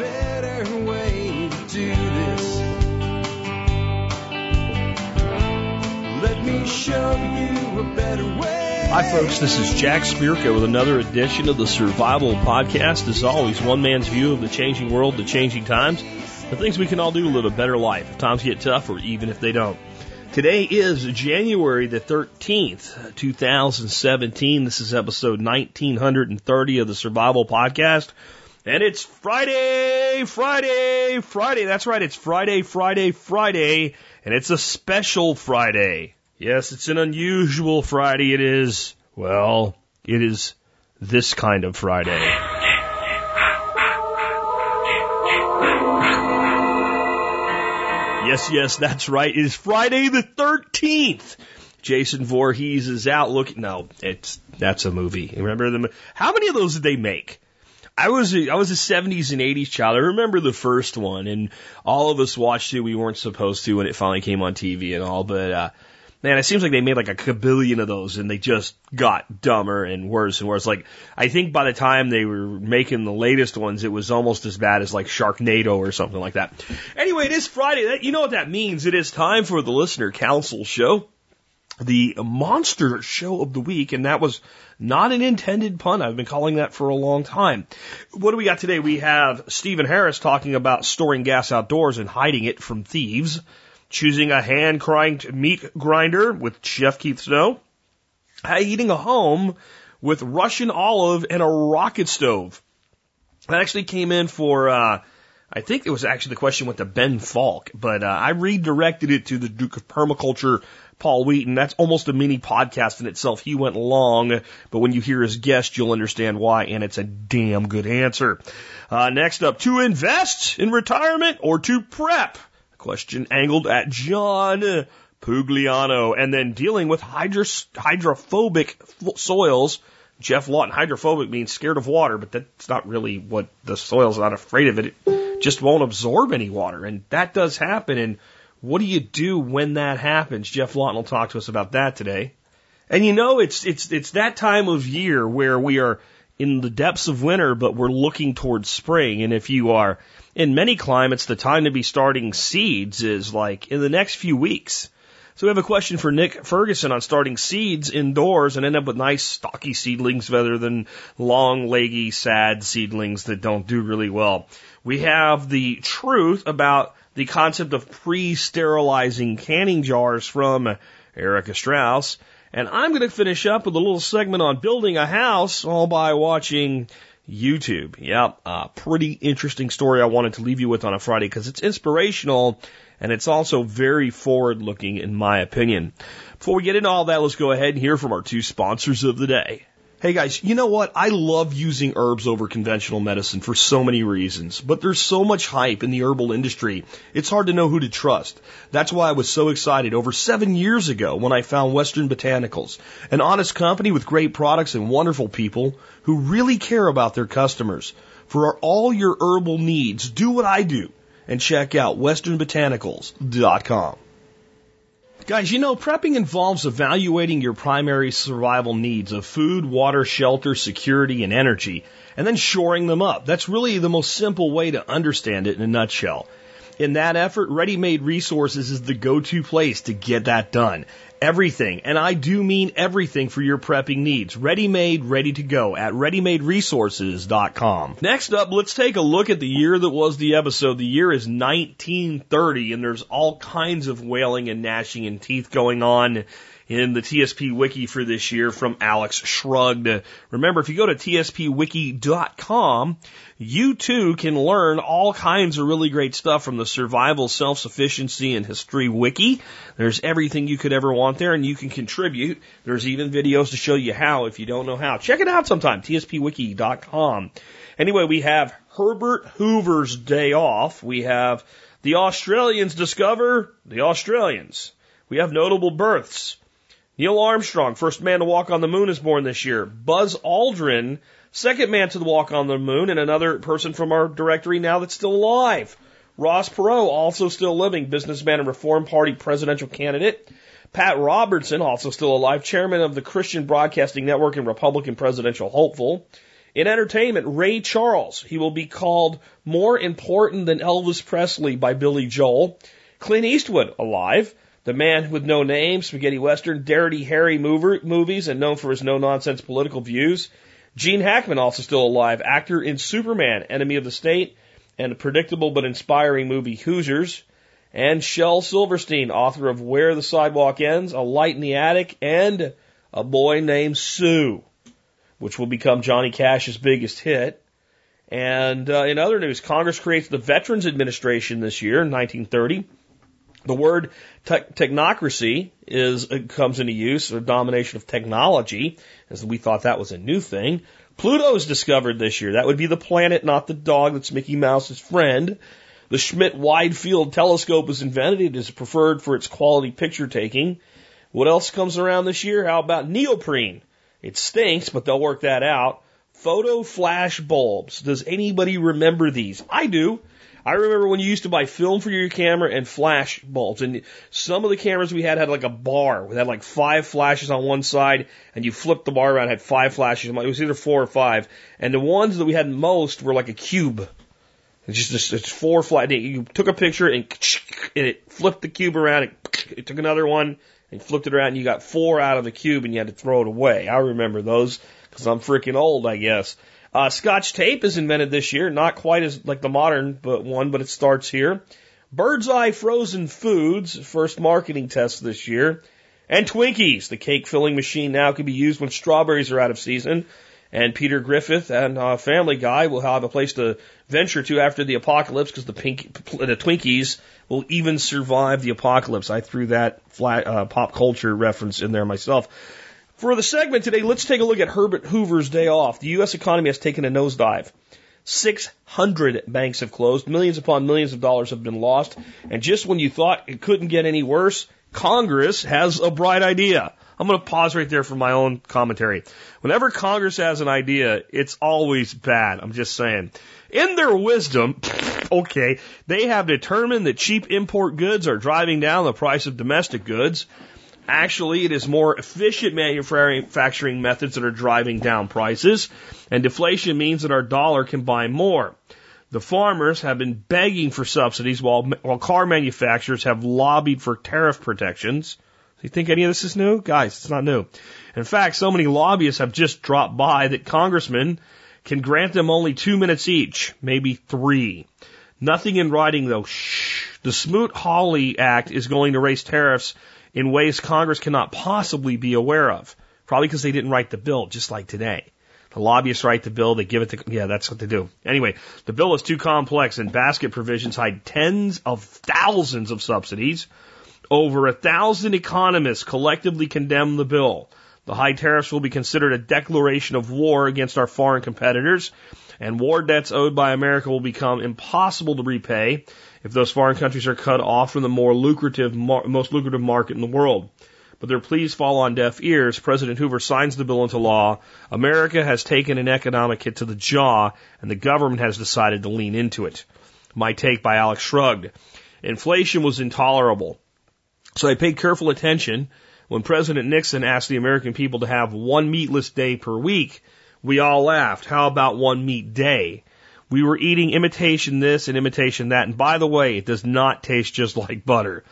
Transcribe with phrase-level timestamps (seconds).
[0.00, 2.56] better way to do this.
[6.22, 8.86] Let me show you a better way.
[8.90, 9.40] Hi, folks.
[9.40, 13.08] This is Jack Spirko with another edition of the Survival Podcast.
[13.08, 16.02] As always, one man's view of the changing world, the changing times,
[16.48, 18.88] the things we can all do to live a better life if times get tough
[18.88, 19.78] or even if they don't.
[20.32, 24.64] Today is January the 13th, 2017.
[24.64, 28.12] This is episode 1930 of the Survival Podcast.
[28.66, 31.64] And it's Friday, Friday, Friday.
[31.64, 32.02] That's right.
[32.02, 33.94] It's Friday, Friday, Friday.
[34.22, 36.14] And it's a special Friday.
[36.36, 38.34] Yes, it's an unusual Friday.
[38.34, 40.54] It is, well, it is
[41.00, 42.20] this kind of Friday.
[48.26, 49.34] Yes, yes, that's right.
[49.34, 51.36] It is Friday the 13th.
[51.80, 53.62] Jason Voorhees is out looking.
[53.62, 55.32] No, it's that's a movie.
[55.34, 55.86] Remember them?
[56.12, 57.40] How many of those did they make?
[57.96, 59.96] I was a, I was a 70s and 80s child.
[59.96, 61.50] I remember the first one, and
[61.84, 62.80] all of us watched it.
[62.80, 65.70] We weren't supposed to when it finally came on TV and all, but uh,
[66.22, 69.40] man, it seems like they made like a kabillion of those, and they just got
[69.40, 70.66] dumber and worse and worse.
[70.66, 74.46] Like I think by the time they were making the latest ones, it was almost
[74.46, 76.64] as bad as like Sharknado or something like that.
[76.96, 77.86] Anyway, it is Friday.
[77.86, 78.86] That, you know what that means?
[78.86, 81.08] It is time for the listener council show
[81.80, 84.40] the monster show of the week, and that was
[84.78, 86.02] not an intended pun.
[86.02, 87.66] I've been calling that for a long time.
[88.12, 88.78] What do we got today?
[88.78, 93.40] We have Stephen Harris talking about storing gas outdoors and hiding it from thieves,
[93.88, 94.82] choosing a hand
[95.32, 97.60] meat grinder with Chef Keith Snow,
[98.60, 99.56] eating a home
[100.00, 102.62] with Russian olive and a rocket stove.
[103.48, 105.02] That actually came in for, uh,
[105.52, 109.10] I think it was actually the question went to Ben Falk, but uh, I redirected
[109.10, 110.62] it to the Duke of Permaculture
[111.00, 111.54] Paul Wheaton.
[111.54, 113.40] That's almost a mini podcast in itself.
[113.40, 117.04] He went long, but when you hear his guest, you'll understand why, and it's a
[117.04, 118.40] damn good answer.
[118.90, 122.38] Uh, next up, to invest in retirement or to prep?
[122.78, 124.86] Question angled at John
[125.20, 126.14] Pugliano.
[126.16, 128.76] And then dealing with hydrophobic
[129.16, 129.80] soils.
[130.20, 134.34] Geoff Lawton, hydrophobic means scared of water, but that's not really what the soil's not
[134.34, 134.94] afraid of it.
[135.06, 136.84] It just won't absorb any water.
[136.84, 137.96] And that does happen.
[137.96, 138.18] And
[138.60, 140.48] what do you do when that happens?
[140.48, 142.34] Geoff Lawton will talk to us about that today.
[142.88, 146.00] And you know, it's, it's, it's that time of year where we are
[146.38, 149.22] in the depths of winter, but we're looking towards spring.
[149.22, 149.98] And if you are
[150.34, 154.36] in many climates, the time to be starting seeds is like in the next few
[154.36, 154.88] weeks.
[155.36, 158.84] So we have a question for Nick Ferguson on starting seeds indoors and end up
[158.84, 164.48] with nice stocky seedlings rather than long, leggy, sad seedlings that don't do really well.
[164.84, 170.76] We have the truth about the concept of pre-sterilizing canning jars from
[171.16, 172.18] Erica Strauss.
[172.52, 175.86] And I'm going to finish up with a little segment on building a house all
[175.86, 176.88] by watching
[177.28, 177.96] YouTube.
[177.98, 181.46] Yep, a pretty interesting story I wanted to leave you with on a Friday because
[181.46, 182.60] it's inspirational
[183.00, 185.92] and it's also very forward looking in my opinion.
[186.38, 189.04] Before we get into all that, let's go ahead and hear from our two sponsors
[189.04, 189.66] of the day.
[190.00, 190.92] Hey guys, you know what?
[190.94, 195.46] I love using herbs over conventional medicine for so many reasons, but there's so much
[195.46, 198.40] hype in the herbal industry, it's hard to know who to trust.
[198.70, 202.78] That's why I was so excited over seven years ago when I found Western Botanicals,
[203.10, 207.92] an honest company with great products and wonderful people who really care about their customers.
[208.26, 210.90] For all your herbal needs, do what I do
[211.28, 213.98] and check out westernbotanicals.com.
[215.30, 221.22] Guys, you know, prepping involves evaluating your primary survival needs of food, water, shelter, security,
[221.22, 221.84] and energy,
[222.16, 223.26] and then shoring them up.
[223.26, 226.26] That's really the most simple way to understand it in a nutshell.
[226.80, 230.84] In that effort, Ready Made Resources is the go-to place to get that done.
[231.22, 234.38] Everything, and I do mean everything for your prepping needs.
[234.38, 237.98] Ready made, ready to go at readymaderesources.com.
[238.00, 240.78] Next up, let's take a look at the year that was the episode.
[240.78, 245.82] The year is 1930, and there's all kinds of wailing and gnashing and teeth going
[245.82, 246.24] on
[246.70, 249.88] in the TSP wiki for this year from Alex Shrugged.
[250.30, 251.36] Remember, if you go to tspwiki.com,
[253.38, 258.46] you too can learn all kinds of really great stuff from the survival, self-sufficiency, and
[258.46, 259.42] history wiki.
[259.78, 262.40] There's everything you could ever want there, and you can contribute.
[262.62, 264.98] There's even videos to show you how if you don't know how.
[264.98, 267.32] Check it out sometime, tspwiki.com.
[267.80, 270.84] Anyway, we have Herbert Hoover's day off.
[270.84, 271.42] We have
[271.82, 274.70] the Australians discover the Australians.
[275.08, 276.36] We have notable births.
[277.00, 279.64] Neil Armstrong, first man to walk on the moon, is born this year.
[279.64, 280.98] Buzz Aldrin,
[281.32, 284.92] second man to walk on the moon, and another person from our directory now that's
[284.92, 285.74] still alive.
[286.18, 290.30] Ross Perot, also still living, businessman and Reform Party presidential candidate.
[290.74, 296.06] Pat Robertson, also still alive, chairman of the Christian Broadcasting Network and Republican presidential hopeful.
[296.54, 298.20] In entertainment, Ray Charles.
[298.20, 302.58] He will be called more important than Elvis Presley by Billy Joel.
[302.98, 304.34] Clint Eastwood, alive.
[304.64, 308.82] The Man with No Name, Spaghetti Western, Dirty Harry mover, movies, and known for his
[308.82, 310.28] no nonsense political views.
[310.76, 314.36] Gene Hackman, also still alive, actor in Superman, Enemy of the State,
[314.78, 317.22] and a predictable but inspiring movie Hoosiers.
[317.72, 322.52] And Shel Silverstein, author of Where the Sidewalk Ends, A Light in the Attic, and
[322.92, 324.42] A Boy Named Sue,
[325.18, 327.42] which will become Johnny Cash's biggest hit.
[328.08, 332.66] And uh, in other news, Congress creates the Veterans Administration this year, in 1930.
[333.44, 333.90] The word
[334.26, 338.78] te- technocracy is comes into use, or domination of technology,
[339.08, 340.62] as we thought that was a new thing.
[340.96, 342.32] Pluto is discovered this year.
[342.32, 345.38] That would be the planet, not the dog that's Mickey Mouse's friend.
[345.88, 348.20] The Schmidt Wide Field Telescope was invented.
[348.20, 350.60] It is preferred for its quality picture taking.
[351.10, 352.46] What else comes around this year?
[352.46, 353.62] How about neoprene?
[354.02, 355.82] It stinks, but they'll work that out.
[356.12, 357.80] Photo flash bulbs.
[357.80, 359.42] Does anybody remember these?
[359.48, 360.00] I do.
[360.44, 363.62] I remember when you used to buy film for your camera and flash bulbs.
[363.62, 366.04] And some of the cameras we had had like a bar.
[366.06, 369.42] We had like five flashes on one side, and you flipped the bar around, had
[369.42, 370.10] five flashes.
[370.10, 371.28] It was either four or five.
[371.58, 373.88] And the ones that we had most were like a cube.
[374.66, 375.90] It's just, just it's four flat.
[375.90, 377.04] You took a picture and,
[377.74, 379.04] and it flipped the cube around.
[379.04, 379.12] And
[379.56, 380.38] it took another one
[380.70, 381.28] and flipped it around.
[381.28, 383.68] And you got four out of the cube, and you had to throw it away.
[383.68, 384.60] I remember those
[384.90, 386.36] because I'm freaking old, I guess.
[386.72, 390.50] Uh, Scotch tape is invented this year, not quite as like the modern but one,
[390.50, 391.42] but it starts here.
[391.92, 395.64] Bird's Eye Frozen Foods, first marketing test this year.
[396.08, 399.58] And Twinkies, the cake filling machine now can be used when strawberries are out of
[399.58, 400.06] season.
[400.52, 403.58] And Peter Griffith and uh, Family Guy will have a place to
[403.88, 409.10] venture to after the apocalypse because the pink, the Twinkies will even survive the apocalypse.
[409.10, 412.28] I threw that flat, uh, pop culture reference in there myself.
[413.00, 415.80] For the segment today, let's take a look at Herbert Hoover's day off.
[415.80, 416.12] The U.S.
[416.12, 417.50] economy has taken a nosedive.
[418.04, 420.06] 600 banks have closed.
[420.06, 421.96] Millions upon millions of dollars have been lost.
[422.30, 426.74] And just when you thought it couldn't get any worse, Congress has a bright idea.
[426.98, 429.04] I'm going to pause right there for my own commentary.
[429.40, 432.40] Whenever Congress has an idea, it's always bad.
[432.42, 433.12] I'm just saying.
[433.48, 434.60] In their wisdom,
[435.10, 439.84] okay, they have determined that cheap import goods are driving down the price of domestic
[439.84, 440.26] goods.
[440.92, 445.68] Actually, it is more efficient manufacturing methods that are driving down prices,
[446.10, 448.56] and deflation means that our dollar can buy more.
[449.12, 454.40] The farmers have been begging for subsidies while, while car manufacturers have lobbied for tariff
[454.40, 455.14] protections.
[455.14, 456.60] Do you think any of this is new?
[456.60, 457.46] Guys, it's not new.
[457.94, 461.20] In fact, so many lobbyists have just dropped by that congressmen
[461.64, 464.66] can grant them only two minutes each, maybe three.
[465.20, 466.24] Nothing in writing though.
[466.24, 466.88] Shh.
[467.02, 469.74] The Smoot-Hawley Act is going to raise tariffs
[470.12, 472.74] in ways Congress cannot possibly be aware of.
[473.06, 475.06] Probably because they didn't write the bill, just like today.
[475.50, 477.88] The lobbyists write the bill, they give it to, yeah, that's what they do.
[478.04, 478.36] Anyway,
[478.66, 483.48] the bill is too complex and basket provisions hide tens of thousands of subsidies.
[484.08, 487.50] Over a thousand economists collectively condemn the bill.
[487.86, 491.90] The high tariffs will be considered a declaration of war against our foreign competitors,
[492.38, 495.84] and war debts owed by America will become impossible to repay
[496.22, 500.00] if those foreign countries are cut off from the more lucrative, most lucrative market in
[500.00, 500.50] the world.
[500.98, 502.58] But their pleas fall on deaf ears.
[502.58, 504.40] President Hoover signs the bill into law.
[504.70, 507.30] America has taken an economic hit to the jaw,
[507.62, 509.64] and the government has decided to lean into it.
[510.14, 511.52] My take by Alex Shrugged.
[512.02, 513.58] Inflation was intolerable.
[514.36, 515.68] So I paid careful attention
[516.08, 520.02] when President Nixon asked the American people to have one meatless day per week.
[520.42, 521.24] We all laughed.
[521.24, 522.84] How about one meat day?
[523.30, 525.68] We were eating imitation this and imitation that.
[525.68, 528.24] And by the way, it does not taste just like butter.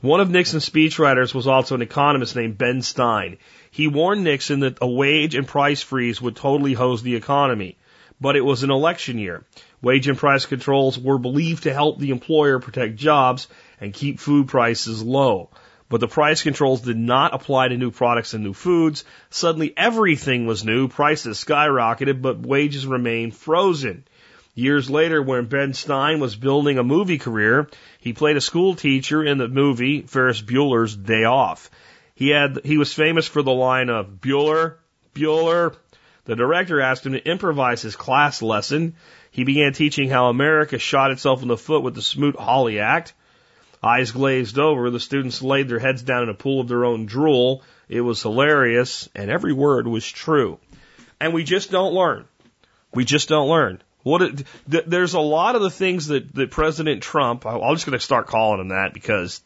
[0.00, 3.38] One of Nixon's speechwriters was also an economist named Ben Stein.
[3.70, 7.78] He warned Nixon that a wage and price freeze would totally hose the economy.
[8.20, 9.44] But it was an election year.
[9.82, 13.48] Wage and price controls were believed to help the employer protect jobs
[13.80, 15.50] and keep food prices low.
[15.88, 19.04] But the price controls did not apply to new products and new foods.
[19.30, 24.04] Suddenly everything was new, prices skyrocketed, but wages remained frozen.
[24.54, 27.68] Years later, when Ben Stein was building a movie career,
[27.98, 31.70] he played a school teacher in the movie Ferris Bueller's Day Off.
[32.14, 34.76] He had, he was famous for the line of Bueller,
[35.12, 35.74] Bueller.
[36.26, 38.94] The director asked him to improvise his class lesson.
[39.32, 43.12] He began teaching how America shot itself in the foot with the Smoot-Hawley Act.
[43.82, 47.06] Eyes glazed over, the students laid their heads down in a pool of their own
[47.06, 47.62] drool.
[47.88, 50.60] It was hilarious, and every word was true.
[51.20, 52.24] And we just don't learn.
[52.94, 53.82] We just don't learn.
[54.04, 57.86] What it, th- there's a lot of the things that, that President Trump, I'm just
[57.86, 59.42] going to start calling him that because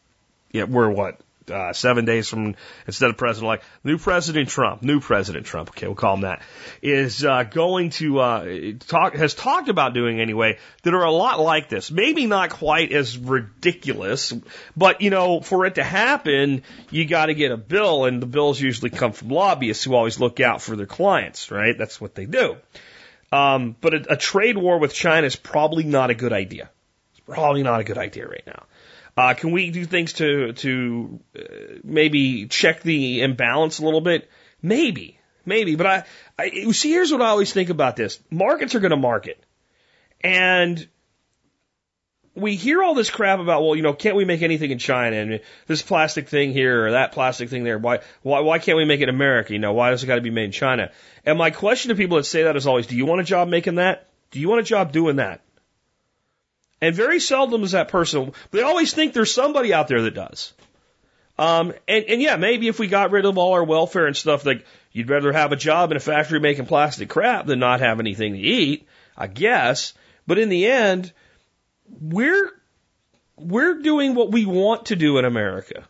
[0.51, 2.55] yeah, we're what uh, seven days from
[2.87, 6.41] instead of president like new President Trump, new President Trump, okay, we'll call him that,
[6.81, 11.39] is uh, going to uh, talk, has talked about doing anyway, that are a lot
[11.39, 11.91] like this.
[11.91, 14.33] Maybe not quite as ridiculous,
[14.75, 18.27] but you know, for it to happen, you got to get a bill, and the
[18.27, 21.77] bills usually come from lobbyists who always look out for their clients, right?
[21.77, 22.57] That's what they do.
[23.31, 26.69] Um, but a, a trade war with China is probably not a good idea.
[27.11, 28.63] It's probably not a good idea right now.
[29.15, 31.41] Uh, can we do things to to uh,
[31.83, 34.29] maybe check the imbalance a little bit?
[34.61, 35.75] Maybe, maybe.
[35.75, 36.03] But I,
[36.37, 36.91] I see.
[36.91, 39.43] Here's what I always think about this: markets are going to market,
[40.21, 40.87] and
[42.39, 45.15] we hear all this crap about, well, you know, can't we make anything in China
[45.15, 47.77] and this plastic thing here or that plastic thing there?
[47.77, 49.53] Why, why, why can't we make it in America?
[49.53, 50.91] You know, why does it got to be made in China?
[51.25, 53.47] And my question to people that say that is always, do you want a job
[53.47, 54.09] making that?
[54.31, 55.41] Do you want a job doing that?
[56.81, 58.31] And very seldom is that person.
[58.51, 60.53] They always think there's somebody out there that does.
[61.37, 64.45] Um, and, and yeah, maybe if we got rid of all our welfare and stuff,
[64.45, 67.99] like you'd rather have a job in a factory making plastic crap than not have
[67.99, 69.93] anything to eat, I guess.
[70.27, 71.11] But in the end,
[72.01, 72.51] we're
[73.37, 75.87] we're doing what we want to do in America,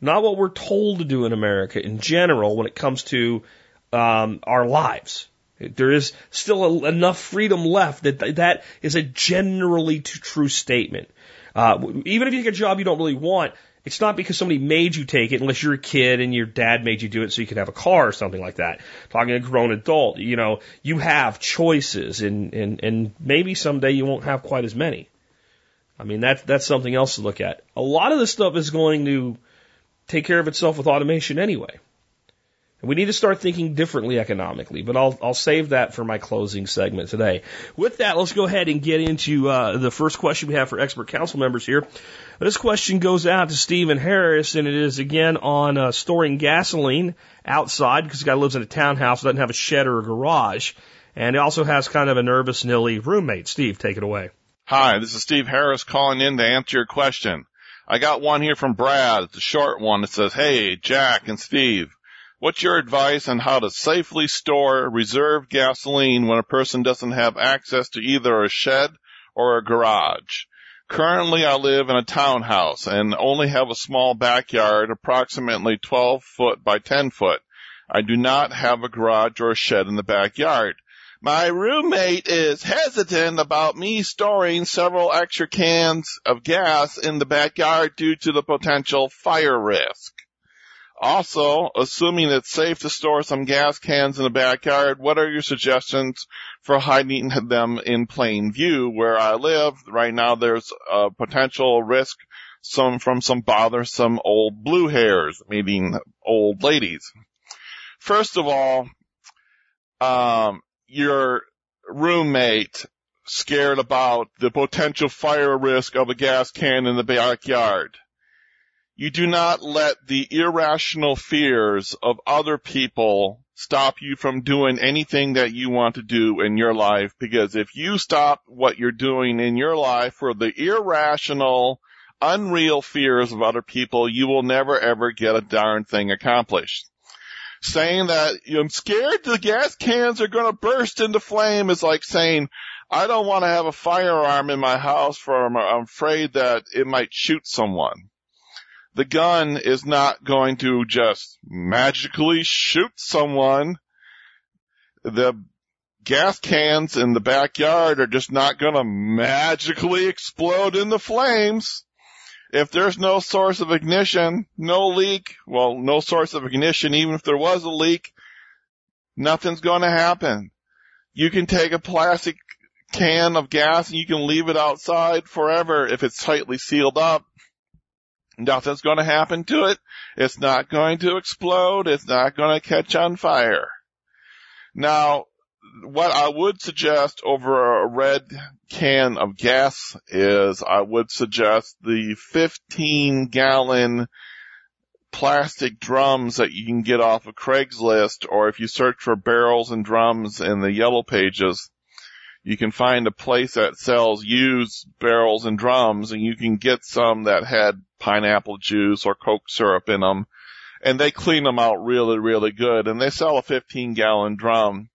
[0.00, 3.42] not what we're told to do in America in general when it comes to
[3.92, 5.28] um, our lives.
[5.58, 11.10] There is still a, enough freedom left that that is a generally true statement.
[11.54, 13.54] Uh, even if you get a job you don't really want,
[13.84, 16.84] it's not because somebody made you take it unless you're a kid and your dad
[16.84, 18.80] made you do it so you could have a car or something like that.
[19.10, 23.92] Talking to a grown adult, you know, you have choices and, and, and maybe someday
[23.92, 25.07] you won't have quite as many.
[25.98, 27.62] I mean, that's, that's something else to look at.
[27.76, 29.36] A lot of this stuff is going to
[30.06, 31.78] take care of itself with automation anyway.
[32.80, 36.18] And we need to start thinking differently economically, but I'll, I'll save that for my
[36.18, 37.42] closing segment today.
[37.76, 40.78] With that, let's go ahead and get into uh, the first question we have for
[40.78, 41.88] expert council members here.
[42.38, 47.16] This question goes out to Stephen Harris, and it is again on uh, storing gasoline
[47.44, 50.74] outside because the guy lives in a townhouse, doesn't have a shed or a garage,
[51.16, 53.48] and he also has kind of a nervous, nilly roommate.
[53.48, 54.30] Steve, take it away.
[54.70, 57.46] Hi, this is Steve Harris calling in to answer your question.
[57.88, 59.22] I got one here from Brad.
[59.22, 60.04] It's a short one.
[60.04, 61.88] It says, Hey, Jack and Steve.
[62.38, 67.38] What's your advice on how to safely store reserve gasoline when a person doesn't have
[67.38, 68.90] access to either a shed
[69.34, 70.44] or a garage?
[70.90, 76.62] Currently I live in a townhouse and only have a small backyard, approximately 12 foot
[76.62, 77.40] by 10 foot.
[77.88, 80.74] I do not have a garage or a shed in the backyard.
[81.20, 87.96] My roommate is hesitant about me storing several extra cans of gas in the backyard
[87.96, 90.14] due to the potential fire risk.
[91.00, 95.42] Also, assuming it's safe to store some gas cans in the backyard, what are your
[95.42, 96.24] suggestions
[96.62, 98.88] for hiding them in plain view?
[98.88, 102.16] Where I live right now, there's a potential risk
[102.60, 107.10] some from some bothersome old blue hairs, meaning old ladies.
[107.98, 108.88] First of all,
[110.00, 111.42] um, your
[111.88, 112.84] roommate
[113.26, 117.96] scared about the potential fire risk of a gas can in the backyard.
[118.96, 125.34] You do not let the irrational fears of other people stop you from doing anything
[125.34, 129.40] that you want to do in your life because if you stop what you're doing
[129.40, 131.80] in your life for the irrational,
[132.20, 136.88] unreal fears of other people, you will never ever get a darn thing accomplished.
[137.60, 142.04] Saying that I'm scared the gas cans are going to burst into flame is like
[142.04, 142.48] saying,
[142.90, 146.86] I don't want to have a firearm in my house for I'm afraid that it
[146.86, 148.10] might shoot someone
[148.98, 153.76] the gun is not going to just magically shoot someone.
[155.04, 155.40] The
[156.02, 161.84] gas cans in the backyard are just not going to magically explode into flames.
[162.52, 167.22] If there's no source of ignition, no leak, well, no source of ignition, even if
[167.22, 168.12] there was a leak,
[169.16, 170.50] nothing's going to happen.
[171.12, 172.36] You can take a plastic
[172.92, 177.24] can of gas and you can leave it outside forever if it's tightly sealed up
[178.38, 179.78] Nothing's going to happen to it.
[180.16, 181.88] It's not going to explode.
[181.88, 183.68] It's not going to catch on fire.
[184.74, 185.24] Now,
[185.82, 188.22] what I would suggest over a red
[188.68, 194.06] can of gas is I would suggest the 15 gallon
[195.10, 199.70] plastic drums that you can get off of Craigslist or if you search for barrels
[199.70, 201.70] and drums in the yellow pages,
[202.42, 206.84] you can find a place that sells used barrels and drums and you can get
[206.84, 210.26] some that had pineapple juice or Coke syrup in them.
[210.80, 212.86] And they clean them out really, really good.
[212.86, 214.90] And they sell a 15 gallon drum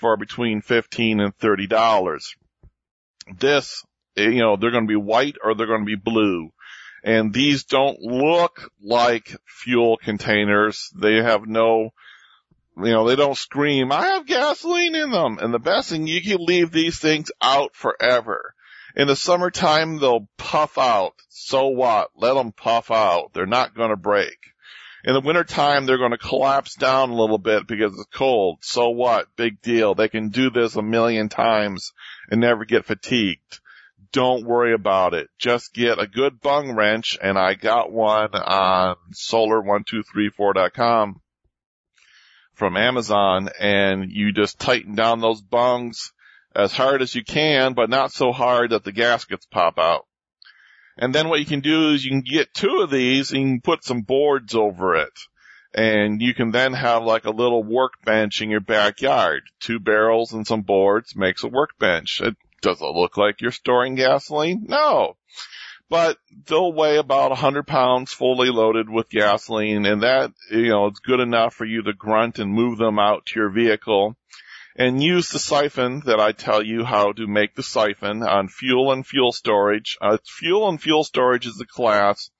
[0.00, 2.22] for between 15 and $30.
[3.38, 3.84] This,
[4.16, 6.50] eh, you know, they're going to be white or they're going to be blue.
[7.04, 10.90] And these don't look like fuel containers.
[10.96, 11.90] They have no,
[12.76, 15.38] you know, they don't scream, I have gasoline in them.
[15.38, 18.54] And the best thing, you can leave these things out forever.
[18.96, 21.14] In the summertime, they'll puff out.
[21.28, 22.10] So what?
[22.16, 23.32] Let them puff out.
[23.32, 24.36] They're not going to break.
[25.02, 28.58] In the wintertime, they're going to collapse down a little bit because it's cold.
[28.62, 29.34] So what?
[29.36, 29.94] Big deal.
[29.94, 31.92] They can do this a million times
[32.30, 33.60] and never get fatigued.
[34.12, 35.28] Don't worry about it.
[35.38, 41.20] Just get a good bung wrench and I got one on solar1234.com
[42.54, 46.12] from Amazon and you just tighten down those bungs
[46.54, 50.04] as hard as you can, but not so hard that the gaskets pop out.
[51.00, 53.48] And then what you can do is you can get two of these and you
[53.48, 55.18] can put some boards over it.
[55.72, 59.42] And you can then have like a little workbench in your backyard.
[59.60, 62.20] Two barrels and some boards makes a workbench.
[62.20, 64.66] It does it look like you're storing gasoline?
[64.68, 65.16] No.
[65.88, 70.86] But they'll weigh about a hundred pounds fully loaded with gasoline and that, you know,
[70.86, 74.16] it's good enough for you to grunt and move them out to your vehicle
[74.76, 78.92] and use the siphon that I tell you how to make the siphon on fuel
[78.92, 79.96] and fuel storage.
[80.00, 82.30] Uh, fuel and fuel storage is the class.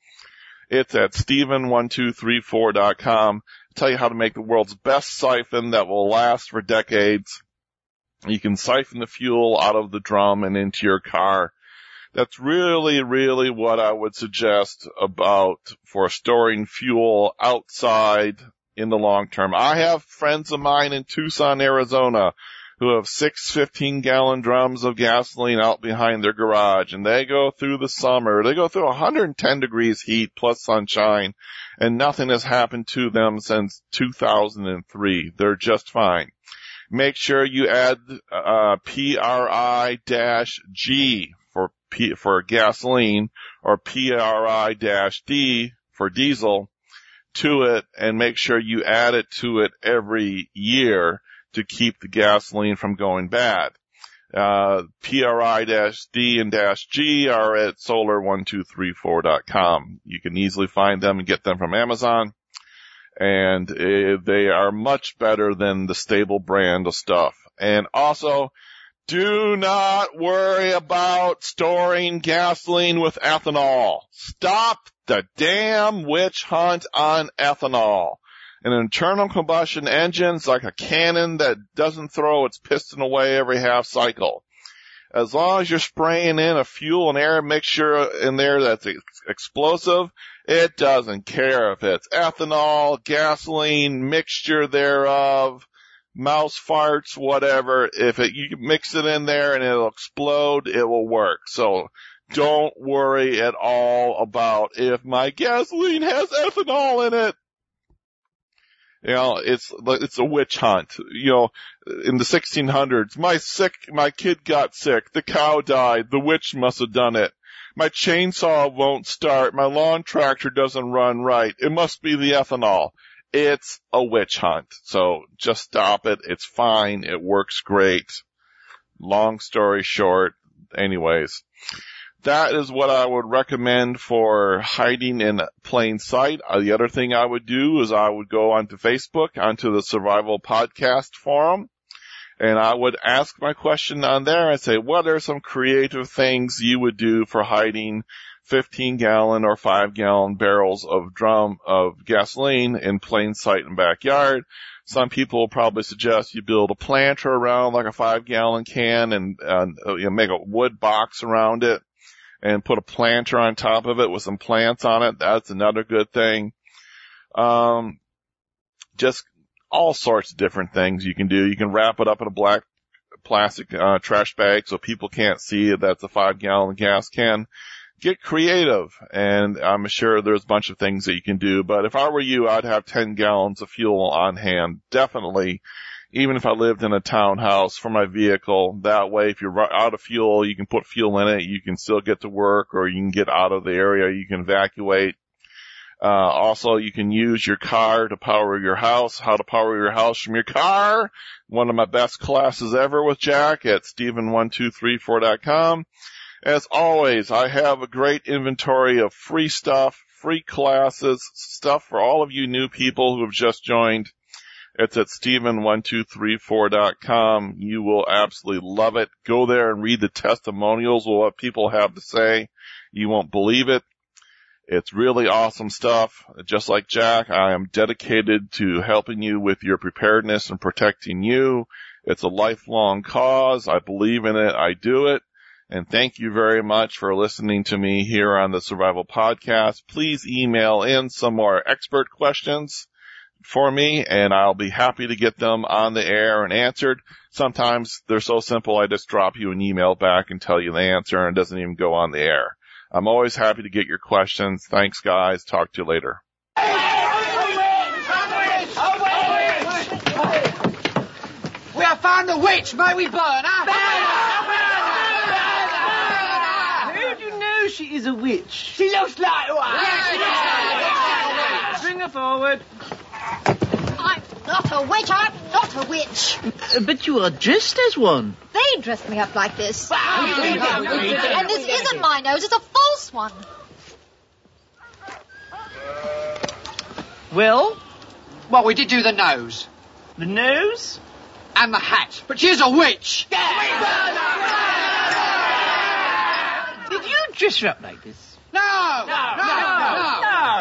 [0.68, 3.42] It's at Steven1234.com.
[3.44, 7.42] I tell you how to make the world's best siphon that will last for decades.
[8.26, 11.52] You can siphon the fuel out of the drum and into your car.
[12.12, 18.40] That's really, really what I would suggest about for storing fuel outside
[18.80, 19.54] in the long term.
[19.54, 22.32] I have friends of mine in Tucson, Arizona
[22.80, 27.50] who have six 15 gallon drums of gasoline out behind their garage and they go
[27.50, 28.42] through the summer.
[28.42, 31.34] They go through 110 degrees heat plus sunshine
[31.78, 35.32] and nothing has happened to them since 2003.
[35.36, 36.30] They're just fine.
[36.90, 37.98] Make sure you add,
[38.32, 40.04] uh, PRI-G
[41.52, 43.28] for P, for gasoline
[43.62, 46.70] or PRI-D for diesel
[47.34, 51.22] to it and make sure you add it to it every year
[51.52, 53.72] to keep the gasoline from going bad.
[54.32, 60.00] Uh, PRI-D and dash -G are at solar1234.com.
[60.04, 62.32] You can easily find them and get them from Amazon.
[63.18, 67.34] And uh, they are much better than the Sta-Bil brand of stuff.
[67.58, 68.52] And also,
[69.08, 74.02] do not worry about storing gasoline with ethanol.
[74.12, 74.78] Stop
[75.10, 78.14] the damn witch hunt on ethanol.
[78.62, 83.86] An internal combustion engine's like a cannon that doesn't throw its piston away every half
[83.86, 84.44] cycle.
[85.12, 89.00] As long as you're spraying in a fuel and air mixture in there that's ex-
[89.28, 90.12] explosive,
[90.46, 95.66] it doesn't care if it's ethanol, gasoline, mixture thereof,
[96.14, 97.90] mouse farts, whatever.
[97.92, 101.40] If it, you mix it in there and it'll explode, it will work.
[101.48, 101.88] So
[102.30, 107.34] don't worry at all about if my gasoline has ethanol in it.
[109.02, 110.96] You know, it's, it's a witch hunt.
[111.10, 111.48] You know,
[112.04, 116.80] in the 1600s, my sick, my kid got sick, the cow died, the witch must
[116.80, 117.32] have done it.
[117.76, 122.90] My chainsaw won't start, my lawn tractor doesn't run right, it must be the ethanol.
[123.32, 124.66] It's a witch hunt.
[124.82, 128.10] So just stop it, it's fine, it works great.
[129.00, 130.34] Long story short,
[130.76, 131.42] anyways
[132.22, 136.40] that is what I would recommend for hiding in plain sight.
[136.46, 139.82] Uh, the other thing I would do is I would go onto Facebook, onto the
[139.82, 141.70] Survival Podcast Forum,
[142.38, 146.58] and I would ask my question on there and say, what are some creative things
[146.60, 148.02] you would do for hiding
[148.44, 154.44] 15 gallon or 5 gallon barrels of drum of gasoline in plain sight in backyard?
[154.84, 159.12] Some people will probably suggest you build a planter around like a five gallon can
[159.12, 161.80] and, and uh, you know, make a wood box around it
[162.42, 165.18] and put a planter on top of it with some plants on it.
[165.18, 166.52] That's another good thing.
[167.34, 168.00] Um,
[168.96, 169.24] just
[169.70, 171.46] all sorts of different things you can do.
[171.46, 172.62] You can wrap it up in a black
[173.24, 177.46] plastic uh, trash bag so people can't see that's a five gallon gas can.
[178.00, 181.84] Get creative and I'm sure there's a bunch of things that you can do, but
[181.84, 184.80] if I were you, I'd have 10 gallons of fuel on hand.
[184.90, 185.60] Definitely
[186.12, 188.80] even if I lived in a townhouse for my vehicle.
[188.82, 191.42] That way, if you're out of fuel, you can put fuel in it.
[191.42, 194.16] You can still get to work or you can get out of the area.
[194.16, 195.14] You can evacuate.
[196.02, 199.92] Uh, also you can use your car to power your house, how to power your
[199.92, 201.10] house from your car.
[201.46, 205.84] One of my best classes ever with Jack at Steven1234.com.
[206.42, 212.22] As always, I have a great inventory of free stuff, free classes, stuff for all
[212.22, 214.10] of you new people who have just joined.
[214.78, 217.56] It's at Steven1234.com.
[217.58, 219.10] You will absolutely love it.
[219.26, 222.48] Go there and read the testimonials of what people have to say.
[222.92, 223.84] You won't believe it.
[224.66, 226.24] It's really awesome stuff.
[226.44, 231.66] Just like Jack, I am dedicated to helping you with your preparedness and protecting you.
[232.04, 233.66] It's a lifelong cause.
[233.66, 234.54] I believe in it.
[234.54, 235.22] I do it.
[235.68, 239.82] And thank you very much for listening to me here on the Survival Podcast.
[239.88, 242.86] Please email in some more expert questions
[243.42, 247.00] for me and I'll be happy to get them on the air and answered.
[247.30, 250.80] Sometimes they're so simple I just drop you an email back and tell you the
[250.80, 252.56] answer and it doesn't even go on the air.
[252.92, 254.66] I'm always happy to get your questions.
[254.68, 255.44] Thanks guys.
[255.44, 256.20] Talk to you later.
[261.76, 262.74] We have found the witch.
[262.74, 263.70] May we burn her?
[266.82, 268.50] How do you know she is a witch?
[268.50, 269.78] She looks like one.
[271.82, 272.60] Bring her forward.
[274.46, 275.10] I'm not a witch.
[275.10, 276.38] I'm not a witch.
[276.76, 278.36] Uh, But you are dressed as one.
[278.52, 279.90] They dressed me up like this.
[279.92, 282.44] And this isn't my nose.
[282.44, 283.32] It's a false one.
[287.32, 287.76] Well,
[288.50, 289.66] Well, we did do the nose
[290.18, 290.98] the nose?
[291.56, 293.26] and the hat, but she's a witch.
[293.30, 293.38] Did
[297.04, 298.36] you dress her up like this?
[298.52, 300.20] No, no, no, no.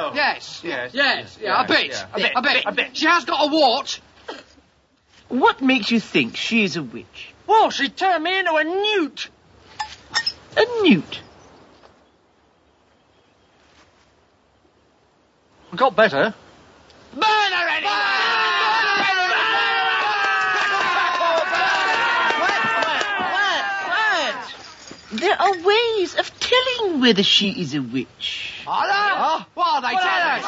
[0.09, 0.15] No.
[0.15, 0.91] Yes, Yes.
[0.93, 2.05] yes, yeah, a bit, yeah.
[2.13, 2.97] a bit, A a bit, bit.
[2.97, 3.99] She has got a wart.
[5.29, 7.33] What makes you think she is a witch?
[7.45, 9.29] Well, she turned me into a newt.
[10.57, 11.21] A newt.
[15.75, 16.33] Got better.
[17.13, 17.69] Burn her
[25.11, 28.63] There are ways of telling whether she is a witch.
[28.67, 29.45] Are there?
[29.53, 29.89] What are they?
[29.89, 30.43] Tell us.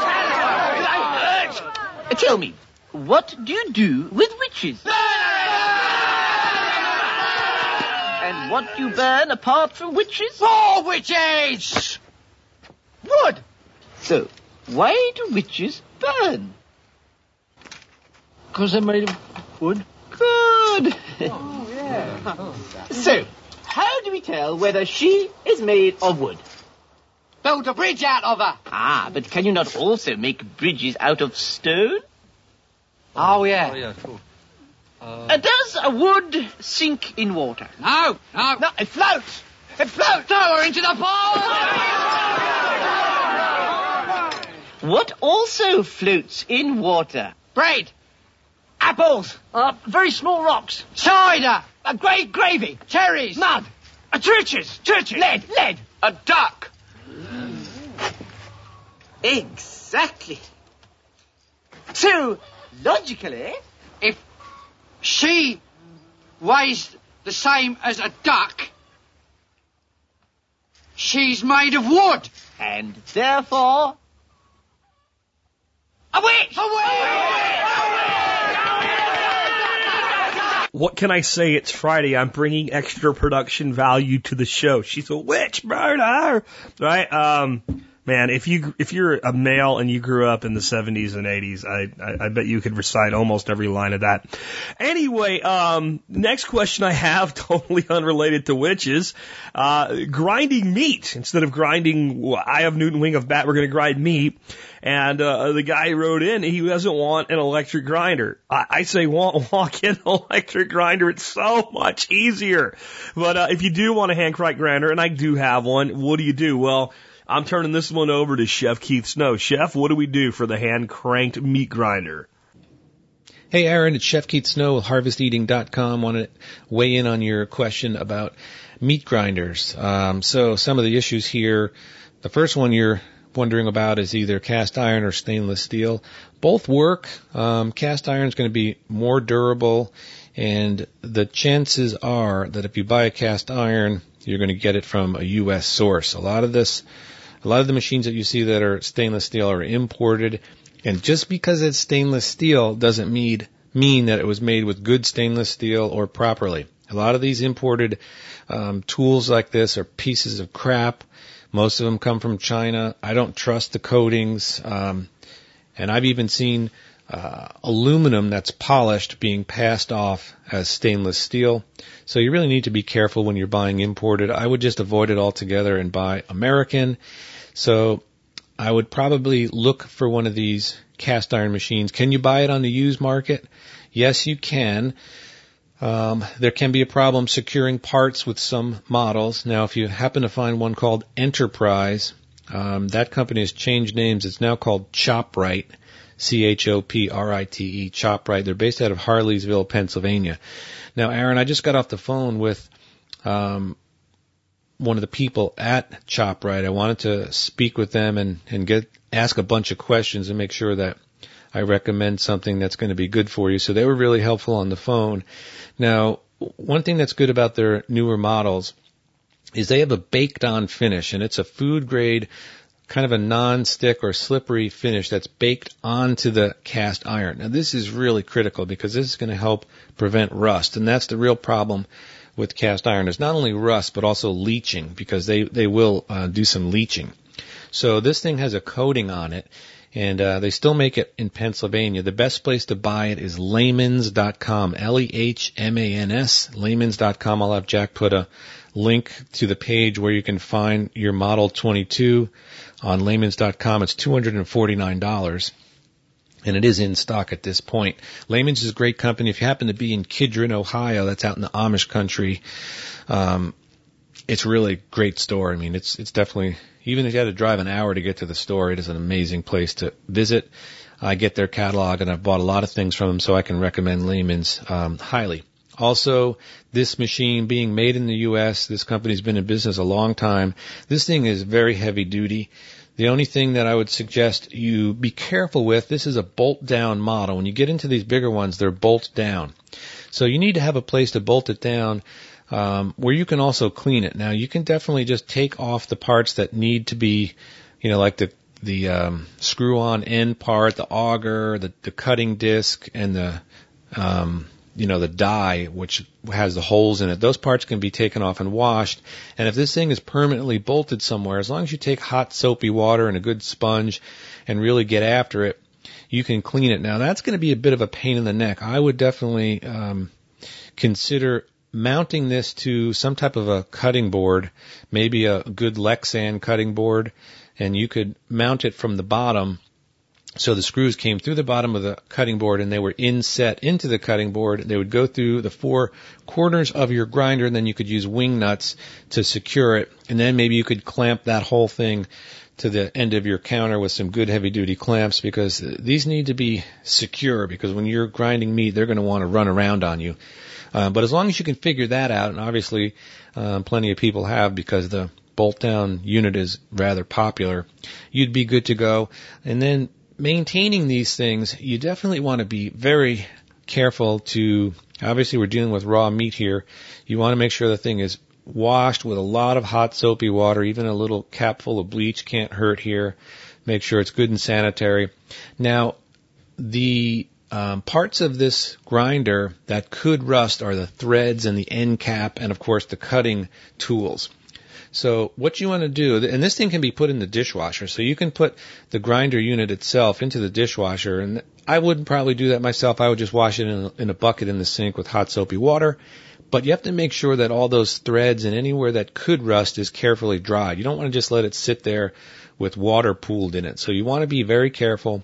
[1.53, 1.71] Tell
[2.11, 2.53] Uh, Tell me,
[2.91, 4.81] what do you do with witches?
[8.23, 10.39] And what do you burn apart from witches?
[10.39, 11.99] More witches!
[13.03, 13.39] Wood.
[14.01, 14.27] So,
[14.67, 16.53] why do witches burn?
[18.47, 19.85] Because they're made of wood.
[20.09, 20.95] Good.
[21.21, 22.53] Oh, yeah.
[22.91, 23.25] so,
[23.71, 26.37] how do we tell whether she is made of wood?
[27.41, 28.57] Build a bridge out of her.
[28.67, 31.99] Ah, but can you not also make bridges out of stone?
[33.15, 33.69] Oh, yeah.
[33.71, 33.93] Oh yeah,
[35.01, 37.67] Uh, does a wood sink in water?
[37.79, 38.55] No, no.
[38.59, 39.43] No, it floats.
[39.79, 40.27] It floats.
[40.27, 41.37] Throw her into the bowl.
[44.91, 47.33] What also floats in water?
[47.53, 47.91] Bread.
[48.79, 49.37] Apples.
[49.53, 50.83] Uh, very small rocks.
[50.95, 51.63] Cider.
[51.85, 52.77] A great gravy.
[52.87, 53.37] Cherries.
[53.37, 53.65] Mud.
[54.13, 54.77] Uh, churches.
[54.83, 55.17] Churches.
[55.17, 55.43] Lead.
[55.49, 55.79] Lead.
[56.03, 56.69] A duck.
[59.23, 60.39] Exactly.
[61.93, 62.39] So,
[62.83, 63.53] logically,
[64.01, 64.17] If
[65.01, 65.59] she
[66.39, 68.69] weighs the same as a duck,
[70.95, 72.27] she's made of wood.
[72.59, 73.95] and therefore,
[76.13, 76.57] A witch.
[76.57, 76.61] A
[80.81, 81.53] What can I say?
[81.53, 82.17] It's Friday.
[82.17, 84.81] I'm bringing extra production value to the show.
[84.81, 86.43] She's a witch murder,
[86.79, 87.13] right?
[87.13, 87.61] Um,
[88.03, 91.27] man, if you if you're a male and you grew up in the 70s and
[91.27, 94.25] 80s, I, I I bet you could recite almost every line of that.
[94.79, 99.13] Anyway, um, next question I have, totally unrelated to witches,
[99.53, 103.45] uh, grinding meat instead of grinding I have Newton Wing of Bat.
[103.45, 104.39] We're going to grind meat.
[104.83, 108.39] And uh, the guy wrote in, he doesn't want an electric grinder.
[108.49, 111.09] I, I say, walk, walk in electric grinder.
[111.09, 112.75] It's so much easier.
[113.15, 116.01] But uh, if you do want a hand crank grinder, and I do have one,
[116.01, 116.57] what do you do?
[116.57, 116.93] Well,
[117.27, 119.37] I'm turning this one over to Chef Keith Snow.
[119.37, 122.27] Chef, what do we do for the hand cranked meat grinder?
[123.49, 126.01] Hey, Aaron, it's Chef Keith Snow with HarvestEating.com.
[126.01, 126.29] Want to
[126.69, 128.33] weigh in on your question about
[128.79, 129.75] meat grinders.
[129.77, 131.73] Um, so some of the issues here.
[132.21, 133.01] The first one you're
[133.35, 136.03] wondering about is either cast iron or stainless steel.
[136.39, 137.07] Both work.
[137.33, 139.93] Um, cast iron is going to be more durable,
[140.35, 144.75] and the chances are that if you buy a cast iron, you're going to get
[144.75, 145.65] it from a U.S.
[145.65, 146.13] source.
[146.13, 146.83] A lot of this,
[147.43, 150.41] a lot of the machines that you see that are stainless steel are imported,
[150.83, 155.05] and just because it's stainless steel doesn't mean mean that it was made with good
[155.05, 156.65] stainless steel or properly.
[156.89, 157.99] A lot of these imported
[158.49, 161.03] um, tools like this are pieces of crap.
[161.51, 162.95] Most of them come from China.
[163.03, 164.61] I don't trust the coatings.
[164.63, 165.09] Um,
[165.77, 166.71] and I've even seen
[167.09, 171.63] uh, aluminum that's polished being passed off as stainless steel.
[172.05, 174.31] So you really need to be careful when you're buying imported.
[174.31, 176.97] I would just avoid it altogether and buy American.
[177.53, 178.03] So
[178.57, 181.91] I would probably look for one of these cast iron machines.
[181.91, 183.45] Can you buy it on the used market?
[183.91, 184.93] Yes, you can.
[185.81, 189.45] Um, there can be a problem securing parts with some models.
[189.45, 192.13] Now, if you happen to find one called Enterprise,
[192.53, 194.25] Um, that company has changed names.
[194.25, 195.67] It's now called ChopRite.
[196.17, 198.43] C-H-O-P-R-I-T-E, ChopRite.
[198.43, 200.37] They're based out of Harleysville, Pennsylvania.
[200.95, 202.69] Now, Aaron, I just got off the phone with
[203.25, 203.75] um,
[204.77, 206.65] one of the people at ChopRite.
[206.65, 210.37] I wanted to speak with them and, and get ask a bunch of questions and
[210.37, 210.97] make sure that
[211.53, 213.59] I recommend something that's going to be good for you.
[213.59, 215.23] So they were really helpful on the phone.
[215.77, 216.19] Now,
[216.57, 218.73] one thing that's good about their newer models
[219.53, 222.29] is they have a baked on finish and it's a food grade
[222.87, 227.37] kind of a non-stick or slippery finish that's baked onto the cast iron.
[227.37, 229.65] Now this is really critical because this is going to help
[229.97, 231.85] prevent rust and that's the real problem
[232.35, 236.27] with cast iron is not only rust but also leaching because they they will uh,
[236.27, 237.11] do some leaching.
[237.71, 239.47] So this thing has a coating on it
[239.93, 242.01] and uh, they still make it in Pennsylvania.
[242.01, 247.41] The best place to buy it is Lehmans.com, L-E-H-M-A-N-S, Lehmans.com.
[247.41, 248.27] I'll have Jack put a
[248.73, 252.29] link to the page where you can find your Model 22
[252.81, 253.83] on Lehmans.com.
[253.83, 255.51] It's $249
[256.45, 257.97] and it is in stock at this point.
[258.27, 259.29] Lehman's is a great company.
[259.29, 262.41] If you happen to be in Kidron, Ohio, that's out in the Amish country,
[263.07, 263.53] um,
[264.27, 265.51] it's really a great store.
[265.51, 268.17] I mean, it's it's definitely even if you had to drive an hour to get
[268.17, 270.49] to the store, it is an amazing place to visit.
[271.01, 273.41] I get their catalog and I've bought a lot of things from them, so I
[273.41, 275.43] can recommend Lehman's um, highly.
[275.77, 276.37] Also,
[276.73, 280.53] this machine being made in the U.S., this company's been in business a long time.
[280.87, 282.49] This thing is very heavy duty.
[282.97, 286.63] The only thing that I would suggest you be careful with, this is a bolt
[286.65, 287.37] down model.
[287.37, 289.53] When you get into these bigger ones, they're bolt down.
[290.11, 292.03] So you need to have a place to bolt it down
[292.51, 294.15] um, where you can also clean it.
[294.15, 297.33] Now you can definitely just take off the parts that need to be,
[297.79, 298.31] you know, like the
[298.63, 303.41] the um, screw on end part, the auger, the, the cutting disc, and the
[303.95, 307.19] um, you know the die which has the holes in it.
[307.19, 309.01] Those parts can be taken off and washed.
[309.37, 312.69] And if this thing is permanently bolted somewhere, as long as you take hot soapy
[312.69, 314.01] water and a good sponge
[314.47, 315.59] and really get after it,
[316.09, 316.81] you can clean it.
[316.81, 318.61] Now that's going to be a bit of a pain in the neck.
[318.61, 320.11] I would definitely um,
[320.75, 324.51] consider mounting this to some type of a cutting board,
[324.91, 327.11] maybe a good Lexan cutting board,
[327.57, 329.59] and you could mount it from the bottom.
[330.37, 333.59] So the screws came through the bottom of the cutting board and they were inset
[333.63, 334.61] into the cutting board.
[334.61, 335.91] They would go through the four
[336.25, 338.77] corners of your grinder and then you could use wing nuts
[339.09, 339.91] to secure it.
[340.07, 342.07] And then maybe you could clamp that whole thing
[342.57, 346.27] to the end of your counter with some good heavy duty clamps because these need
[346.27, 349.83] to be secure because when you're grinding meat, they're going to want to run around
[349.83, 350.15] on you.
[350.73, 352.95] Uh, but as long as you can figure that out, and obviously
[353.35, 357.65] um, plenty of people have because the bolt down unit is rather popular,
[358.11, 359.09] you'd be good to go.
[359.43, 363.25] And then maintaining these things, you definitely want to be very
[363.65, 366.65] careful to, obviously we're dealing with raw meat here.
[367.05, 370.29] You want to make sure the thing is washed with a lot of hot soapy
[370.29, 373.15] water, even a little cap full of bleach can't hurt here.
[373.65, 375.09] Make sure it's good and sanitary.
[375.57, 375.95] Now,
[376.57, 381.99] the um, parts of this grinder that could rust are the threads and the end
[381.99, 384.29] cap, and of course the cutting tools.
[384.93, 387.87] So what you want to do, and this thing can be put in the dishwasher,
[387.87, 388.57] so you can put
[388.89, 392.99] the grinder unit itself into the dishwasher, and I wouldn't probably do that myself.
[392.99, 395.29] I would just wash it in a, in a bucket in the sink with hot
[395.29, 395.97] soapy water.
[396.49, 399.77] But you have to make sure that all those threads and anywhere that could rust
[399.77, 400.77] is carefully dried.
[400.77, 402.11] You don't want to just let it sit there
[402.59, 403.79] with water pooled in it.
[403.79, 405.23] So you want to be very careful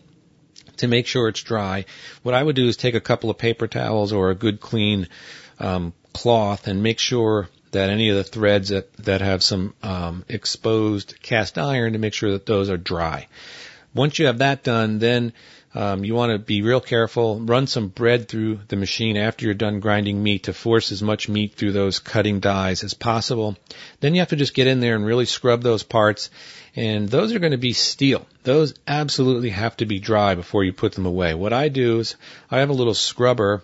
[0.77, 1.85] to make sure it's dry.
[2.23, 5.07] What I would do is take a couple of paper towels or a good clean
[5.59, 10.23] um, cloth and make sure that any of the threads that, that have some um,
[10.29, 13.27] exposed cast iron to make sure that those are dry.
[13.93, 15.33] Once you have that done, then
[15.77, 17.39] um, you want to be real careful.
[17.39, 21.29] Run some bread through the machine after you're done grinding meat to force as much
[21.29, 23.55] meat through those cutting dies as possible.
[23.99, 26.31] Then you have to just get in there and really scrub those parts
[26.75, 28.25] and those are going to be steel.
[28.43, 31.33] Those absolutely have to be dry before you put them away.
[31.33, 32.15] What I do is
[32.49, 33.63] I have a little scrubber,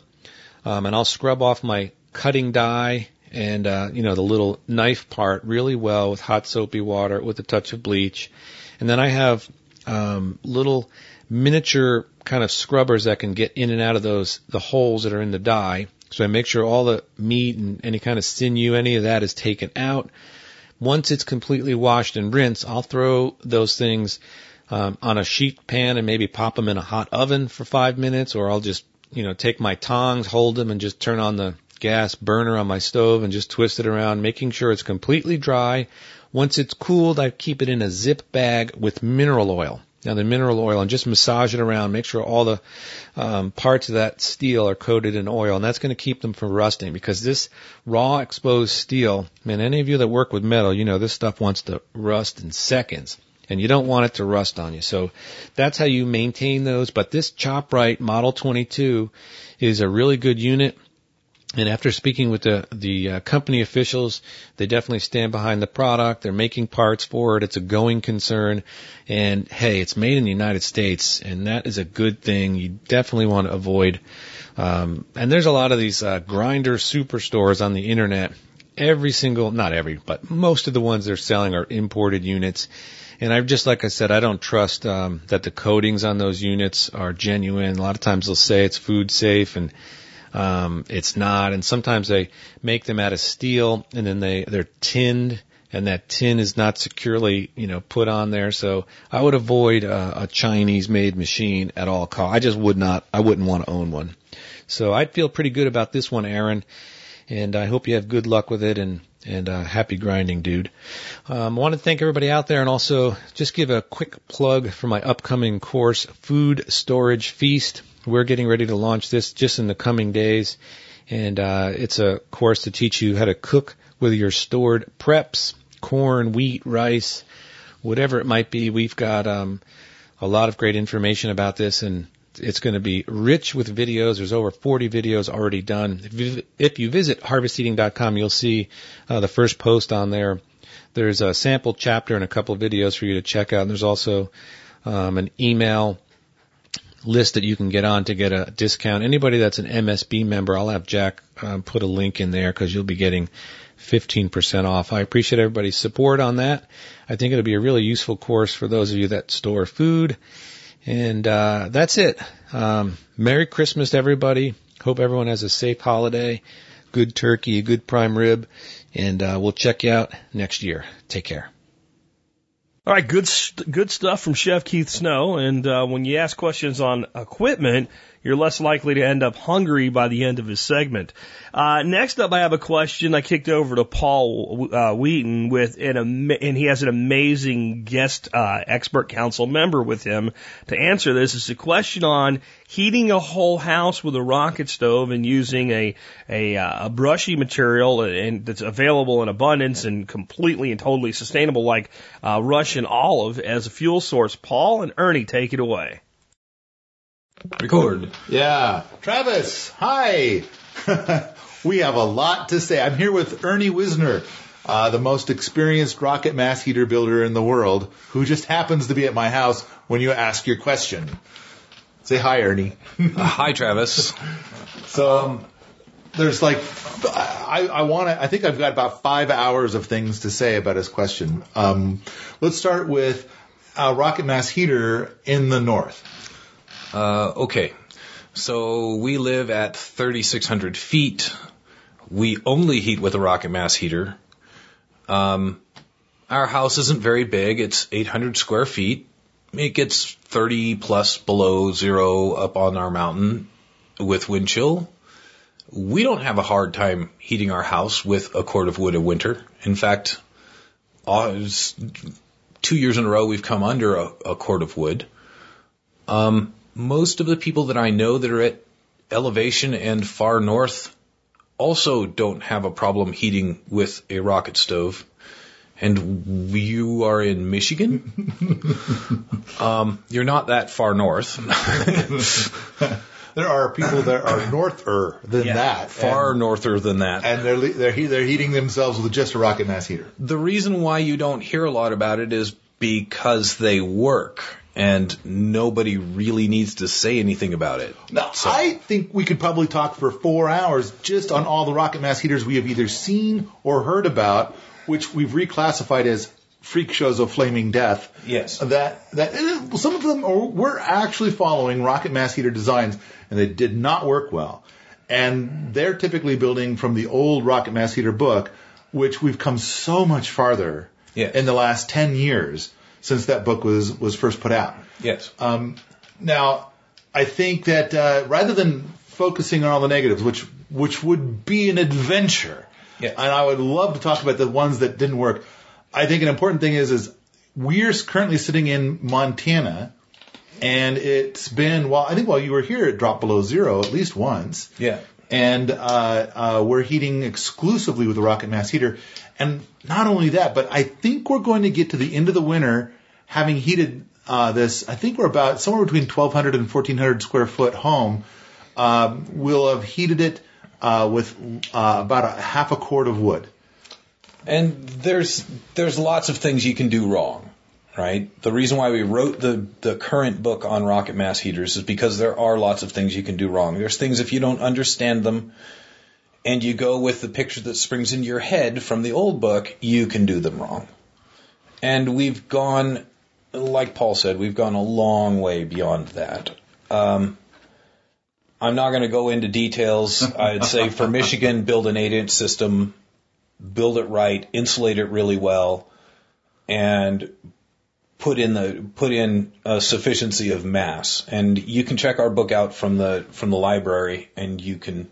[0.66, 5.10] um, and I'll scrub off my cutting die and uh, you know the little knife
[5.10, 8.32] part really well with hot soapy water with a touch of bleach,
[8.80, 9.48] and then I have
[9.86, 10.90] um, little
[11.34, 15.14] miniature kind of scrubbers that can get in and out of those the holes that
[15.14, 15.88] are in the die.
[16.12, 19.24] So I make sure all the meat and any kind of sinew, any of that
[19.24, 20.12] is taken out.
[20.80, 24.20] Once it's completely washed and rinsed, I'll throw those things
[24.70, 27.98] um, on a sheet pan and maybe pop them in a hot oven for five
[27.98, 31.36] minutes, or I'll just you know take my tongs, hold them, and just turn on
[31.36, 35.38] the gas burner on my stove and just twist it around, making sure it's completely
[35.38, 35.88] dry.
[36.32, 39.82] Once it's cooled, I keep it in a zip bag with mineral oil.
[40.06, 42.62] Now the mineral oil and just massage it around, make sure all the
[43.16, 46.34] um, parts of that steel are coated in oil, and that's going to keep them
[46.34, 47.50] from rusting because this
[47.86, 51.40] raw exposed steel, man, any of you that work with metal, you know this stuff
[51.40, 53.18] wants to rust in seconds.
[53.50, 54.82] and you don't want it to rust on you.
[54.82, 55.12] So
[55.56, 56.92] that's how you maintain those.
[56.92, 59.12] But this ChopRite Model 22
[59.60, 60.78] is a really good unit.
[61.56, 64.24] And after speaking with the the uh, company officials,
[64.58, 66.24] they definitely stand behind the product.
[66.24, 67.44] They're making parts for it.
[67.44, 68.64] It's a going concern,
[69.08, 72.56] and hey, it's made in the United States, and that is a good thing.
[72.56, 74.00] You definitely want to avoid.
[74.58, 78.32] Um, and there's a lot of these uh, grinder superstores on the internet.
[78.76, 82.68] Every single, not every, but most of the ones they're selling are imported units.
[83.22, 86.42] And I just like I said, I don't trust um, that the coatings on those
[86.42, 87.78] units are genuine.
[87.78, 89.72] A lot of times they'll say it's food safe and
[90.34, 92.30] um, it's not, and sometimes they
[92.62, 95.42] make them out of steel, and then they they're tinned,
[95.72, 98.52] and that tin is not securely you know put on there.
[98.52, 102.36] So I would avoid uh, a Chinese-made machine at all costs.
[102.36, 103.06] I just would not.
[103.14, 104.16] I wouldn't want to own one.
[104.68, 106.64] So I'd feel pretty good about this one, Aaron,
[107.30, 110.70] and I hope you have good luck with it and and uh, happy grinding, dude.
[111.28, 114.70] Um, I want to thank everybody out there and also just give a quick plug
[114.72, 117.84] for my upcoming course, Food Storage Feast.
[118.06, 120.58] We're getting ready to launch this just in the coming days,
[121.10, 125.54] and uh, it's a course to teach you how to cook with your stored preps,
[125.80, 127.24] corn, wheat, rice,
[127.82, 128.70] whatever it might be.
[128.70, 129.62] We've got um,
[130.20, 132.08] a lot of great information about this, and
[132.40, 134.18] it's going to be rich with videos.
[134.18, 136.02] There's over 40 videos already done.
[136.04, 138.70] If you, if you visit harvesteating.com, you'll see
[139.10, 140.42] uh, the first post on there.
[140.94, 143.62] There's a sample chapter and a couple of videos for you to check out.
[143.62, 144.32] And there's also
[144.86, 145.98] um, an email
[147.06, 149.04] list that you can get on to get a discount.
[149.04, 152.74] Anybody that's an MSB member, I'll have Jack um, put a link in there because
[152.74, 153.30] you'll be getting
[153.80, 154.94] 15% off.
[154.94, 156.70] I appreciate everybody's support on that.
[157.10, 160.18] I think it'll be a really useful course for those of you that store food.
[160.86, 162.20] And uh, that's it.
[162.52, 164.56] Um, Merry Christmas to everybody.
[164.84, 166.42] Hope everyone has a safe holiday,
[166.92, 168.48] good turkey, a good prime rib,
[168.94, 170.84] and uh, we'll check you out next year.
[171.08, 171.50] Take care.
[172.86, 173.30] All right, good
[173.72, 175.38] good stuff from Chef Keith Snow.
[175.38, 177.90] And uh, when you ask questions on equipment,
[178.24, 181.14] you're less likely to end up hungry by the end of his segment.
[181.54, 185.78] Uh, next up, I have a question I kicked over to Paul uh, Wheaton with
[185.80, 185.98] an
[186.32, 190.32] and he has an amazing guest uh, expert council member with him
[190.68, 191.36] to answer this.
[191.36, 195.96] It's a question on heating a whole house with a rocket stove and using a
[196.30, 201.64] a, uh, a brushy material and that's available in abundance and completely and totally sustainable,
[201.64, 201.90] like
[202.24, 204.36] uh, Russian olive as a fuel source.
[204.36, 206.00] Paul and Ernie, take it away.
[207.62, 208.10] Record.
[208.30, 208.84] Yeah.
[209.02, 210.44] Travis, hi.
[211.64, 212.82] we have a lot to say.
[212.82, 214.24] I'm here with Ernie Wisner,
[214.66, 218.96] uh, the most experienced rocket mass heater builder in the world, who just happens to
[218.96, 221.10] be at my house when you ask your question.
[222.04, 222.74] Say hi, Ernie.
[223.00, 224.14] Uh, hi, Travis.
[224.86, 225.46] So, um,
[226.18, 226.60] there's like,
[227.04, 230.56] I, I want to, I think I've got about five hours of things to say
[230.56, 231.44] about his question.
[231.56, 232.04] Um,
[232.42, 233.28] let's start with
[233.76, 236.04] a rocket mass heater in the north.
[236.94, 237.74] Uh, okay.
[238.36, 241.34] So we live at 3,600 feet.
[242.10, 244.16] We only heat with a rocket mass heater.
[245.10, 245.62] Um,
[246.30, 247.60] our house isn't very big.
[247.60, 249.08] It's 800 square feet.
[249.54, 253.50] It gets 30 plus below zero up on our mountain
[254.00, 254.90] with wind chill.
[255.72, 259.04] We don't have a hard time heating our house with a cord of wood in
[259.04, 259.44] winter.
[259.64, 260.20] In fact,
[261.08, 261.34] uh,
[262.62, 265.06] two years in a row we've come under a, a cord of wood.
[266.08, 268.62] Um, most of the people that I know that are at
[269.12, 270.96] elevation and far north
[271.58, 275.06] also don't have a problem heating with a rocket stove.
[275.82, 278.32] And you are in Michigan?
[279.60, 281.36] um, you're not that far north.
[283.36, 285.92] there are people that are norther than Yeah, that.
[285.92, 287.26] far and, norther than that.
[287.26, 290.08] and they're, they're, they're heating themselves with just a rocket mass heater.
[290.20, 294.42] The reason why you don't hear a lot about it is because they work
[294.76, 297.96] and nobody really needs to say anything about it.
[298.12, 302.02] Now, I think we could probably talk for four hours just on all the rocket
[302.02, 304.56] mass heaters we have either seen or heard about,
[304.88, 306.32] which we've reclassified as
[306.62, 308.12] freak shows of flaming death.
[308.26, 308.58] Yes.
[308.60, 312.98] That that eh, some of them are, were actually following rocket mass heater designs,
[313.30, 314.64] and they did not work well.
[315.10, 318.50] And they're typically building from the old rocket mass heater book,
[318.92, 321.36] which we've come so much farther Yes.
[321.36, 322.72] in the last ten years
[323.04, 324.76] since that book was was first put out.
[325.02, 325.32] Yes.
[325.38, 325.76] Um,
[326.20, 326.72] now,
[327.14, 330.42] I think that uh, rather than focusing on all the negatives, which
[330.72, 332.66] which would be an adventure,
[333.18, 335.46] and I would love to talk about the ones that didn't work.
[335.94, 337.14] I think an important thing is is
[337.56, 339.94] we're currently sitting in Montana,
[340.62, 343.92] and it's been while I think while you were here, it dropped below zero at
[343.92, 344.70] least once.
[344.80, 345.00] Yeah.
[345.30, 348.98] And uh, uh, we're heating exclusively with a rocket mass heater.
[349.40, 352.34] And not only that, but I think we're going to get to the end of
[352.34, 352.94] the winter
[353.26, 357.74] having heated uh, this, I think we're about somewhere between 1,200 and 1,400 square foot
[357.74, 358.24] home.
[358.78, 360.42] Um, we'll have heated it
[360.82, 361.36] uh, with
[361.74, 363.48] uh, about a half a cord of wood.
[364.46, 367.50] And there's there's lots of things you can do wrong,
[367.98, 368.30] right?
[368.42, 372.18] The reason why we wrote the the current book on rocket mass heaters is because
[372.18, 373.78] there are lots of things you can do wrong.
[373.78, 375.54] There's things if you don't understand them
[376.46, 379.76] and you go with the picture that springs into your head from the old book,
[379.80, 380.88] you can do them wrong.
[381.82, 383.06] And we've gone
[383.54, 386.52] like Paul said, we've gone a long way beyond that.
[386.90, 387.38] Um,
[388.60, 390.24] I'm not going to go into details.
[390.40, 392.94] I'd say for Michigan, build an 8 inch system,
[393.74, 395.88] build it right, insulate it really well,
[396.68, 397.32] and
[398.18, 401.26] put in the put in a sufficiency of mass.
[401.28, 405.10] And you can check our book out from the from the library, and you can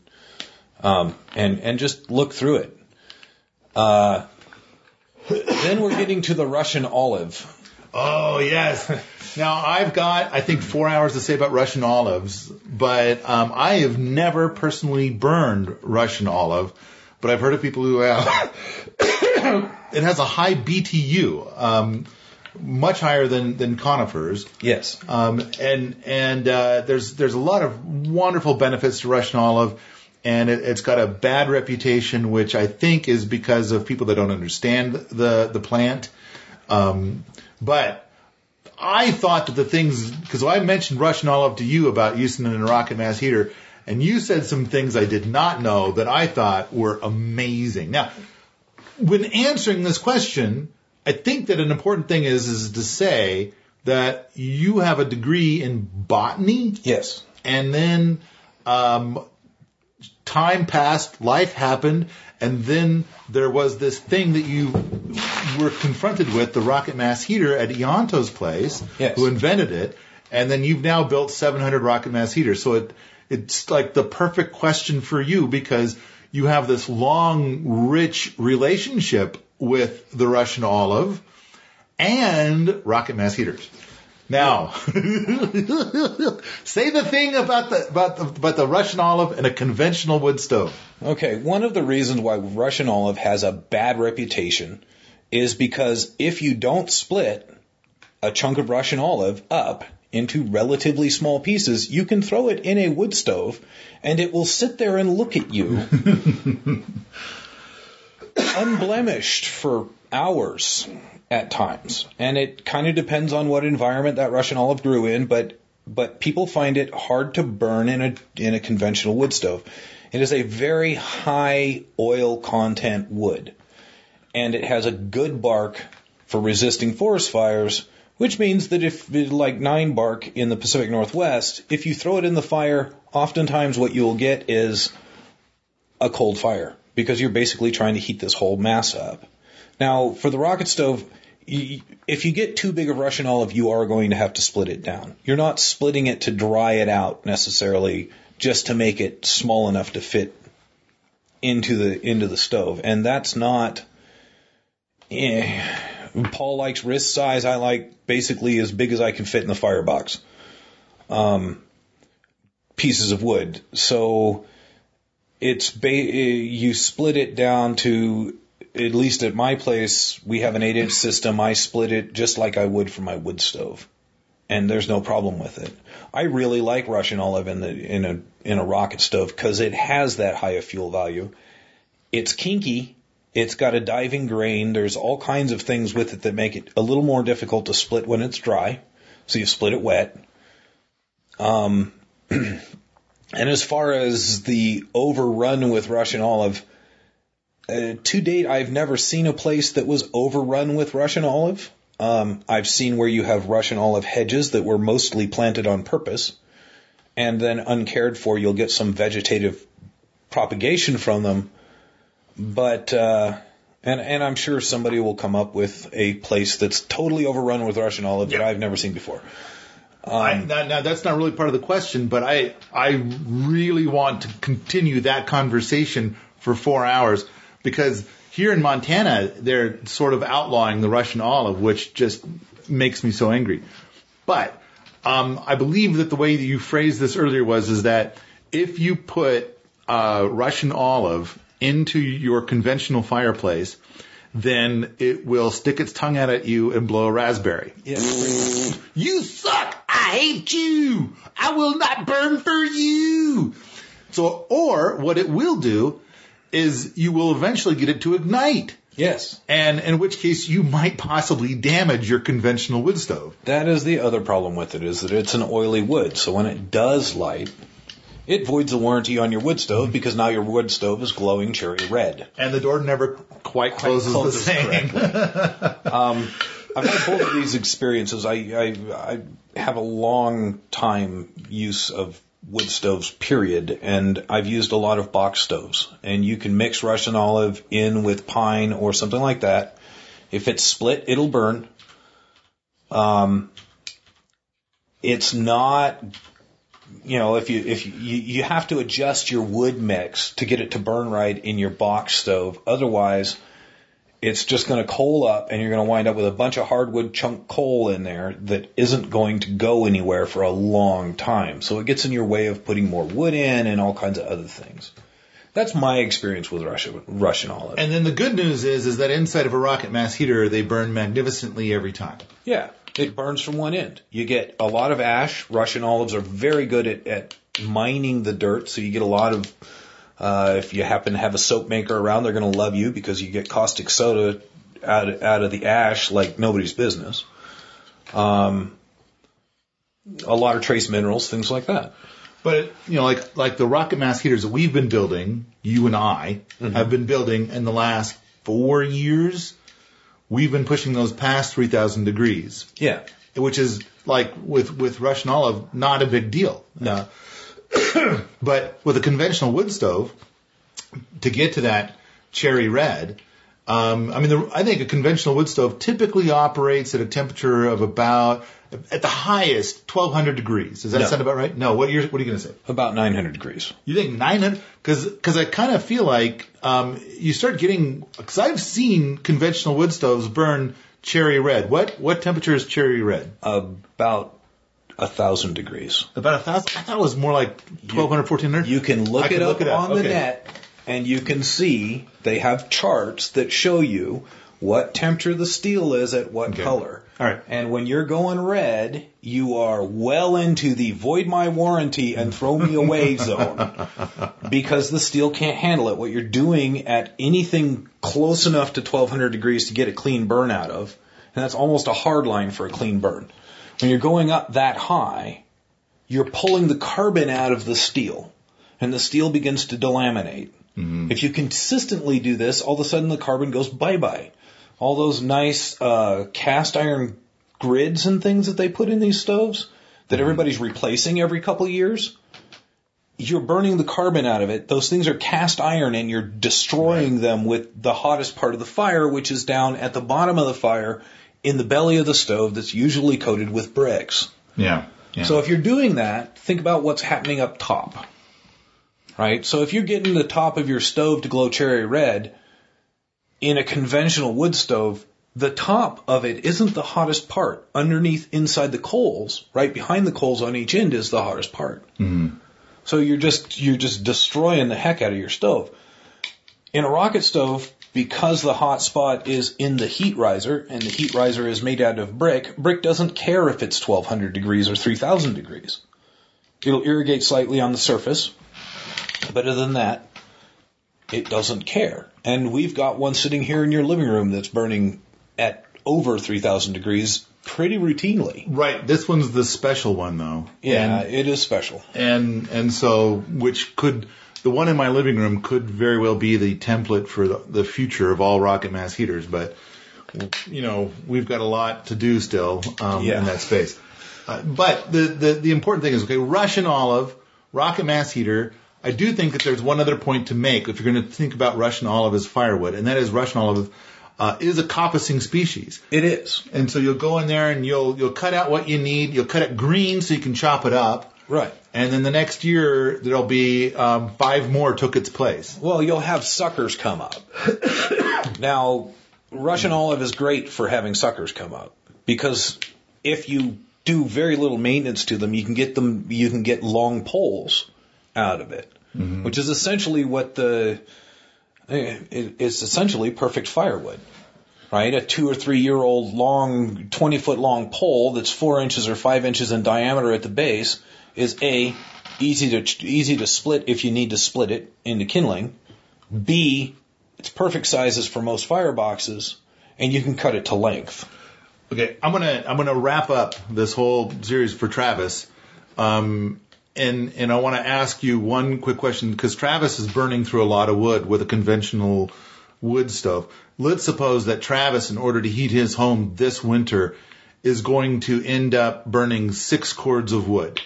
[0.84, 2.78] um, and and just look through it.
[3.76, 4.26] Uh,
[5.30, 7.58] then we're getting to the Russian olive.
[7.94, 8.90] Oh yes.
[9.38, 13.76] Now I've got I think four hours to say about Russian olives, but um, I
[13.76, 16.74] have never personally burned Russian olive,
[17.22, 18.54] but I've heard of people who have.
[19.94, 22.06] it has a high BTU, um,
[22.60, 24.46] much higher than than conifers.
[24.62, 25.00] Yes.
[25.08, 29.82] Um, and and uh, there's there's a lot of wonderful benefits to Russian olive,
[30.24, 34.16] and it, it's got a bad reputation, which I think is because of people that
[34.16, 36.10] don't understand the the plant.
[36.70, 37.26] Um,
[37.62, 38.10] but
[38.80, 42.54] I thought that the things, because I mentioned Russian olive to you about using it
[42.54, 43.52] in a rocket mass heater,
[43.86, 47.92] and you said some things I did not know that I thought were amazing.
[47.92, 48.12] Now,
[48.98, 50.72] when answering this question,
[51.06, 53.54] I think that an important thing is is to say
[53.84, 56.76] that you have a degree in botany.
[56.84, 57.24] Yes.
[57.44, 58.20] And then
[58.66, 59.26] um,
[60.26, 62.08] time passed, life happened,
[62.40, 64.72] and then there was this thing that you
[65.60, 69.16] were confronted with, the rocket mass heater at Ianto's place, Yes.
[69.16, 69.98] who invented it,
[70.32, 72.62] and then you've now built 700 rocket mass heaters.
[72.64, 72.92] So it
[73.30, 75.98] it's like the perfect question for you because
[76.32, 81.22] you have this long, rich relationship with the Russian olive
[81.98, 83.70] and rocket mass heaters.
[84.32, 84.68] Now,
[86.64, 90.40] say the thing about the about the, about the Russian olive and a conventional wood
[90.40, 90.74] stove.
[91.04, 94.82] Okay, one of the reasons why Russian olive has a bad reputation
[95.34, 97.54] is because if you don't split
[98.24, 102.78] a chunk of Russian olive up into relatively small pieces, you can throw it in
[102.78, 103.60] a wood stove
[104.02, 105.78] and it will sit there and look at you
[108.38, 110.88] unblemished for hours
[111.32, 112.06] at times.
[112.20, 115.58] And it kind of depends on what environment that Russian olive grew in, but
[115.88, 119.64] but people find it hard to burn in a in a conventional wood stove.
[120.12, 123.56] It is a very high oil content wood,
[124.36, 125.82] and it has a good bark
[126.28, 131.64] for resisting forest fires, which means that if like nine bark in the Pacific Northwest,
[131.70, 134.92] if you throw it in the fire, oftentimes what you'll get is
[136.02, 139.26] a cold fire because you're basically trying to heat this whole mass up.
[139.80, 141.04] Now, for the rocket stove,
[141.48, 144.70] if you get too big of Russian olive, you are going to have to split
[144.70, 145.16] it down.
[145.24, 149.94] You're not splitting it to dry it out necessarily, just to make it small enough
[149.94, 150.36] to fit
[151.42, 153.84] into the into the stove, and that's not.
[155.10, 155.62] Eh,
[156.32, 157.46] Paul likes wrist size.
[157.46, 160.22] I like basically as big as I can fit in the firebox.
[161.10, 161.62] Um,
[162.76, 163.62] pieces of wood.
[163.74, 164.46] So
[165.42, 168.38] it's ba- eh, you split it down to
[168.76, 171.40] at least at my place we have an eight inch system.
[171.40, 173.88] I split it just like I would for my wood stove,
[174.50, 175.74] and there's no problem with it.
[176.14, 179.74] I really like Russian olive in the in a in a rocket stove because it
[179.74, 181.32] has that high of fuel value.
[182.12, 182.96] It's kinky.
[183.34, 184.74] It's got a diving grain.
[184.74, 187.74] There's all kinds of things with it that make it a little more difficult to
[187.74, 188.82] split when it's dry.
[189.28, 190.18] So you split it wet.
[191.40, 191.94] Um,
[192.30, 192.60] and
[193.34, 196.62] as far as the overrun with Russian olive,
[197.72, 201.72] uh, to date, I've never seen a place that was overrun with Russian olive.
[202.00, 206.34] Um, I've seen where you have Russian olive hedges that were mostly planted on purpose,
[207.16, 209.66] and then uncared for, you'll get some vegetative
[210.30, 211.52] propagation from them.
[212.38, 213.38] But uh,
[213.84, 217.78] and and I'm sure somebody will come up with a place that's totally overrun with
[217.78, 219.22] Russian olive that I've never seen before.
[220.04, 222.90] I, now, now that's not really part of the question, but I I
[223.28, 227.26] really want to continue that conversation for four hours
[227.64, 232.24] because here in Montana they're sort of outlawing the Russian olive, which just
[232.70, 233.64] makes me so angry.
[234.26, 234.62] But
[235.04, 238.18] um, I believe that the way that you phrased this earlier was is that
[238.52, 239.58] if you put
[239.88, 243.78] uh, Russian olive into your conventional fireplace,
[244.34, 247.74] then it will stick its tongue out at you and blow a raspberry.
[248.94, 249.76] You suck!
[249.90, 251.16] I hate you!
[251.38, 253.54] I will not burn for you!
[254.12, 256.02] So, or what it will do
[256.52, 258.76] is you will eventually get it to ignite.
[258.96, 259.40] Yes.
[259.48, 263.36] And in which case you might possibly damage your conventional wood stove.
[263.46, 266.18] That is the other problem with it is that it's an oily wood.
[266.18, 267.52] So when it does light,
[268.28, 271.54] it voids the warranty on your wood stove because now your wood stove is glowing
[271.54, 272.28] cherry red.
[272.38, 275.82] And the door never quite closes, closes the same.
[275.92, 276.30] Um,
[276.74, 278.26] I've had both of these experiences.
[278.26, 279.22] I, I, I
[279.60, 285.12] have a long time use of wood stoves, period, and I've used a lot of
[285.12, 285.88] box stoves.
[286.04, 289.78] And you can mix Russian olive in with pine or something like that.
[290.32, 291.68] If it's split, it'll burn.
[292.90, 293.52] Um,
[295.04, 296.04] it's not,
[297.04, 300.62] you know, if you if you you have to adjust your wood mix to get
[300.62, 302.60] it to burn right in your box stove.
[302.68, 303.38] Otherwise,
[304.22, 306.58] it's just going to coal up and you're going to wind up with a bunch
[306.58, 311.16] of hardwood chunk coal in there that isn't going to go anywhere for a long
[311.16, 311.62] time.
[311.62, 314.28] So it gets in your way of putting more wood in and all kinds of
[314.28, 314.92] other things.
[315.54, 317.78] That's my experience with Russian Russian olive.
[317.78, 320.62] And then the good news is, is that inside of a rocket mass heater, they
[320.62, 322.20] burn magnificently every time.
[322.46, 324.02] Yeah, it burns from one end.
[324.12, 325.50] You get a lot of ash.
[325.50, 329.34] Russian olives are very good at, at mining the dirt, so you get a lot
[329.34, 329.54] of.
[330.22, 332.92] Uh, if you happen to have a soap maker around, they're going to love you
[332.92, 334.40] because you get caustic soda
[334.86, 337.26] out of, out of the ash like nobody's business.
[338.14, 338.78] Um,
[340.28, 341.94] a lot of trace minerals, things like that.
[342.44, 345.96] But you know, like like the rocket mass heaters that we've been building, you and
[345.96, 349.54] I have been building in the last four years.
[350.30, 353.02] We've been pushing those past three thousand degrees, Yeah.
[353.36, 356.64] which is like with with Russian olive, not a big deal.
[356.84, 357.06] Uh,
[358.42, 360.12] but with a conventional wood stove,
[361.22, 361.96] to get to that
[362.32, 363.22] cherry red,
[363.68, 367.68] um, I mean, the, I think a conventional wood stove typically operates at a temperature
[367.68, 368.44] of about
[368.90, 370.84] at the highest 1200 degrees.
[370.84, 371.06] Does that No.
[371.06, 371.56] sound about right?
[371.56, 371.76] No.
[371.76, 372.54] What are you what are you going to say?
[372.68, 373.72] About 900 degrees.
[373.86, 374.62] You think 900?
[374.82, 379.76] Because because I kind of feel like um, you start getting because I've seen conventional
[379.76, 381.70] wood stoves burn cherry red.
[381.70, 383.32] What what temperature is cherry red?
[383.44, 384.38] About
[385.00, 386.06] a thousand degrees.
[386.16, 386.70] About a thousand.
[386.78, 388.68] I thought it was more like 1200, 1400.
[388.68, 389.80] You can look I it can up look it up.
[389.80, 390.10] on the Okay.
[390.10, 390.48] net
[390.88, 394.26] and you can see they have charts that show you
[394.60, 396.64] what temperature the steel is at what Okay.
[396.64, 397.04] color.
[397.20, 397.40] All right.
[397.48, 402.58] And when you're going red, you are well into the void my warranty and throw
[402.58, 403.88] me away zone
[404.50, 405.98] because the steel can't handle it.
[405.98, 410.52] What you're doing at anything close enough to 1200 degrees to get a clean burn
[410.52, 410.96] out of,
[411.36, 413.30] and that's almost a hard line for a clean burn.
[413.82, 415.44] When you're going up that high,
[416.08, 418.32] you're pulling the carbon out of the steel
[418.80, 420.50] and the steel begins to delaminate.
[421.12, 424.32] If you consistently do this, all of a sudden the carbon goes bye bye.
[424.80, 427.18] All those nice uh, cast iron
[427.60, 429.68] grids and things that they put in these stoves
[430.08, 432.18] that everybody's replacing every couple of years,
[433.18, 434.68] you're burning the carbon out of it.
[434.68, 438.66] Those things are cast iron and you're destroying them with the hottest part of the
[438.66, 441.02] fire, which is down at the bottom of the fire
[441.44, 444.30] in the belly of the stove that's usually coated with bricks.
[444.56, 444.86] Yeah.
[445.14, 445.24] yeah.
[445.24, 448.06] So if you're doing that, think about what's happening up top.
[449.18, 449.46] Right?
[449.46, 452.36] So if you're getting the top of your stove to glow cherry red
[453.40, 457.68] in a conventional wood stove, the top of it isn't the hottest part.
[457.74, 461.84] Underneath, inside the coals, right behind the coals on each end is the hottest part.
[461.98, 462.38] Mhm.
[462.84, 465.70] So you're just you're just destroying the heck out of your stove.
[466.74, 470.90] In a rocket stove, because the hot spot is in the heat riser and the
[470.90, 474.76] heat riser is made out of brick, brick doesn't care if it's 1200 degrees or
[474.76, 475.80] 3000 degrees.
[476.66, 478.32] It'll irrigate slightly on the surface,
[479.34, 480.08] but other than that,
[481.12, 482.08] it doesn't care.
[482.24, 485.02] And we've got one sitting here in your living room that's burning
[485.38, 488.46] at over 3000 degrees pretty routinely.
[488.48, 488.86] right.
[488.86, 490.46] This one's the special one though.
[490.62, 491.84] Yeah, And- it is special.
[491.96, 494.08] and and so which could
[494.44, 497.64] the one in my living room could very well be the template for the, the
[497.64, 499.56] future of all rocket mass heaters but
[500.48, 503.20] you know we've got a lot to do still um, Yeah.
[503.20, 503.80] in that space
[504.28, 507.16] uh, but the, the the important thing is okay russian olive
[507.54, 510.92] rocket mass heater i do think that there's one other point to make if you're
[510.94, 513.74] going to think about russian olive as firewood and that is russian olive
[514.20, 516.44] uh, is a coppicing species It is.
[516.54, 519.26] and so you'll go in there and you'll you'll cut out what you need you'll
[519.26, 521.54] cut it green so you can chop it up Right.
[521.74, 525.58] And then the next year there'll be um, five more took its place.
[525.60, 527.16] Well, you'll have suckers come up.
[528.40, 528.92] now,
[529.32, 531.74] Russian olive is great for having suckers come up
[532.06, 532.60] because
[533.04, 536.62] if you do very little maintenance to them, you can get them, you can get
[536.62, 537.72] long poles
[538.16, 538.72] out of it,
[539.24, 540.82] which is essentially what the,
[541.70, 544.00] it's essentially perfect firewood.
[544.72, 544.94] right?
[544.94, 548.96] A two or three year old long, 20 foot long pole that's four inches or
[548.96, 550.82] five inches in diameter at the base
[551.16, 551.76] is A,
[552.20, 555.56] easy to, easy to split if you need to split it into kindling.
[556.12, 556.76] B,
[557.18, 559.36] it's perfect sizes for most fireboxes
[559.82, 561.10] and you can cut it to length.
[561.72, 565.28] Okay, I'm gonna I'm gonna wrap up this whole series for Travis,
[565.78, 566.40] um,
[566.76, 570.44] and and I want to ask you one quick question because Travis is burning through
[570.44, 572.12] a lot of wood with a conventional
[572.62, 573.34] wood stove.
[573.58, 576.96] Let's suppose that Travis, in order to heat his home this winter,
[577.42, 580.62] is going to end up burning six cords of wood.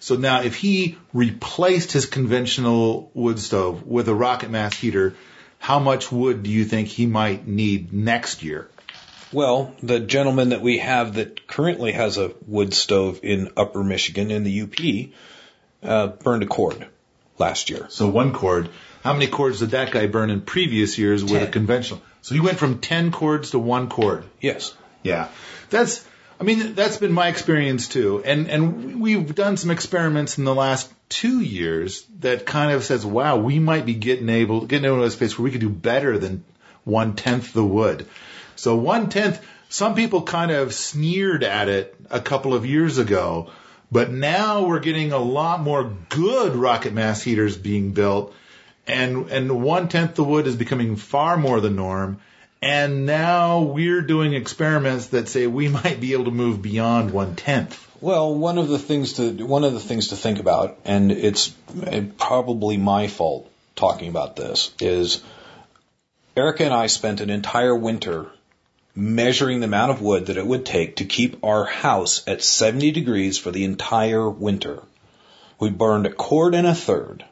[0.00, 5.14] So now, if he replaced his conventional wood stove with a rocket mass heater,
[5.58, 8.68] how much wood do you think he might need next year?
[9.32, 14.30] Well, the gentleman that we have that currently has a wood stove in Upper Michigan
[14.30, 15.10] in the UP
[15.82, 16.86] uh, burned a cord
[17.38, 17.86] last year.
[17.90, 18.70] So one cord.
[19.02, 22.02] How many cords did that guy burn in previous years with a conventional?
[22.22, 24.24] So he went from 10 cords to one cord.
[24.40, 24.74] Yes.
[25.02, 25.28] Yeah.
[25.70, 26.04] That's,
[26.40, 28.22] I mean, that's been my experience too.
[28.24, 33.04] And, and we've done some experiments in the last two years that kind of says,
[33.04, 36.18] wow, we might be getting able, getting into a space where we could do better
[36.18, 36.44] than
[36.84, 38.06] one tenth the wood.
[38.56, 43.50] So one tenth, some people kind of sneered at it a couple of years ago,
[43.90, 48.34] but now we're getting a lot more good rocket mass heaters being built
[48.88, 52.20] and and one tenth the wood is becoming far more the norm.
[52.60, 57.36] And now we're doing experiments that say we might be able to move beyond one
[57.36, 57.86] tenth.
[58.00, 61.52] Well, one of the things to one of the things to think about, and it's
[62.18, 65.22] probably my fault talking about this, is
[66.36, 68.30] Erica and I spent an entire winter
[68.94, 72.92] measuring the amount of wood that it would take to keep our house at 70
[72.92, 74.82] degrees for the entire winter.
[75.58, 77.22] We burned a cord and a 3rd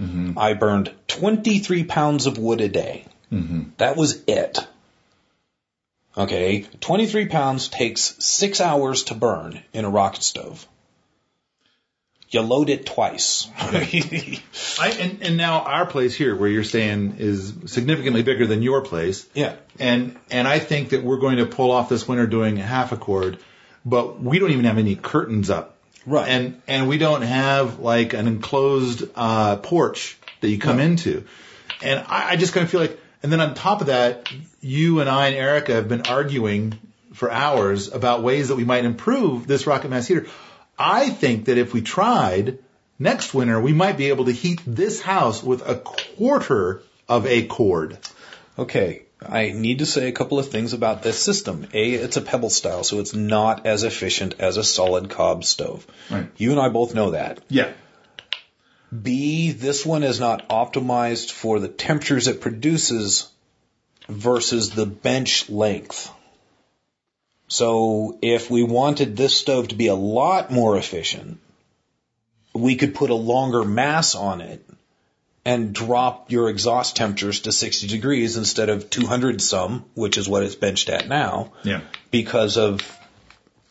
[0.00, 0.38] mm-hmm.
[0.38, 3.06] I burned 23 pounds of wood a day.
[3.32, 3.62] Mm-hmm.
[3.78, 4.58] That was it.
[6.16, 10.66] Okay, 23 pounds takes six hours to burn in a rocket stove.
[12.28, 13.46] You load it twice.
[13.58, 18.80] I, and, and now our place here, where you're staying, is significantly bigger than your
[18.80, 19.26] place.
[19.34, 19.56] yeah.
[19.78, 22.96] And and I think that we're going to pull off this winter doing half a
[22.96, 23.38] cord,
[23.84, 25.76] but we don't even have any curtains up.
[26.06, 26.26] Right.
[26.28, 31.24] And and we don't have like an enclosed uh, porch that you come into.
[31.82, 34.28] And I, I just kind of feel like, and then on top of that,
[34.60, 36.78] you and I and Erica have been arguing
[37.12, 40.26] for hours about ways that we might improve this rocket mass heater.
[40.78, 42.58] I think that if we tried
[42.98, 47.46] next winter, we might be able to heat this house with a quarter of a
[47.46, 47.98] cord.
[48.58, 51.66] Okay, I need to say a couple of things about this system.
[51.72, 55.86] A, it's a pebble style, so it's not as efficient as a solid cob stove.
[56.10, 56.28] Right.
[56.36, 57.40] You and I both know that.
[57.48, 57.72] Yeah.
[58.92, 63.28] B, this one is not optimized for the temperatures it produces
[64.08, 66.10] versus the bench length.
[67.48, 71.38] So if we wanted this stove to be a lot more efficient,
[72.54, 74.64] we could put a longer mass on it
[75.44, 80.42] and drop your exhaust temperatures to 60 degrees instead of 200 some, which is what
[80.42, 81.80] it's benched at now, Yeah.
[82.10, 82.80] because of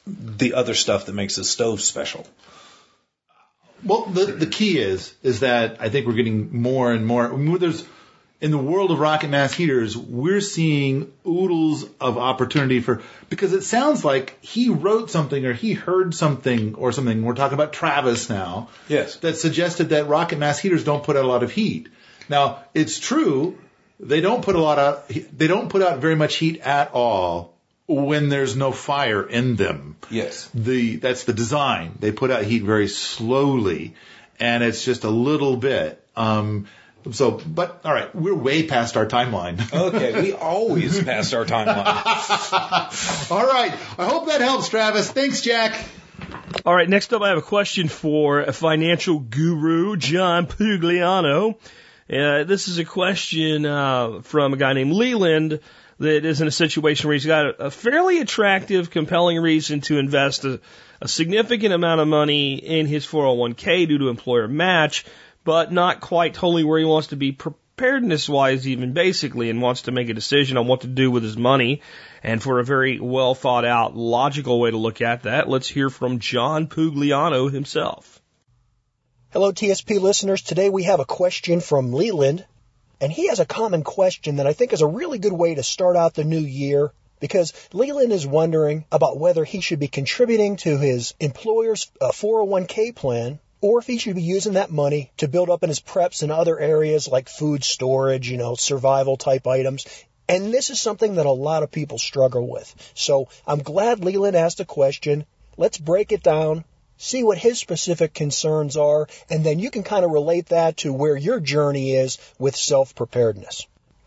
[0.06, 2.26] the other stuff that makes the stove special.
[3.84, 7.32] Well, the the key is is that I think we're getting more and more.
[7.32, 7.84] I mean, There's
[8.42, 13.62] in the world of rocket mass heaters, we're seeing oodles of opportunity for because it
[13.62, 17.24] sounds like he wrote something or he heard something or something.
[17.24, 18.70] We're talking about Travis now.
[18.88, 19.18] Yes.
[19.18, 21.90] That suggested that rocket mass heaters don't put out a lot of heat.
[22.30, 23.60] Now it's true
[24.00, 27.54] they don't put a lot of they don't put out very much heat at all
[27.94, 30.50] when there's no fire in them Yes.
[30.54, 31.94] the that's the design.
[32.00, 33.96] They put out heat very slowly,
[34.40, 36.04] and it's just a little bit.
[36.16, 36.68] Um,
[37.12, 39.60] so, but all right, we're way past our timeline.
[39.74, 41.86] Okay, we always passed our timeline.
[43.32, 45.10] all right, I hope that helps, Travis.
[45.12, 45.84] Thanks, Jack.
[46.66, 51.56] All right, next up, I have a question for a financial guru, John Pugliano.
[52.10, 55.60] Uh, this is a question uh, from a guy named Leland
[56.02, 60.44] that is in a situation where he's got a, fairly attractive, compelling reason to invest
[60.46, 60.60] a,
[61.00, 65.06] a significant amount of money in his 401k due to employer match,
[65.44, 69.84] but not quite totally where he wants to be preparedness wise, even basically, and wants
[69.84, 71.84] to make a decision on what to do with his money.
[72.24, 75.92] And for a very well thought out, logical way to look at that, let's hear
[75.92, 78.20] from John Pugliano himself.
[79.30, 80.42] Hello, TSP listeners.
[80.42, 82.44] Today we have a question from Leland,
[83.02, 85.64] and he has a common question that I think is a really good way to
[85.64, 90.56] start out the new year because Leland is wondering about whether he should be contributing
[90.58, 95.28] to his employer's uh, 401k plan or if he should be using that money to
[95.28, 99.46] build up in his preps in other areas like food storage, you know, survival type
[99.48, 99.86] items.
[100.28, 102.74] And this is something that a lot of people struggle with.
[102.96, 105.26] So I'm glad Leland asked a question.
[105.58, 106.64] Let's break it down,
[107.02, 110.94] see what his specific concerns are, and then you can kind of relate that to
[110.94, 113.66] where your journey is with self preparedness.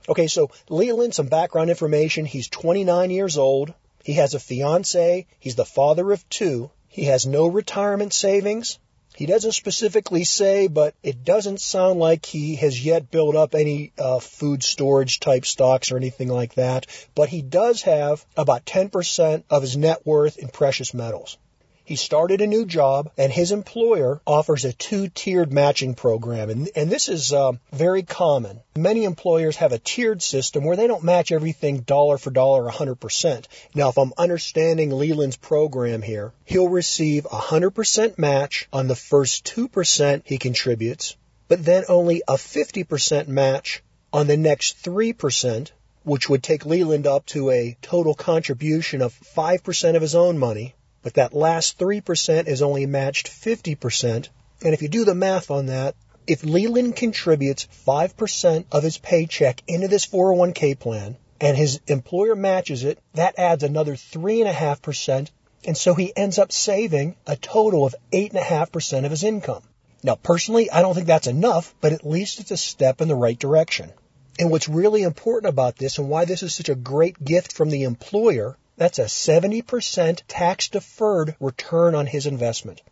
[0.08, 2.24] Okay, so Leland, some background information.
[2.24, 3.74] He's 29 years old.
[4.04, 5.26] He has a fiance.
[5.40, 6.70] He's the father of two.
[6.88, 8.78] He has no retirement savings.
[9.16, 13.92] He doesn't specifically say, but it doesn't sound like he has yet built up any
[13.98, 16.86] uh, food storage type stocks or anything like that.
[17.14, 21.38] But he does have about 10% of his net worth in precious metals.
[21.86, 26.90] He started a new job, and his employer offers a two-tiered matching program, and, and
[26.90, 28.60] this is uh, very common.
[28.74, 33.44] Many employers have a tiered system where they don't match everything dollar for dollar 100%.
[33.74, 39.44] Now, if I'm understanding Leland's program here, he'll receive a 100% match on the first
[39.54, 41.16] 2% he contributes,
[41.48, 45.70] but then only a 50% match on the next 3%,
[46.02, 50.74] which would take Leland up to a total contribution of 5% of his own money
[51.04, 54.28] but that last 3% is only matched 50%.
[54.64, 55.94] And if you do the math on that,
[56.26, 62.84] if Leland contributes 5% of his paycheck into this 401k plan and his employer matches
[62.84, 65.28] it, that adds another 3.5%.
[65.66, 69.62] And so he ends up saving a total of 8.5% of his income.
[70.02, 73.14] Now, personally, I don't think that's enough, but at least it's a step in the
[73.14, 73.92] right direction.
[74.38, 77.68] And what's really important about this and why this is such a great gift from
[77.68, 82.82] the employer that's a 70% tax deferred return on his investment.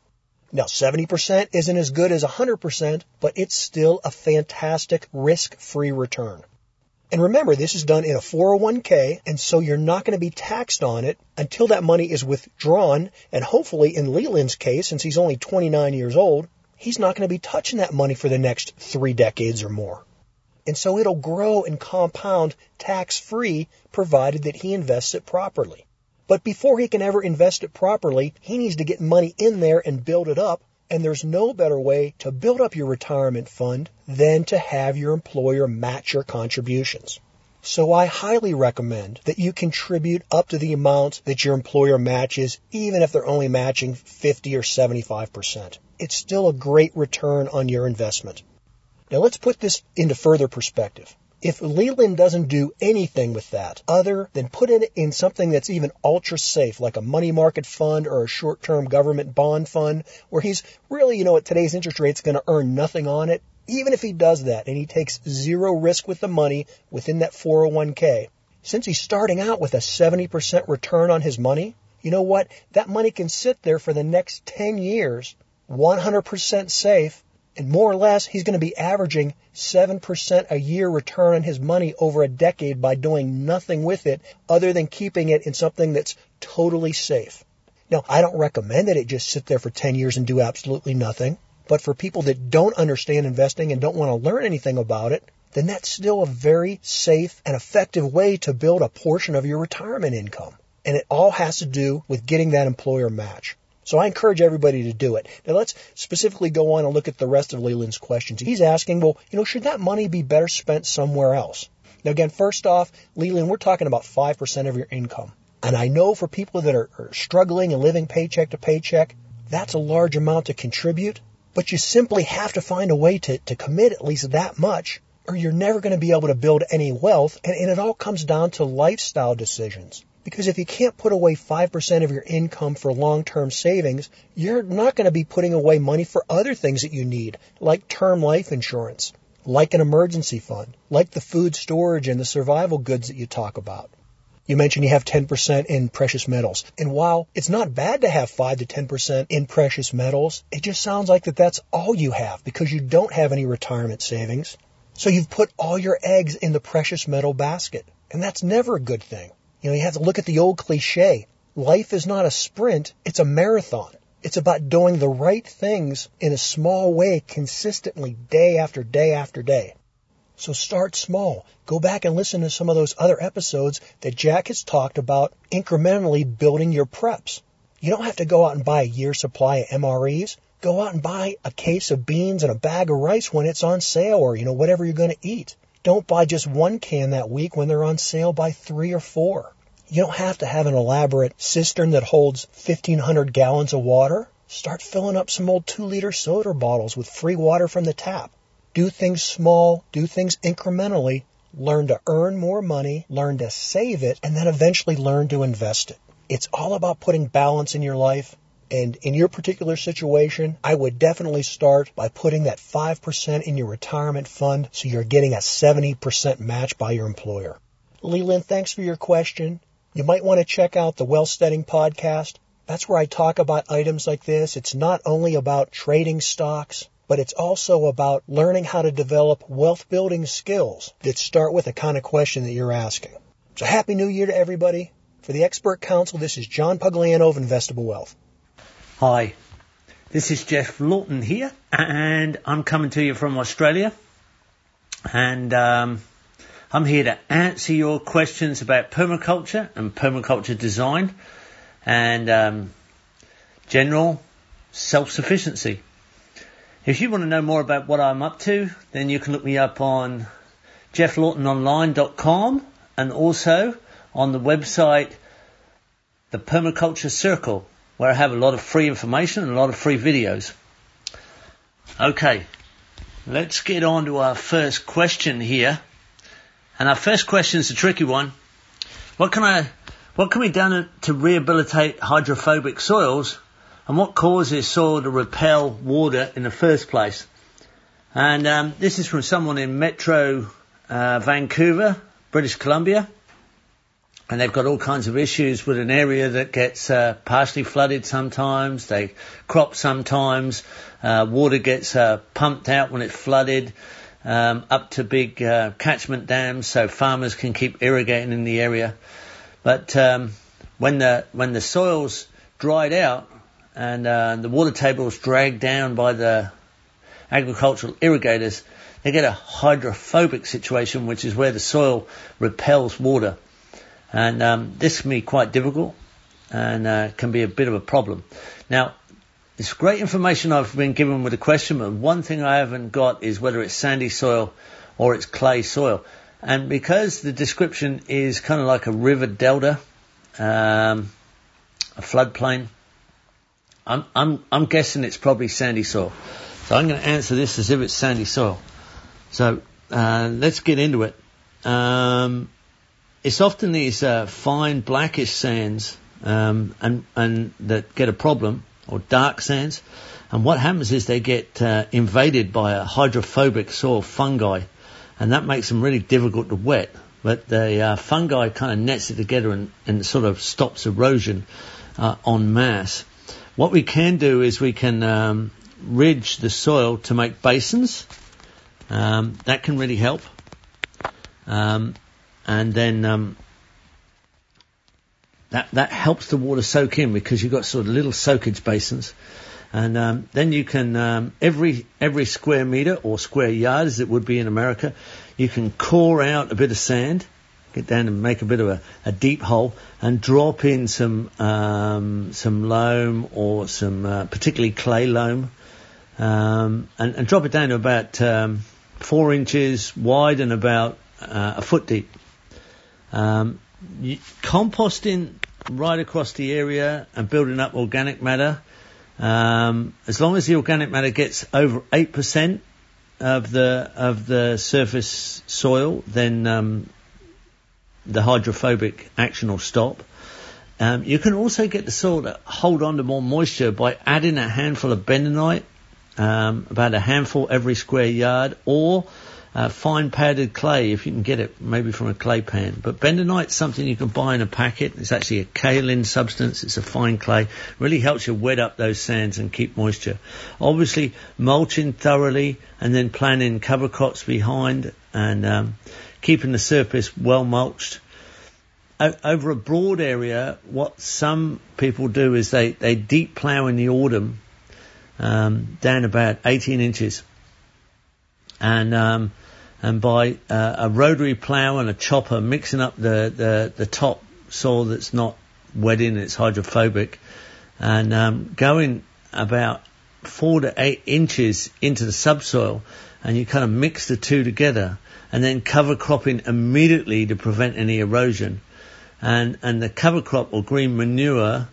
[0.52, 6.42] Now, 70% isn't as good as 100%, but it's still a fantastic risk-free return.
[7.10, 10.30] And remember, this is done in a 401k, and so you're not going to be
[10.30, 13.10] taxed on it until that money is withdrawn.
[13.30, 17.32] And hopefully, in Leland's case, since he's only 29 years old, he's not going to
[17.32, 20.04] be touching that money for the next three decades or more.
[20.66, 25.86] And so it'll grow and compound tax free provided that he invests it properly.
[26.28, 29.82] But before he can ever invest it properly, he needs to get money in there
[29.84, 30.62] and build it up.
[30.88, 35.14] And there's no better way to build up your retirement fund than to have your
[35.14, 37.18] employer match your contributions.
[37.64, 42.58] So I highly recommend that you contribute up to the amount that your employer matches,
[42.72, 45.78] even if they're only matching 50 or 75%.
[45.98, 48.42] It's still a great return on your investment.
[49.12, 51.14] Now let's put this into further perspective.
[51.42, 55.92] If Leland doesn't do anything with that other than put it in something that's even
[56.02, 60.40] ultra safe, like a money market fund or a short term government bond fund, where
[60.40, 63.92] he's really, you know, at today's interest rates going to earn nothing on it, even
[63.92, 68.28] if he does that and he takes zero risk with the money within that 401k,
[68.62, 72.48] since he's starting out with a 70% return on his money, you know what?
[72.70, 75.36] That money can sit there for the next 10 years,
[75.70, 77.22] 100% safe,
[77.56, 81.60] and more or less, he's going to be averaging 7% a year return on his
[81.60, 85.92] money over a decade by doing nothing with it other than keeping it in something
[85.92, 87.44] that's totally safe.
[87.90, 90.94] Now, I don't recommend that it just sit there for 10 years and do absolutely
[90.94, 91.36] nothing.
[91.68, 95.22] But for people that don't understand investing and don't want to learn anything about it,
[95.52, 99.58] then that's still a very safe and effective way to build a portion of your
[99.58, 100.54] retirement income.
[100.84, 103.56] And it all has to do with getting that employer match.
[103.84, 105.26] So I encourage everybody to do it.
[105.46, 108.40] Now let's specifically go on and look at the rest of Leland's questions.
[108.40, 111.68] He's asking, well, you know, should that money be better spent somewhere else?
[112.04, 115.32] Now again, first off, Leland, we're talking about 5% of your income.
[115.62, 119.14] And I know for people that are, are struggling and living paycheck to paycheck,
[119.48, 121.20] that's a large amount to contribute,
[121.54, 125.00] but you simply have to find a way to, to commit at least that much
[125.26, 127.38] or you're never going to be able to build any wealth.
[127.44, 130.04] And, and it all comes down to lifestyle decisions.
[130.24, 134.94] Because if you can't put away 5% of your income for long-term savings, you're not
[134.94, 138.52] going to be putting away money for other things that you need, like term life
[138.52, 139.12] insurance,
[139.44, 143.56] like an emergency fund, like the food storage and the survival goods that you talk
[143.56, 143.90] about.
[144.44, 146.64] You mentioned you have 10% in precious metals.
[146.76, 150.82] And while it's not bad to have 5 to 10% in precious metals, it just
[150.82, 154.56] sounds like that that's all you have because you don't have any retirement savings.
[154.94, 157.86] So you've put all your eggs in the precious metal basket.
[158.10, 159.30] And that's never a good thing.
[159.62, 161.28] You know, you have to look at the old cliche.
[161.54, 163.94] Life is not a sprint, it's a marathon.
[164.20, 169.40] It's about doing the right things in a small way consistently day after day after
[169.40, 169.74] day.
[170.34, 171.46] So start small.
[171.66, 175.32] Go back and listen to some of those other episodes that Jack has talked about
[175.52, 177.40] incrementally building your preps.
[177.78, 180.38] You don't have to go out and buy a year supply of MREs.
[180.60, 183.62] Go out and buy a case of beans and a bag of rice when it's
[183.62, 185.54] on sale or, you know, whatever you're going to eat.
[185.82, 188.32] Don't buy just one can that week when they're on sale.
[188.32, 189.52] Buy three or four.
[189.88, 194.28] You don't have to have an elaborate cistern that holds 1500 gallons of water.
[194.46, 198.30] Start filling up some old two liter soda bottles with free water from the tap.
[198.74, 204.20] Do things small, do things incrementally, learn to earn more money, learn to save it,
[204.22, 205.98] and then eventually learn to invest it.
[206.28, 208.36] It's all about putting balance in your life.
[208.72, 213.66] And in your particular situation, I would definitely start by putting that 5% in your
[213.66, 217.58] retirement fund so you're getting a 70% match by your employer.
[218.00, 219.60] Leland, thanks for your question.
[219.92, 222.36] You might want to check out the Wealthsteading podcast.
[222.64, 224.56] That's where I talk about items like this.
[224.56, 229.86] It's not only about trading stocks, but it's also about learning how to develop wealth
[229.90, 233.12] building skills that start with the kind of question that you're asking.
[233.56, 234.92] So happy new year to everybody.
[235.20, 238.16] For the expert council, this is John Pugliano of Investable Wealth.
[239.02, 239.34] Hi,
[240.10, 243.90] this is Geoff Lawton here, and I'm coming to you from Australia.
[245.12, 246.00] And um,
[246.72, 251.12] I'm here to answer your questions about permaculture and permaculture design
[251.84, 252.70] and um,
[253.66, 254.22] general
[254.70, 255.80] self-sufficiency.
[256.86, 259.44] If you want to know more about what I'm up to, then you can look
[259.44, 260.28] me up on
[260.94, 262.64] geofflawtononline.com
[262.96, 263.76] and also
[264.14, 265.10] on the website
[266.30, 267.66] The Permaculture Circle,
[267.96, 270.52] where I have a lot of free information and a lot of free videos.
[272.00, 272.46] Okay,
[273.26, 275.80] let's get on to our first question here.
[276.78, 278.32] And our first question is a tricky one.
[279.16, 279.68] What can I,
[280.16, 283.38] what can be done to rehabilitate hydrophobic soils
[283.86, 287.26] and what causes soil to repel water in the first place?
[288.14, 290.50] And um, this is from someone in Metro
[290.88, 293.08] uh, Vancouver, British Columbia.
[294.30, 298.06] And they've got all kinds of issues with an area that gets uh, partially flooded
[298.06, 299.14] sometimes, they
[299.46, 300.62] crop sometimes,
[301.02, 303.72] uh, water gets uh, pumped out when it's flooded.
[304.24, 308.94] Um, up to big uh, catchment dams, so farmers can keep irrigating in the area.
[309.64, 310.30] But um,
[310.78, 312.28] when the when the soils
[312.60, 313.28] dried out,
[313.74, 316.52] and uh, the water table is dragged down by the
[317.30, 318.62] agricultural irrigators,
[319.02, 322.06] they get a hydrophobic situation, which is where the soil
[322.38, 323.36] repels water.
[324.12, 325.94] And um, this can be quite difficult
[326.50, 328.24] and uh, can be a bit of a problem.
[328.68, 328.94] Now,
[329.58, 333.22] it's great information I've been given with the question, but one thing I haven't got
[333.22, 334.52] is whether it's sandy soil
[334.98, 336.04] or it's clay soil.
[336.42, 339.78] And because the description is kind of like a river delta,
[340.38, 341.10] um,
[341.96, 342.66] a floodplain,
[343.86, 346.12] I'm, I'm, I'm guessing it's probably sandy soil.
[346.66, 348.58] So I'm going to answer this as if it's sandy soil.
[349.30, 351.14] So uh, let's get into it.
[351.64, 352.48] Um,
[353.22, 358.98] it's often these uh, fine blackish sands um, and, and that get a problem, or
[358.98, 359.82] dark sands.
[360.30, 364.62] And what happens is they get uh, invaded by a hydrophobic soil fungi,
[365.20, 366.94] and that makes them really difficult to wet.
[367.22, 371.46] But the uh, fungi kind of nets it together and, and sort of stops erosion
[371.98, 373.04] uh, en masse.
[373.54, 375.50] What we can do is we can um,
[375.84, 378.06] ridge the soil to make basins.
[378.90, 380.22] Um, that can really help.
[381.46, 381.94] Um,
[382.46, 383.36] and then um,
[385.50, 389.14] that that helps the water soak in because you've got sort of little soakage basins.
[389.74, 394.08] And um, then you can um, every every square meter or square yard, as it
[394.08, 394.92] would be in America,
[395.38, 397.24] you can core out a bit of sand,
[397.72, 399.72] get down and make a bit of a, a deep hole,
[400.02, 405.50] and drop in some um, some loam or some uh, particularly clay loam,
[406.18, 408.58] um, and, and, drop it down to about um,
[408.98, 412.10] four inches wide and about uh, a foot deep.
[413.12, 413.60] Um,
[414.42, 415.34] composting
[415.70, 418.60] right across the area and building up organic matter.
[419.18, 422.62] Um, as long as the organic matter gets over eight percent
[423.20, 426.88] of the of the surface soil, then um,
[428.06, 430.02] the hydrophobic action will stop.
[430.80, 434.38] Um, you can also get the soil to hold on to more moisture by adding
[434.38, 435.62] a handful of bentonite,
[436.18, 439.04] um, about a handful every square yard, or
[439.54, 442.80] uh, fine powdered clay if you can get it maybe from a clay pan.
[442.82, 444.94] But bentonite's something you can buy in a packet.
[444.96, 446.64] It's actually a kaolin substance.
[446.64, 447.48] It's a fine clay.
[447.78, 450.18] Really helps you wet up those sands and keep moisture.
[450.60, 455.74] Obviously, mulching thoroughly and then planting cover crops behind and um,
[456.22, 458.00] keeping the surface well mulched.
[459.24, 463.88] Over a broad area, what some people do is they, they deep plough in the
[463.88, 464.38] autumn
[465.18, 467.24] um, down about 18 inches.
[468.60, 469.32] And um,
[469.82, 474.22] and by uh, a rotary plough and a chopper mixing up the, the, the top
[474.48, 475.36] soil that's not
[475.74, 477.18] wetting, it's hydrophobic,
[477.80, 479.02] and um, going
[479.32, 479.82] about
[480.22, 482.82] four to eight inches into the subsoil,
[483.24, 484.98] and you kind of mix the two together,
[485.32, 488.60] and then cover cropping immediately to prevent any erosion.
[489.20, 491.68] And, and the cover crop or green manure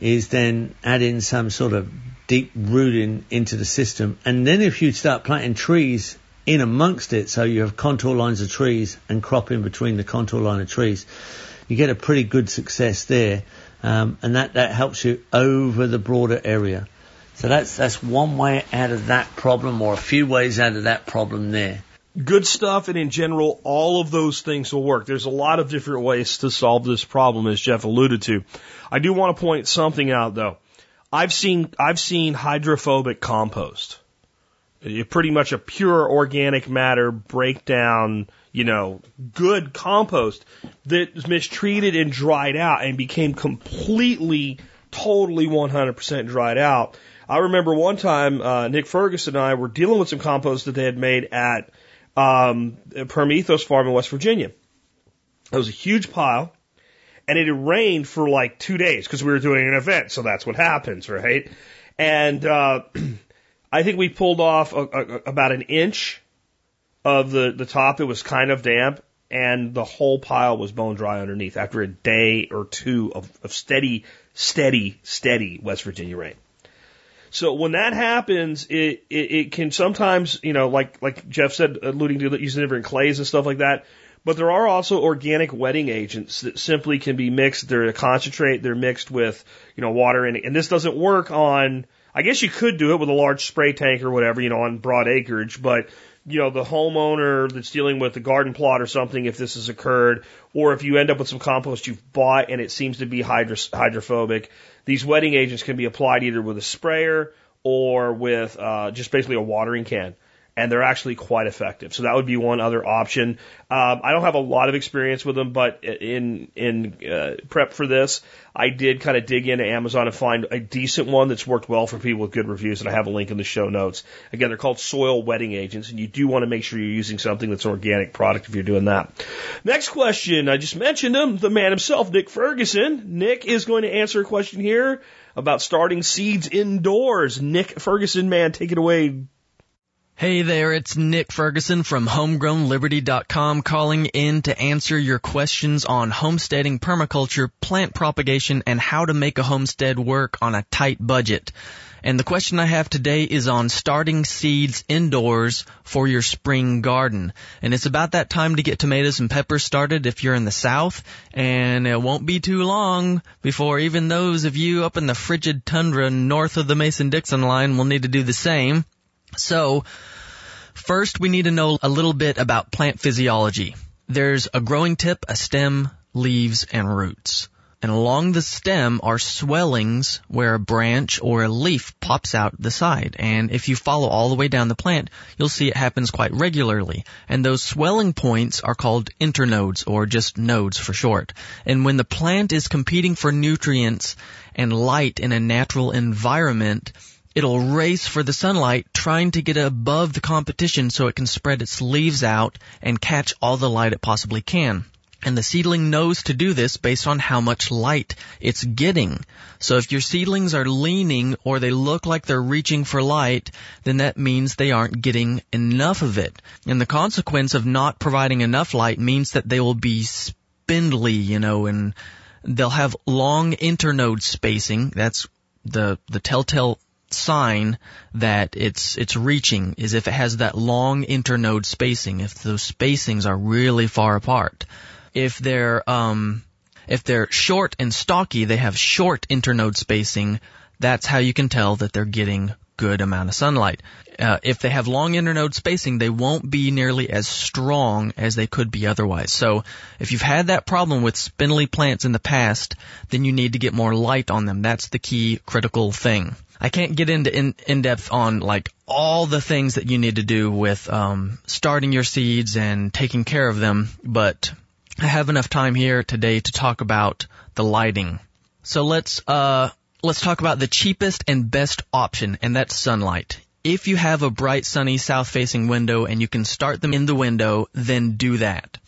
[0.00, 1.90] is then adding some sort of
[2.26, 4.18] deep rooting into the system.
[4.24, 6.16] And then if you start planting trees
[6.50, 10.02] in amongst it, so you have contour lines of trees and crop in between the
[10.02, 11.06] contour line of trees.
[11.68, 13.44] You get a pretty good success there,
[13.84, 16.88] um, and that, that helps you over the broader area.
[17.36, 20.84] So that's that's one way out of that problem, or a few ways out of
[20.84, 21.84] that problem there.
[22.22, 25.06] Good stuff, and in general, all of those things will work.
[25.06, 28.42] There's a lot of different ways to solve this problem, as Geoff alluded to.
[28.90, 30.56] I do want to point something out, though.
[31.12, 33.99] I've seen I've seen hydrophobic compost
[34.80, 39.00] pretty much a pure organic matter breakdown, you know,
[39.34, 40.44] good compost
[40.86, 44.58] that was mistreated and dried out and became completely,
[44.90, 46.98] totally 100% dried out.
[47.28, 50.72] I remember one time, uh, Nick Ferguson and I were dealing with some compost that
[50.72, 51.70] they had made at,
[52.16, 54.50] um, Permethos Farm in West Virginia.
[55.52, 56.52] It was a huge pile
[57.28, 60.10] and it had rained for like two days because we were doing an event.
[60.10, 61.50] So that's what happens, right?
[61.98, 62.82] And, uh,
[63.72, 66.20] I think we pulled off a, a, about an inch
[67.04, 68.00] of the, the top.
[68.00, 71.86] It was kind of damp, and the whole pile was bone dry underneath after a
[71.86, 74.04] day or two of, of steady,
[74.34, 76.34] steady, steady West Virginia rain.
[77.30, 81.78] So when that happens, it, it, it can sometimes, you know, like, like Geoff said,
[81.82, 83.86] alluding to using different clays and stuff like that.
[84.24, 87.68] But there are also organic wetting agents that simply can be mixed.
[87.68, 88.62] They're a concentrate.
[88.62, 89.42] They're mixed with,
[89.76, 91.86] you know, water and, and this doesn't work on,
[92.20, 94.60] I guess you could do it with a large spray tank or whatever, you know,
[94.64, 95.88] on broad acreage, but
[96.26, 99.70] you know, the homeowner that's dealing with the garden plot or something, if this has
[99.70, 103.06] occurred, or if you end up with some compost you've bought and it seems to
[103.06, 104.50] be hydro- hydrophobic,
[104.84, 109.36] these wetting agents can be applied either with a sprayer or with uh, just basically
[109.36, 110.14] a watering can
[110.60, 111.94] and they're actually quite effective.
[111.94, 113.38] So that would be one other option.
[113.70, 117.72] Um, I don't have a lot of experience with them, but in in uh, prep
[117.72, 118.20] for this,
[118.54, 121.86] I did kind of dig into Amazon and find a decent one that's worked well
[121.86, 124.04] for people with good reviews, and I have a link in the show notes.
[124.34, 127.18] Again, they're called soil wetting agents, and you do want to make sure you're using
[127.18, 129.24] something that's an organic product if you're doing that.
[129.64, 133.18] Next question, I just mentioned him, the man himself, Nick Ferguson.
[133.18, 135.00] Nick is going to answer a question here
[135.36, 137.40] about starting seeds indoors.
[137.40, 139.24] Nick Ferguson, man, take it away.
[140.20, 146.78] Hey there, it's Nick Ferguson from homegrownliberty.com calling in to answer your questions on homesteading,
[146.78, 151.52] permaculture, plant propagation, and how to make a homestead work on a tight budget.
[152.04, 157.32] And the question I have today is on starting seeds indoors for your spring garden.
[157.62, 160.50] And it's about that time to get tomatoes and peppers started if you're in the
[160.50, 161.02] south.
[161.32, 165.64] And it won't be too long before even those of you up in the frigid
[165.64, 168.84] tundra north of the Mason-Dixon line will need to do the same.
[169.36, 169.84] So,
[170.74, 173.76] first we need to know a little bit about plant physiology.
[174.08, 177.48] There's a growing tip, a stem, leaves, and roots.
[177.82, 182.70] And along the stem are swellings where a branch or a leaf pops out the
[182.70, 183.16] side.
[183.18, 185.08] And if you follow all the way down the plant,
[185.38, 187.06] you'll see it happens quite regularly.
[187.26, 191.32] And those swelling points are called internodes or just nodes for short.
[191.64, 194.14] And when the plant is competing for nutrients
[194.54, 196.92] and light in a natural environment,
[197.32, 201.62] It'll race for the sunlight, trying to get above the competition so it can spread
[201.62, 204.84] its leaves out and catch all the light it possibly can.
[205.22, 209.24] And the seedling knows to do this based on how much light it's getting.
[209.58, 213.50] So if your seedlings are leaning or they look like they're reaching for light,
[213.84, 216.40] then that means they aren't getting enough of it.
[216.66, 221.38] And the consequence of not providing enough light means that they will be spindly, you
[221.38, 221.94] know, and
[222.42, 224.88] they'll have long internode spacing.
[224.88, 225.28] That's
[225.66, 226.78] the, the telltale
[227.12, 227.78] sign
[228.14, 233.26] that it's it's reaching is if it has that long internode spacing, if those spacings
[233.26, 234.64] are really far apart.
[235.14, 236.42] If they're um
[236.88, 240.40] if they're short and stocky, they have short internode spacing,
[240.78, 243.82] that's how you can tell that they're getting good amount of sunlight.
[244.18, 248.46] Uh, if they have long internode spacing, they won't be nearly as strong as they
[248.46, 249.32] could be otherwise.
[249.32, 249.64] So
[249.98, 252.76] if you've had that problem with spindly plants in the past,
[253.10, 254.62] then you need to get more light on them.
[254.62, 256.34] That's the key critical thing.
[256.58, 260.16] I can't get into in, in depth on like all the things that you need
[260.16, 264.52] to do with um, starting your seeds and taking care of them, but
[264.98, 268.20] I have enough time here today to talk about the lighting.
[268.62, 269.70] So let's uh,
[270.02, 273.40] let's talk about the cheapest and best option, and that's sunlight.
[273.62, 277.14] If you have a bright, sunny, south-facing window and you can start them in the
[277.14, 278.78] window, then do that.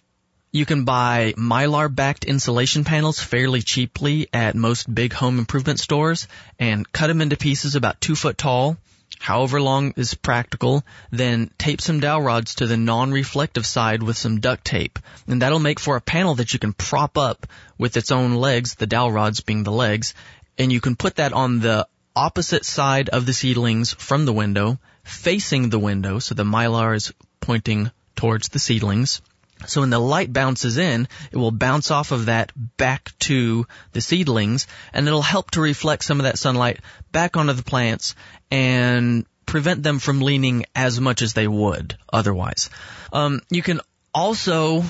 [0.51, 6.29] You can buy mylar backed insulation panels fairly cheaply at most big home improvement stores
[6.59, 8.79] and cut them into pieces about two foot tall,
[9.19, 14.41] however long is practical, then tape some dowel rods to the non-reflective side with some
[14.41, 14.99] duct tape.
[15.27, 17.47] And that'll make for a panel that you can prop up
[17.79, 20.15] with its own legs, the dowel rods being the legs,
[20.59, 24.79] and you can put that on the opposite side of the seedlings from the window,
[25.05, 29.23] facing the window, so the mylar is pointing towards the seedlings.
[29.67, 34.01] So when the light bounces in, it will bounce off of that back to the
[34.01, 36.81] seedlings and it'll help to reflect some of that sunlight
[37.13, 38.15] back onto the plants
[38.51, 42.71] and prevent them from leaning as much as they would otherwise.
[43.13, 43.81] Um, you can
[44.13, 44.85] also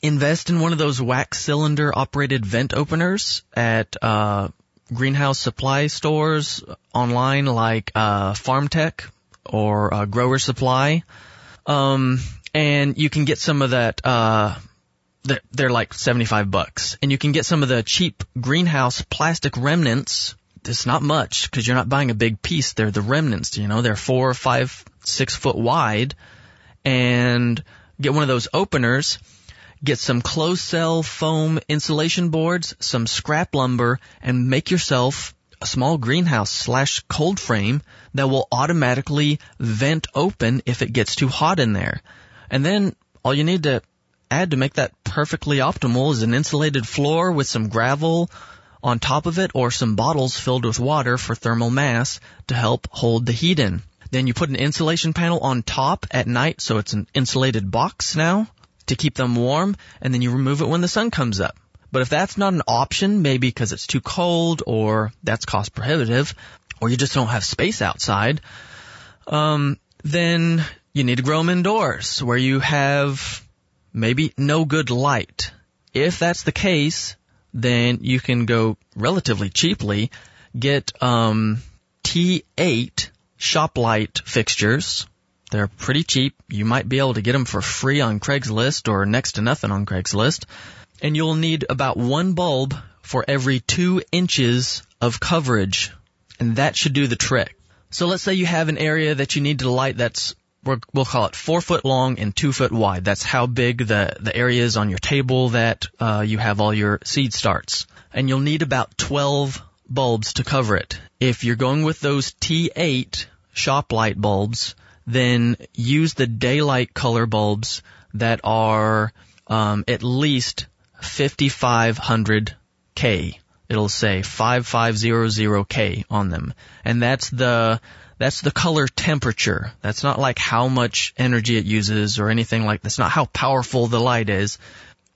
[0.00, 4.48] invest in one of those wax cylinder operated vent openers at uh,
[4.92, 6.62] greenhouse supply stores
[6.94, 9.08] online like uh, FarmTek
[9.44, 11.02] or uh, Grower Supply.
[11.66, 12.18] Um,
[12.54, 14.00] and you can get some of that.
[14.04, 14.56] Uh,
[15.24, 19.56] they're, they're like 75 bucks, and you can get some of the cheap greenhouse plastic
[19.56, 20.34] remnants.
[20.64, 22.72] It's not much because you're not buying a big piece.
[22.72, 23.56] They're the remnants.
[23.56, 26.14] You know, they're four, five, six foot wide,
[26.84, 27.62] and
[28.00, 29.18] get one of those openers.
[29.84, 35.98] Get some closed cell foam insulation boards, some scrap lumber, and make yourself a small
[35.98, 37.82] greenhouse slash cold frame
[38.14, 42.00] that will automatically vent open if it gets too hot in there.
[42.48, 43.82] And then all you need to
[44.30, 48.30] add to make that perfectly optimal is an insulated floor with some gravel
[48.84, 52.86] on top of it or some bottles filled with water for thermal mass to help
[52.92, 53.82] hold the heat in.
[54.12, 58.14] Then you put an insulation panel on top at night so it's an insulated box
[58.14, 58.46] now
[58.86, 61.56] to keep them warm and then you remove it when the sun comes up.
[61.90, 66.34] But if that's not an option, maybe because it's too cold or that's cost prohibitive
[66.80, 68.40] or you just don't have space outside,
[69.26, 73.46] um, then you need to grow them indoors where you have
[73.92, 75.52] maybe no good light.
[75.92, 77.16] If that's the case,
[77.52, 80.10] then you can go relatively cheaply
[80.58, 81.62] get um,
[82.04, 85.06] T8 shop light fixtures.
[85.52, 86.34] They're pretty cheap.
[86.48, 89.70] You might be able to get them for free on Craigslist or next to nothing
[89.70, 90.46] on Craigslist.
[91.02, 95.92] And you'll need about one bulb for every two inches of coverage.
[96.40, 97.54] And that should do the trick.
[97.90, 100.34] So let's say you have an area that you need to light that's
[100.64, 103.04] we'll call it four foot long and two foot wide.
[103.04, 106.72] That's how big the, the area is on your table that uh, you have all
[106.72, 107.86] your seed starts.
[108.14, 110.98] And you'll need about 12 bulbs to cover it.
[111.20, 114.74] If you're going with those T8 shop light bulbs,
[115.06, 117.82] then use the daylight color bulbs
[118.14, 119.12] that are
[119.46, 120.66] um, at least
[121.00, 123.38] 5500K.
[123.68, 126.54] It'll say 5500K on them.
[126.84, 127.80] And that's the
[128.18, 129.72] that's the color temperature.
[129.80, 132.84] That's not like how much energy it uses or anything like that.
[132.84, 134.58] that's not how powerful the light is.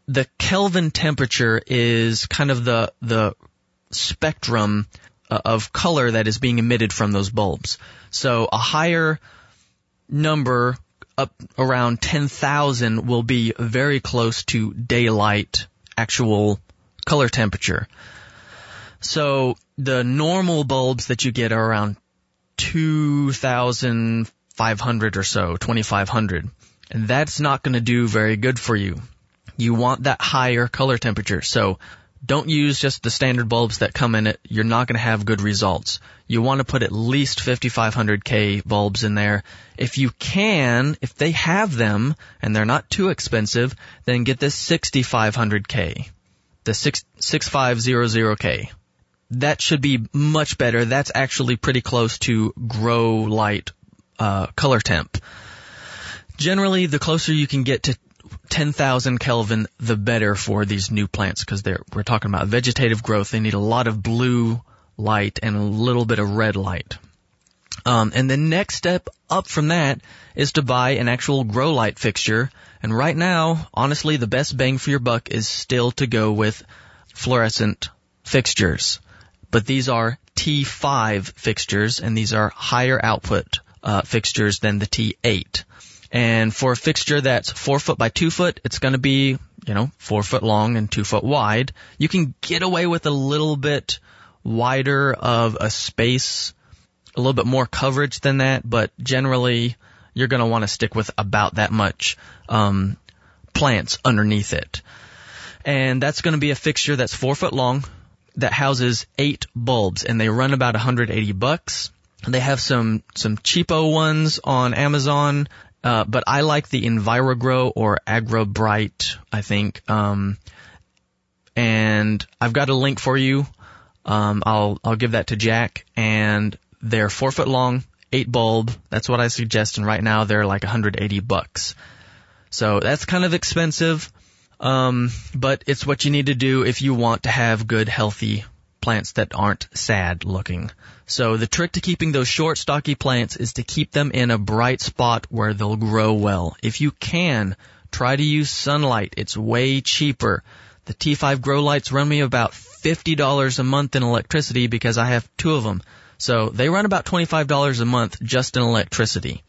[0.08, 3.34] The Kelvin temperature is kind of the the
[3.90, 4.88] spectrum
[5.30, 7.78] uh, of color that is being emitted from those bulbs.
[8.10, 9.20] So a higher
[10.08, 10.76] number
[11.18, 16.60] up around 10,000 will be very close to daylight actual
[17.06, 17.88] color temperature.
[19.00, 21.96] So the normal bulbs that you get are around
[22.58, 26.50] 2,500 or so, 2,500.
[26.90, 29.00] And that's not going to do very good for you.
[29.56, 31.40] You want that higher color temperature.
[31.42, 31.78] So
[32.26, 34.40] don't use just the standard bulbs that come in it.
[34.48, 36.00] You're not going to have good results.
[36.26, 39.44] You want to put at least 5500K bulbs in there.
[39.78, 43.74] If you can, if they have them and they're not too expensive,
[44.04, 46.10] then get this 6500K.
[46.64, 48.70] The 6, 6500K
[49.30, 50.84] that should be much better.
[50.84, 53.72] That's actually pretty close to grow light
[54.18, 55.18] uh, color temp.
[56.36, 57.98] Generally, the closer you can get to
[58.48, 63.30] 10,000 Kelvin, the better for these new plants because we're talking about vegetative growth.
[63.30, 64.60] They need a lot of blue
[64.96, 66.96] light and a little bit of red light.
[67.84, 70.00] Um, and the next step up from that
[70.34, 72.50] is to buy an actual grow light fixture.
[72.82, 76.62] And right now, honestly, the best bang for your buck is still to go with
[77.14, 77.90] fluorescent
[78.24, 79.00] fixtures
[79.50, 85.64] but these are T5 fixtures, and these are higher output uh, fixtures than the T8.
[86.12, 89.74] And for a fixture that's four foot by two foot, it's going to be, you
[89.74, 91.72] know, four foot long and two foot wide.
[91.98, 93.98] You can get away with a little bit
[94.44, 96.54] wider of a space,
[97.16, 99.76] a little bit more coverage than that, but generally
[100.14, 102.16] you're going to want to stick with about that much
[102.48, 102.96] um,
[103.52, 104.82] plants underneath it.
[105.64, 107.84] And that's going to be a fixture that's four foot long,
[108.36, 111.90] that houses eight bulbs and they run about 180 bucks.
[112.26, 115.48] They have some, some cheapo ones on Amazon,
[115.84, 119.82] uh, but I like the EnviroGrow or AgroBrite, I think.
[119.88, 120.38] Um,
[121.54, 123.46] and I've got a link for you.
[124.04, 128.70] Um, I'll, I'll give that to Jack and they're four foot long, eight bulb.
[128.90, 129.78] That's what I suggest.
[129.78, 131.74] And right now they're like 180 bucks.
[132.50, 134.12] So that's kind of expensive.
[134.58, 138.44] Um, but it's what you need to do if you want to have good, healthy
[138.80, 140.70] plants that aren't sad looking.
[141.06, 144.38] So the trick to keeping those short, stocky plants is to keep them in a
[144.38, 146.56] bright spot where they'll grow well.
[146.62, 147.56] If you can,
[147.92, 149.14] try to use sunlight.
[149.16, 150.42] It's way cheaper.
[150.86, 155.28] The T5 grow lights run me about $50 a month in electricity because I have
[155.36, 155.82] two of them.
[156.18, 159.44] So they run about $25 a month just in electricity.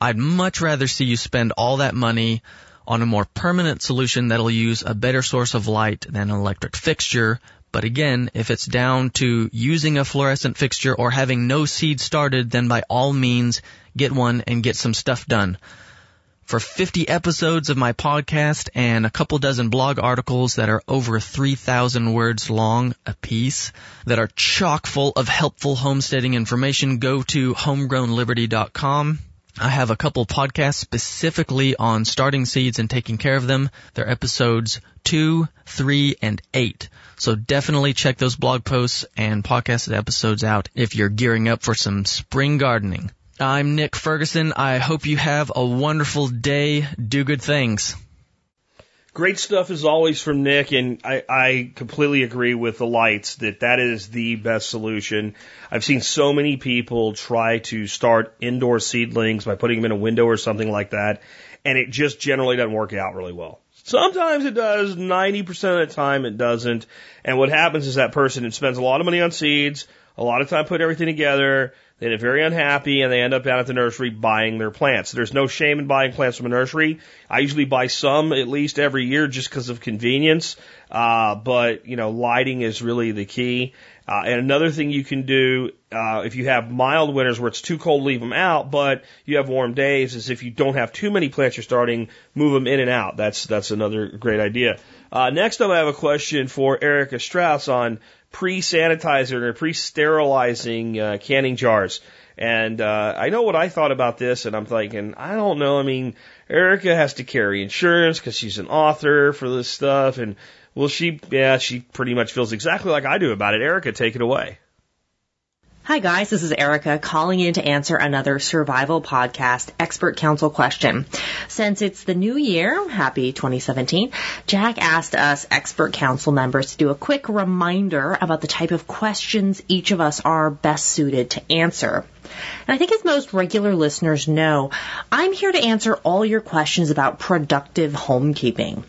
[0.00, 2.42] I'd much rather see you spend all that money
[2.86, 6.76] on a more permanent solution that'll use a better source of light than an electric
[6.76, 7.40] fixture.
[7.76, 12.50] But again, if it's down to using a fluorescent fixture or having no seed started,
[12.50, 13.60] then by all means,
[13.94, 15.58] get one and get some stuff done.
[16.46, 21.20] For 50 episodes of my podcast and a couple dozen blog articles that are over
[21.20, 23.72] 3,000 words long a piece
[24.06, 29.18] that are chock full of helpful homesteading information, go to homegrownliberty.com.
[29.58, 33.70] I have a couple podcasts specifically on starting seeds and taking care of them.
[33.94, 36.90] They're episodes two, three, and eight.
[37.16, 41.74] So definitely check those blog posts and podcast episodes out if you're gearing up for
[41.74, 43.10] some spring gardening.
[43.40, 44.52] I'm Nick Ferguson.
[44.52, 46.86] I hope you have a wonderful day.
[47.02, 47.96] Do good things.
[49.16, 53.60] Great stuff as always from Nick, and I, I completely agree with the lights that
[53.60, 55.36] that is the best solution.
[55.70, 59.96] I've seen so many people try to start indoor seedlings by putting them in a
[59.96, 61.22] window or something like that,
[61.64, 63.60] and it just generally doesn't work out really well.
[63.84, 65.48] Sometimes it does, 90%
[65.80, 66.84] of the time it doesn't,
[67.24, 69.88] and what happens is that person spends a lot of money on seeds,
[70.18, 73.44] a lot of time putting everything together, they get very unhappy and they end up
[73.44, 75.12] down at the nursery buying their plants.
[75.12, 77.00] There's no shame in buying plants from a nursery.
[77.30, 80.56] I usually buy some at least every year just because of convenience.
[80.90, 83.72] Uh, but, you know, lighting is really the key.
[84.06, 87.62] Uh, and another thing you can do, uh, if you have mild winters where it's
[87.62, 90.92] too cold, leave them out, but you have warm days, is if you don't have
[90.92, 93.16] too many plants you're starting, move them in and out.
[93.16, 94.78] That's, that's another great idea.
[95.10, 97.98] Uh, next up, I have a question for Erica Strauss on
[98.36, 102.02] pre-sanitizing or pre-sterilizing uh, canning jars.
[102.36, 105.78] And uh, I know what I thought about this, and I'm thinking, I don't know.
[105.78, 106.16] I mean,
[106.50, 110.36] Erica has to carry insurance because she's an author for this stuff, and
[110.74, 113.62] well, she, yeah, she pretty much feels exactly like I do about it.
[113.62, 114.58] Erica, take it away.
[115.86, 121.06] Hi guys, this is Erica calling in to answer another survival podcast expert council question.
[121.46, 124.10] Since it's the new year, happy 2017,
[124.48, 128.88] Jack asked us expert council members to do a quick reminder about the type of
[128.88, 132.04] questions each of us are best suited to answer.
[132.66, 134.72] And I think as most regular listeners know,
[135.12, 138.82] I'm here to answer all your questions about productive homekeeping.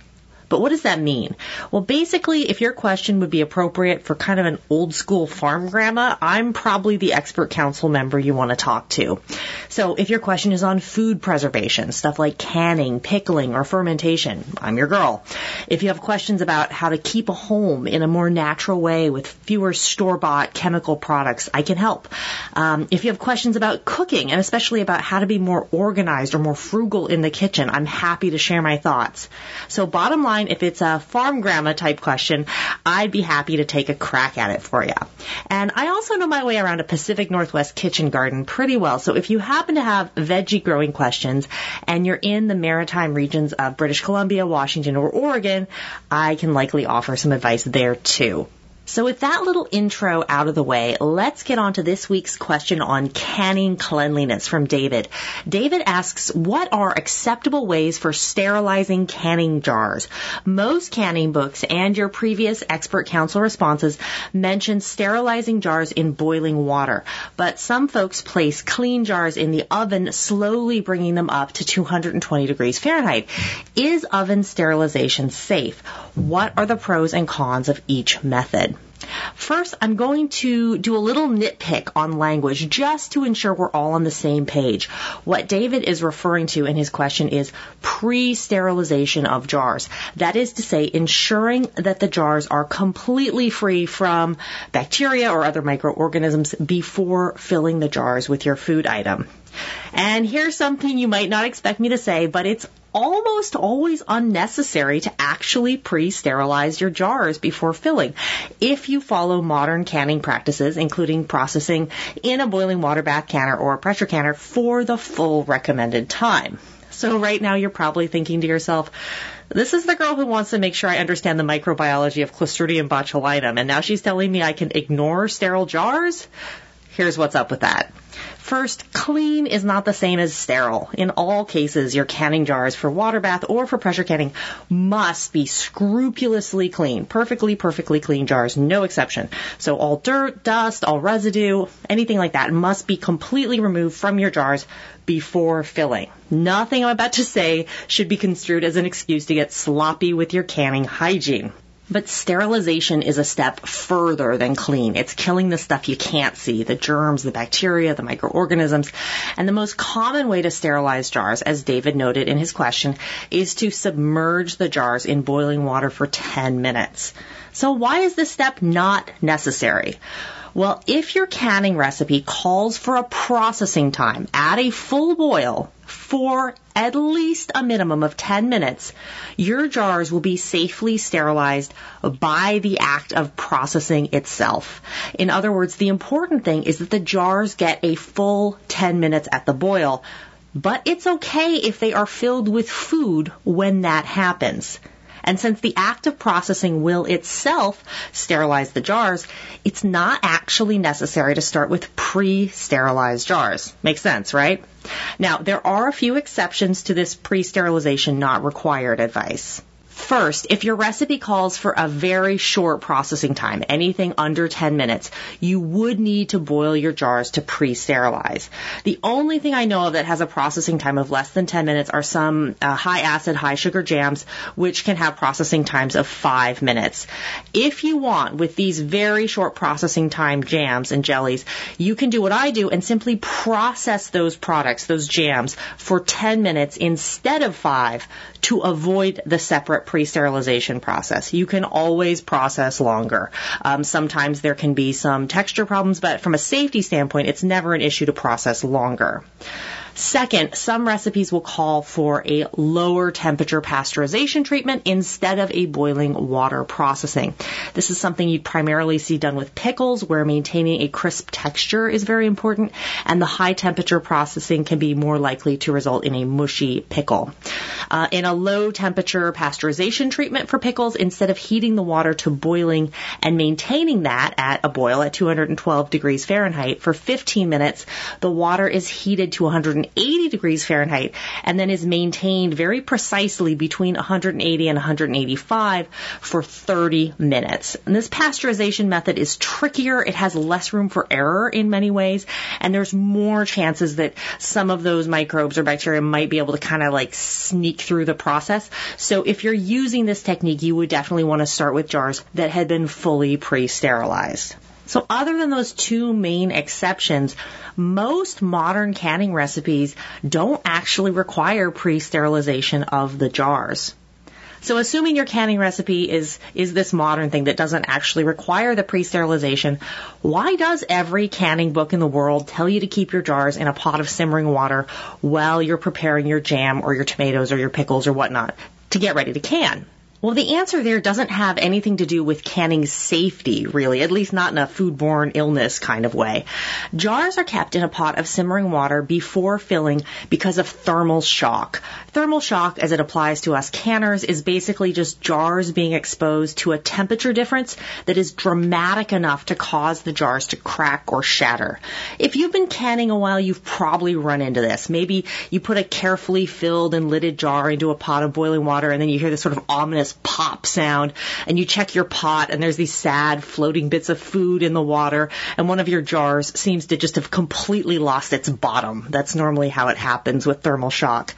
[0.49, 1.35] But what does that mean?
[1.71, 5.69] Well, basically, if your question would be appropriate for kind of an old school farm
[5.69, 9.19] grandma, I'm probably the expert council member you want to talk to.
[9.67, 14.77] So if your question is on food preservation, stuff like canning, pickling, or fermentation, I'm
[14.77, 15.23] your girl.
[15.67, 19.09] If you have questions about how to keep a home in a more natural way
[19.09, 22.07] with fewer store-bought chemical products, I can help.
[22.53, 26.35] Um, if you have questions about cooking, and especially about how to be more organized
[26.35, 29.29] or more frugal in the kitchen, I'm happy to share my thoughts.
[29.67, 32.45] So bottom line, if it's a farm grandma type question,
[32.85, 34.93] I'd be happy to take a crack at it for you.
[35.47, 38.99] And I also know my way around a Pacific Northwest kitchen garden pretty well.
[38.99, 41.47] So if you happen to have veggie growing questions
[41.87, 45.67] and you're in the maritime regions of British Columbia, Washington, or Oregon,
[46.11, 48.47] I can likely offer some advice there too.
[48.89, 52.37] So with that little intro out of the way, let's get on to this week's
[52.37, 55.09] question on canning cleanliness from David.
[55.47, 60.07] David asks, what are acceptable ways for sterilizing canning jars?
[60.45, 63.97] Most canning books and your previous expert council responses
[64.31, 67.03] mention sterilizing jars in boiling water,
[67.35, 72.47] but some folks place clean jars in the oven, slowly bringing them up to 220
[72.47, 73.27] degrees Fahrenheit.
[73.75, 75.81] Is oven sterilization safe?
[76.15, 78.76] What are the pros and cons of each method?
[79.37, 83.93] First, I'm going to do a little nitpick on language just to ensure we're all
[83.93, 84.87] on the same page.
[85.25, 87.51] What David is referring to in his question is
[87.83, 89.89] pre-sterilization of jars.
[90.15, 94.37] That is to say, ensuring that the jars are completely free from
[94.71, 99.29] bacteria or other microorganisms before filling the jars with your food item.
[99.93, 105.01] And here's something you might not expect me to say, but it's almost always unnecessary
[105.01, 108.15] to actually pre-sterilize your jars before filling
[108.59, 111.91] if you follow modern canning practices, including processing
[112.23, 116.57] in a boiling water bath canner or a pressure canner for the full recommended time.
[116.89, 118.89] So right now you're probably thinking to yourself,
[119.49, 122.87] this is the girl who wants to make sure I understand the microbiology of Clostridium
[122.87, 126.27] botulinum, and now she's telling me I can ignore sterile jars?
[126.95, 127.93] Here's what's up with that.
[128.47, 130.89] First, clean is not the same as sterile.
[130.97, 134.31] In all cases, your canning jars for water bath or for pressure canning
[134.69, 137.05] must be scrupulously clean.
[137.05, 139.27] Perfectly, perfectly clean jars, no exception.
[139.57, 144.31] So all dirt, dust, all residue, anything like that must be completely removed from your
[144.31, 144.65] jars
[145.05, 146.09] before filling.
[146.31, 150.33] Nothing I'm about to say should be construed as an excuse to get sloppy with
[150.33, 151.51] your canning hygiene.
[151.89, 154.97] But sterilization is a step further than clean.
[154.97, 158.91] It's killing the stuff you can't see, the germs, the bacteria, the microorganisms.
[159.37, 162.97] And the most common way to sterilize jars, as David noted in his question,
[163.31, 167.13] is to submerge the jars in boiling water for 10 minutes.
[167.53, 169.95] So why is this step not necessary?
[170.53, 176.53] Well, if your canning recipe calls for a processing time at a full boil for
[176.77, 178.93] at least a minimum of 10 minutes,
[179.35, 181.73] your jars will be safely sterilized
[182.03, 184.83] by the act of processing itself.
[185.17, 189.27] In other words, the important thing is that the jars get a full 10 minutes
[189.31, 190.03] at the boil,
[190.53, 194.79] but it's okay if they are filled with food when that happens.
[195.27, 197.83] And since the act of processing will itself
[198.13, 199.27] sterilize the jars,
[199.65, 203.73] it's not actually necessary to start with pre-sterilized jars.
[203.83, 204.63] Makes sense, right?
[205.19, 209.61] Now, there are a few exceptions to this pre-sterilization not required advice.
[209.97, 215.11] First, if your recipe calls for a very short processing time, anything under 10 minutes,
[215.41, 218.49] you would need to boil your jars to pre-sterilize.
[218.85, 221.65] The only thing I know of that has a processing time of less than 10
[221.65, 224.23] minutes are some uh, high acid, high sugar jams,
[224.55, 227.07] which can have processing times of 5 minutes.
[227.53, 231.43] If you want, with these very short processing time jams and jellies,
[231.77, 236.43] you can do what I do and simply process those products, those jams, for 10
[236.43, 238.07] minutes instead of 5
[238.41, 241.33] to avoid the separate pre-sterilization process.
[241.33, 243.31] You can always process longer.
[243.61, 247.73] Um, sometimes there can be some texture problems, but from a safety standpoint, it's never
[247.73, 249.23] an issue to process longer.
[249.97, 256.13] Second, some recipes will call for a lower temperature pasteurization treatment instead of a boiling
[256.13, 257.33] water processing.
[257.73, 262.03] This is something you'd primarily see done with pickles where maintaining a crisp texture is
[262.03, 262.73] very important
[263.05, 267.33] and the high temperature processing can be more likely to result in a mushy pickle.
[267.89, 272.29] Uh, in a low temperature pasteurization treatment for pickles, instead of heating the water to
[272.29, 272.93] boiling
[273.23, 277.87] and maintaining that at a boil at 212 degrees Fahrenheit for 15 minutes,
[278.19, 283.55] the water is heated to 100 180 degrees Fahrenheit and then is maintained very precisely
[283.55, 285.87] between 180 and 185
[286.21, 287.77] for 30 minutes.
[287.85, 290.03] And this pasteurization method is trickier.
[290.03, 292.25] It has less room for error in many ways
[292.59, 296.59] and there's more chances that some of those microbes or bacteria might be able to
[296.59, 298.69] kind of like sneak through the process.
[298.97, 302.49] So if you're using this technique, you would definitely want to start with jars that
[302.49, 304.55] had been fully pre-sterilized.
[304.87, 307.35] So other than those two main exceptions,
[307.75, 309.95] most modern canning recipes
[310.27, 313.93] don't actually require pre-sterilization of the jars.
[314.61, 318.83] So assuming your canning recipe is, is this modern thing that doesn't actually require the
[318.83, 319.79] pre-sterilization,
[320.21, 323.67] why does every canning book in the world tell you to keep your jars in
[323.67, 324.87] a pot of simmering water
[325.21, 328.55] while you're preparing your jam or your tomatoes or your pickles or whatnot
[328.89, 329.85] to get ready to can?
[330.19, 334.33] Well, the answer there doesn't have anything to do with canning safety, really, at least
[334.33, 336.45] not in a foodborne illness kind of way.
[336.95, 341.83] Jars are kept in a pot of simmering water before filling because of thermal shock.
[342.13, 346.71] Thermal shock, as it applies to us canners, is basically just jars being exposed to
[346.71, 347.77] a temperature difference
[348.07, 351.79] that is dramatic enough to cause the jars to crack or shatter.
[352.17, 354.89] If you've been canning a while, you've probably run into this.
[354.89, 358.89] Maybe you put a carefully filled and lidded jar into a pot of boiling water
[358.89, 361.13] and then you hear this sort of ominous pop sound
[361.47, 364.81] and you check your pot and there's these sad floating bits of food in the
[364.81, 369.07] water and one of your jars seems to just have completely lost its bottom.
[369.09, 371.33] That's normally how it happens with thermal shock.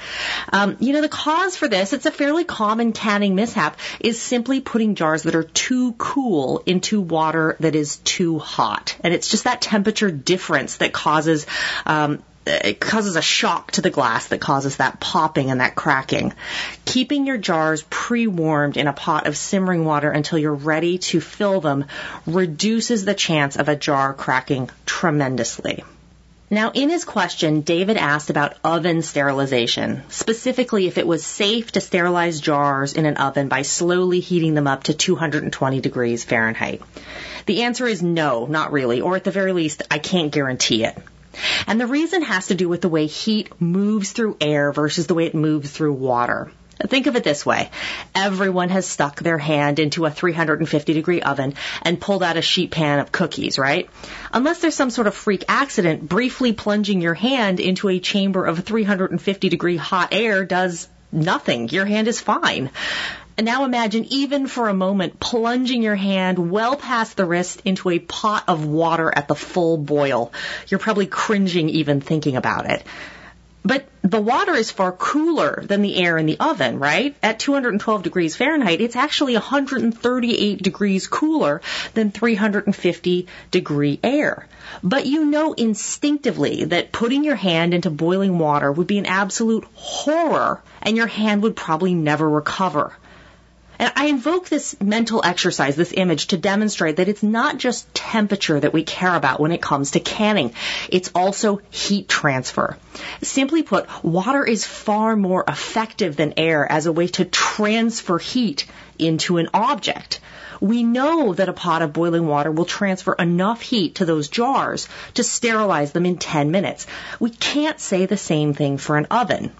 [0.51, 4.61] Um, you know, the cause for this, it's a fairly common canning mishap, is simply
[4.61, 8.95] putting jars that are too cool into water that is too hot.
[9.01, 11.45] And it's just that temperature difference that causes
[11.85, 16.33] um, it causes a shock to the glass that causes that popping and that cracking.
[16.85, 21.61] Keeping your jars pre-warmed in a pot of simmering water until you're ready to fill
[21.61, 21.85] them
[22.25, 25.83] reduces the chance of a jar cracking tremendously.
[26.51, 31.81] Now, in his question, David asked about oven sterilization, specifically if it was safe to
[31.81, 36.81] sterilize jars in an oven by slowly heating them up to 220 degrees Fahrenheit.
[37.45, 40.97] The answer is no, not really, or at the very least, I can't guarantee it.
[41.67, 45.13] And the reason has to do with the way heat moves through air versus the
[45.13, 46.51] way it moves through water.
[46.87, 47.71] Think of it this way.
[48.15, 52.71] Everyone has stuck their hand into a 350 degree oven and pulled out a sheet
[52.71, 53.89] pan of cookies, right?
[54.31, 58.63] Unless there's some sort of freak accident, briefly plunging your hand into a chamber of
[58.63, 61.67] 350 degree hot air does nothing.
[61.67, 62.69] Your hand is fine.
[63.39, 67.89] And now imagine even for a moment plunging your hand well past the wrist into
[67.89, 70.33] a pot of water at the full boil.
[70.67, 72.83] You're probably cringing even thinking about it.
[73.63, 77.15] But the water is far cooler than the air in the oven, right?
[77.23, 81.61] At 212 degrees Fahrenheit, it's actually 138 degrees cooler
[81.93, 84.47] than 350 degree air.
[84.83, 89.63] But you know instinctively that putting your hand into boiling water would be an absolute
[89.75, 92.91] horror and your hand would probably never recover.
[93.79, 98.59] And I invoke this mental exercise, this image, to demonstrate that it's not just temperature
[98.59, 100.53] that we care about when it comes to canning.
[100.89, 102.77] It's also heat transfer.
[103.23, 108.65] Simply put, water is far more effective than air as a way to transfer heat
[108.99, 110.19] into an object.
[110.59, 114.89] We know that a pot of boiling water will transfer enough heat to those jars
[115.13, 116.85] to sterilize them in 10 minutes.
[117.17, 119.53] We can't say the same thing for an oven.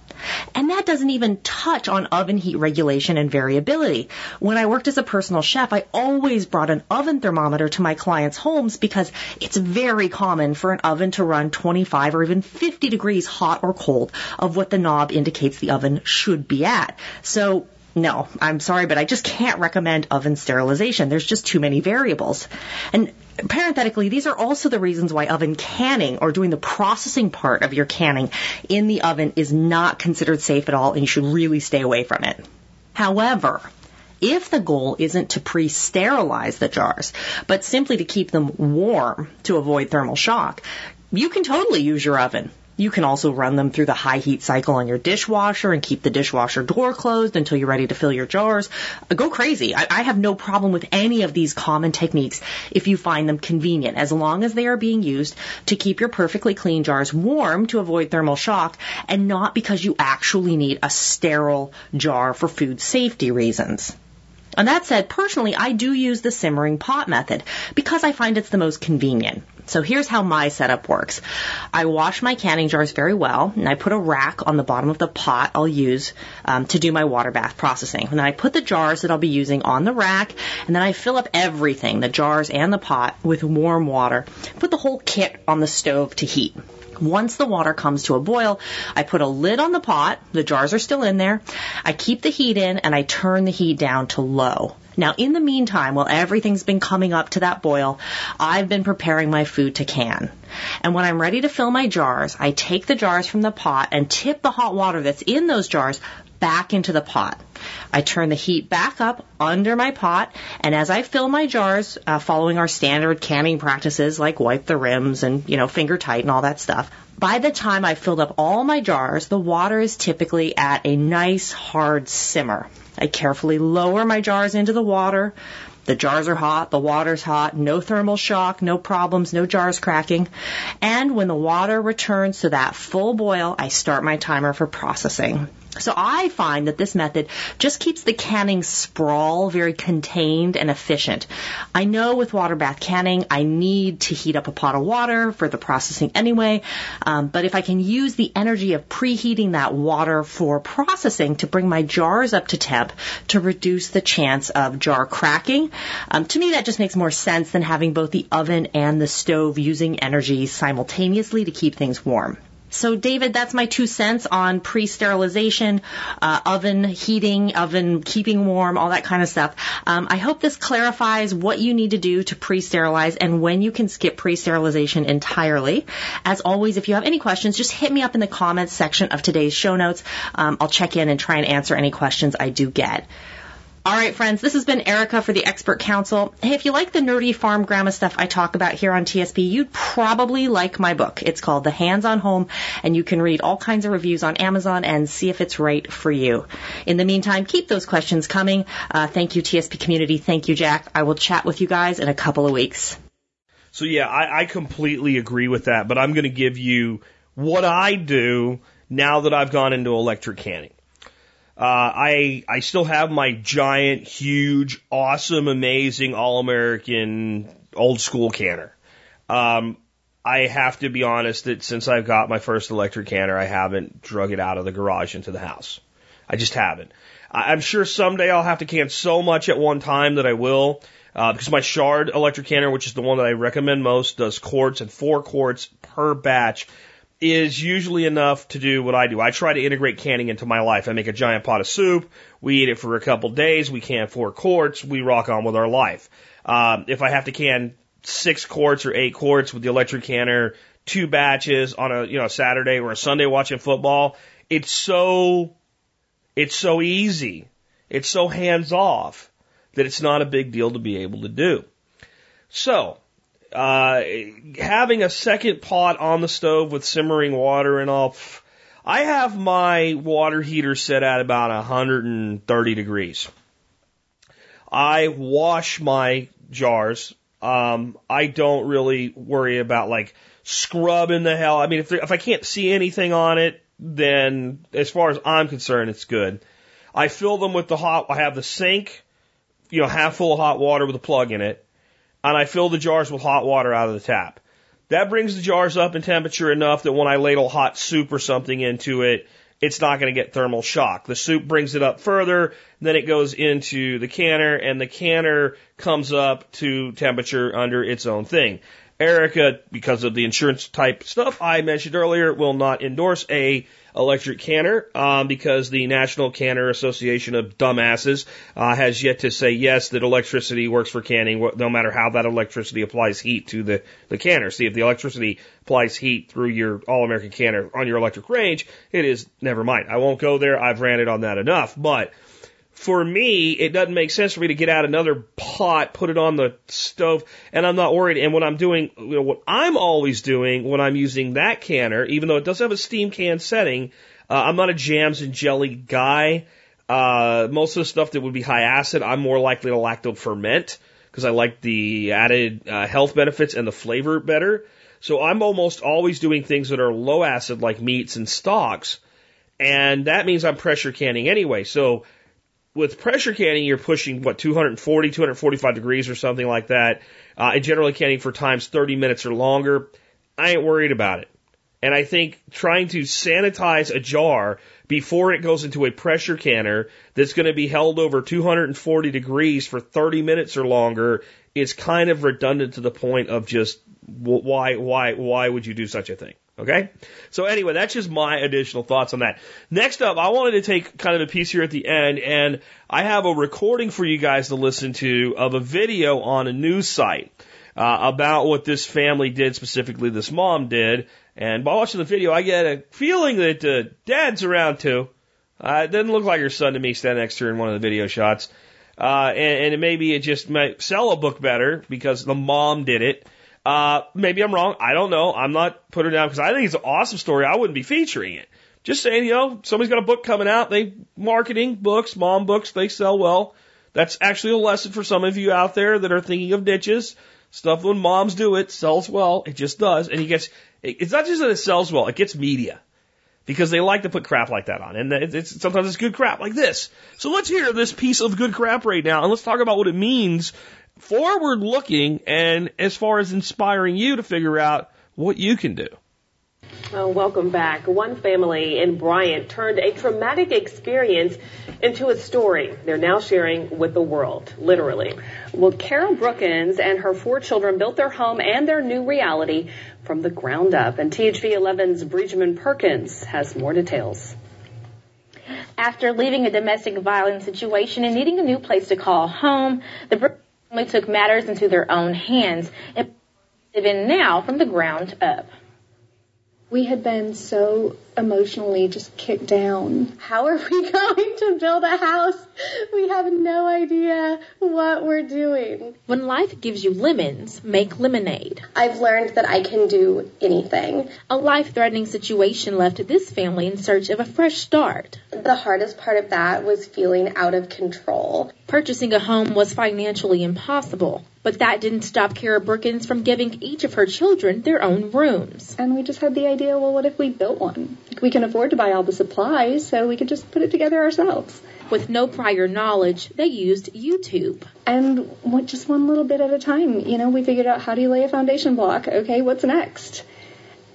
[0.55, 4.09] And that doesn't even touch on oven heat regulation and variability.
[4.39, 7.95] When I worked as a personal chef, I always brought an oven thermometer to my
[7.95, 12.89] clients' homes because it's very common for an oven to run 25 or even 50
[12.89, 16.97] degrees hot or cold of what the knob indicates the oven should be at.
[17.21, 21.09] So no, I'm sorry, but I just can't recommend oven sterilization.
[21.09, 22.47] There's just too many variables.
[22.93, 23.11] And
[23.47, 27.73] parenthetically, these are also the reasons why oven canning or doing the processing part of
[27.73, 28.31] your canning
[28.67, 32.03] in the oven is not considered safe at all and you should really stay away
[32.03, 32.45] from it.
[32.93, 33.61] However,
[34.21, 37.13] if the goal isn't to pre-sterilize the jars,
[37.47, 40.61] but simply to keep them warm to avoid thermal shock,
[41.11, 42.51] you can totally use your oven.
[42.79, 46.01] You can also run them through the high heat cycle on your dishwasher and keep
[46.01, 48.69] the dishwasher door closed until you're ready to fill your jars.
[49.11, 49.75] Uh, go crazy.
[49.75, 52.39] I, I have no problem with any of these common techniques
[52.71, 55.35] if you find them convenient, as long as they are being used
[55.65, 58.77] to keep your perfectly clean jars warm to avoid thermal shock
[59.09, 63.93] and not because you actually need a sterile jar for food safety reasons.
[64.59, 67.43] And that said, personally, I do use the simmering pot method
[67.75, 69.43] because I find it's the most convenient.
[69.67, 71.21] So here's how my setup works.
[71.73, 74.89] I wash my canning jars very well, and I put a rack on the bottom
[74.89, 76.11] of the pot I'll use
[76.43, 78.09] um, to do my water bath processing.
[78.09, 80.33] And then I put the jars that I'll be using on the rack,
[80.67, 84.25] and then I fill up everything, the jars and the pot, with warm water.
[84.59, 86.53] Put the whole kit on the stove to heat.
[87.01, 88.59] Once the water comes to a boil,
[88.95, 90.19] I put a lid on the pot.
[90.31, 91.41] The jars are still in there.
[91.83, 94.75] I keep the heat in and I turn the heat down to low.
[94.97, 97.99] Now, in the meantime, while everything's been coming up to that boil,
[98.37, 100.29] I've been preparing my food to can.
[100.81, 103.89] And when I'm ready to fill my jars, I take the jars from the pot
[103.93, 106.01] and tip the hot water that's in those jars
[106.39, 107.39] back into the pot.
[107.91, 111.97] I turn the heat back up under my pot, and as I fill my jars,
[112.07, 116.23] uh, following our standard canning practices like wipe the rims and, you know, finger tight
[116.23, 119.79] and all that stuff, by the time I've filled up all my jars, the water
[119.79, 122.67] is typically at a nice hard simmer.
[122.97, 125.33] I carefully lower my jars into the water.
[125.85, 130.27] The jars are hot, the water's hot, no thermal shock, no problems, no jars cracking.
[130.81, 135.47] And when the water returns to that full boil, I start my timer for processing.
[135.77, 137.27] So I find that this method
[137.59, 141.27] just keeps the canning sprawl very contained and efficient.
[141.75, 145.31] I know with water bath canning, I need to heat up a pot of water
[145.31, 146.63] for the processing anyway,
[147.05, 151.47] um, but if I can use the energy of preheating that water for processing to
[151.47, 152.91] bring my jars up to temp
[153.27, 155.71] to reduce the chance of jar cracking,
[156.09, 159.07] um, to me that just makes more sense than having both the oven and the
[159.07, 162.37] stove using energy simultaneously to keep things warm.
[162.69, 165.81] So, David, that's my two cents on pre-sterilization,
[166.21, 169.55] uh, oven heating, oven keeping warm, all that kind of stuff.
[169.87, 173.71] Um, I hope this clarifies what you need to do to pre-sterilize and when you
[173.71, 175.85] can skip pre-sterilization entirely.
[176.25, 179.09] As always, if you have any questions, just hit me up in the comments section
[179.09, 180.03] of today's show notes.
[180.35, 183.07] Um, I'll check in and try and answer any questions I do get.
[183.89, 186.35] All right, friends, this has been Erica for the Expert Council.
[186.43, 189.49] Hey, if you like the nerdy farm grandma stuff I talk about here on TSP,
[189.49, 191.23] you'd probably like my book.
[191.23, 192.49] It's called The Hands on Home,
[192.83, 195.91] and you can read all kinds of reviews on Amazon and see if it's right
[195.91, 196.45] for you.
[196.85, 198.65] In the meantime, keep those questions coming.
[198.91, 200.19] Uh, thank you, TSP community.
[200.19, 200.91] Thank you, Jack.
[200.93, 202.95] I will chat with you guys in a couple of weeks.
[203.71, 207.01] So yeah, I, I completely agree with that, but I'm going to give you
[207.33, 210.73] what I do now that I've gone into electric canning.
[211.59, 218.73] Uh, I I still have my giant, huge, awesome, amazing, all American, old school canner.
[219.27, 219.75] Um,
[220.23, 224.01] I have to be honest that since I've got my first electric canner, I haven't
[224.01, 225.81] drug it out of the garage into the house.
[226.29, 226.93] I just haven't.
[227.29, 230.81] I'm sure someday I'll have to can so much at one time that I will.
[231.15, 234.39] Uh, because my Shard electric canner, which is the one that I recommend most, does
[234.39, 236.67] quarts and four quarts per batch,
[237.21, 239.19] is usually enough to do what I do.
[239.19, 240.87] I try to integrate canning into my life.
[240.87, 242.09] I make a giant pot of soup.
[242.39, 243.69] We eat it for a couple days.
[243.69, 244.83] We can four quarts.
[244.83, 246.09] We rock on with our life.
[246.45, 250.55] Um, if I have to can six quarts or eight quarts with the electric canner,
[250.85, 254.15] two batches on a you know Saturday or a Sunday watching football,
[254.49, 255.55] it's so
[256.35, 257.49] it's so easy.
[257.89, 259.29] It's so hands off
[259.73, 261.65] that it's not a big deal to be able to do.
[262.49, 262.97] So,
[263.53, 264.03] uh,
[264.57, 268.15] having a second pot on the stove with simmering water and all,
[268.85, 273.29] I have my water heater set at about 130 degrees.
[274.71, 277.13] I wash my jars.
[277.41, 280.13] Um, I don't really worry about like
[280.43, 281.57] scrubbing the hell.
[281.57, 285.19] I mean, if, there, if I can't see anything on it, then as far as
[285.25, 286.43] I'm concerned, it's good.
[286.93, 289.03] I fill them with the hot, I have the sink,
[289.69, 291.65] you know, half full of hot water with a plug in it,
[292.23, 294.39] and I fill the jars with hot water out of the tap.
[294.89, 298.19] That brings the jars up in temperature enough that when I ladle hot soup or
[298.19, 299.27] something into it,
[299.61, 301.05] it's not going to get thermal shock.
[301.05, 305.57] The soup brings it up further, then it goes into the canner, and the canner
[305.77, 308.59] comes up to temperature under its own thing.
[308.99, 314.39] Erica, because of the insurance type stuff I mentioned earlier, will not endorse a electric
[314.39, 318.25] canner um, because the National Canner Association of Dumbasses
[318.55, 322.25] uh, has yet to say yes that electricity works for canning, no matter how that
[322.25, 324.51] electricity applies heat to the the canner.
[324.51, 328.67] See if the electricity applies heat through your All American canner on your electric range,
[328.91, 329.87] it is never mind.
[329.89, 330.61] I won't go there.
[330.61, 332.11] I've ranted on that enough, but
[332.79, 336.17] for me, it doesn't make sense for me to get out another pot, put it
[336.17, 338.17] on the stove, and I'm not worried.
[338.17, 342.05] And what I'm doing, you know, what I'm always doing when I'm using that canner,
[342.05, 343.91] even though it does have a steam can setting,
[344.29, 346.45] uh, I'm not a jams and jelly guy.
[346.87, 350.15] Uh, most of the stuff that would be high acid, I'm more likely to lacto
[350.15, 350.77] ferment
[351.11, 354.63] because I like the added uh, health benefits and the flavor better.
[355.01, 359.01] So I'm almost always doing things that are low acid like meats and stocks.
[359.59, 361.65] And that means I'm pressure canning anyway.
[361.65, 362.05] So
[362.75, 367.01] with pressure canning, you're pushing what 240, 245 degrees or something like that.
[367.37, 369.89] Uh, and generally canning for times 30 minutes or longer.
[370.37, 371.29] I ain't worried about it.
[371.81, 376.89] And I think trying to sanitize a jar before it goes into a pressure canner
[377.13, 381.23] that's going to be held over 240 degrees for 30 minutes or longer
[381.55, 385.87] is kind of redundant to the point of just why, why, why would you do
[385.87, 386.33] such a thing?
[386.59, 386.89] Okay?
[387.31, 389.39] So anyway, that's just my additional thoughts on that.
[389.71, 392.61] Next up, I wanted to take kind of a piece here at the end, and
[392.89, 396.53] I have a recording for you guys to listen to of a video on a
[396.53, 397.31] news site
[397.75, 401.07] uh, about what this family did, specifically this mom did.
[401.37, 405.07] And by watching the video, I get a feeling that uh, dad's around too.
[405.61, 407.69] Uh, it doesn't look like her son to me standing next to her in one
[407.69, 408.49] of the video shots.
[408.97, 413.01] Uh, and, and maybe it just might sell a book better because the mom did
[413.01, 413.25] it.
[413.69, 414.77] Uh, maybe I'm wrong.
[414.79, 415.31] I don't know.
[415.31, 417.45] I'm not putting it down because I think it's an awesome story.
[417.45, 418.49] I wouldn't be featuring it.
[418.81, 420.71] Just saying, you know, somebody's got a book coming out.
[420.71, 423.53] They marketing books, mom books, they sell well.
[423.93, 427.15] That's actually a lesson for some of you out there that are thinking of niches.
[427.51, 429.43] Stuff when moms do it sells well.
[429.45, 430.07] It just does.
[430.07, 430.49] And he gets,
[430.81, 432.79] it's not just that it sells well, it gets media.
[433.45, 434.95] Because they like to put crap like that on.
[434.95, 436.89] And it's, sometimes it's good crap like this.
[437.17, 439.87] So let's hear this piece of good crap right now and let's talk about what
[439.87, 440.53] it means
[440.99, 445.87] forward looking and as far as inspiring you to figure out what you can do.
[446.91, 447.87] Well, welcome back.
[447.87, 451.37] One family in Bryant turned a traumatic experience
[451.83, 455.13] into a story they're now sharing with the world, literally.
[455.53, 459.69] Well, Kara Brookins and her four children built their home and their new reality
[460.03, 460.97] from the ground up.
[460.97, 464.35] And THV 11's Bridgman Perkins has more details.
[465.77, 470.17] After leaving a domestic violence situation and needing a new place to call home, the
[470.17, 470.39] family
[470.89, 473.13] took matters into their own hands and
[473.75, 475.47] live in now from the ground up.
[476.71, 480.13] We had been so emotionally just kicked down.
[480.19, 482.37] How are we going to build a house?
[482.93, 485.95] We have no idea what we're doing.
[486.05, 488.61] When life gives you lemons, make lemonade.
[488.75, 491.09] I've learned that I can do anything.
[491.29, 495.19] A life threatening situation left this family in search of a fresh start.
[495.31, 498.51] The hardest part of that was feeling out of control.
[498.67, 501.23] Purchasing a home was financially impossible.
[501.49, 505.75] But that didn't stop Kara Brookins from giving each of her children their own rooms.
[505.79, 507.97] And we just had the idea, well, what if we built one?
[508.21, 510.99] We can afford to buy all the supplies, so we could just put it together
[510.99, 511.59] ourselves.
[511.89, 514.61] With no prior knowledge, they used YouTube.
[514.85, 515.35] And
[515.65, 518.09] just one little bit at a time, you know, we figured out how do you
[518.09, 519.07] lay a foundation block?
[519.07, 520.23] Okay, what's next?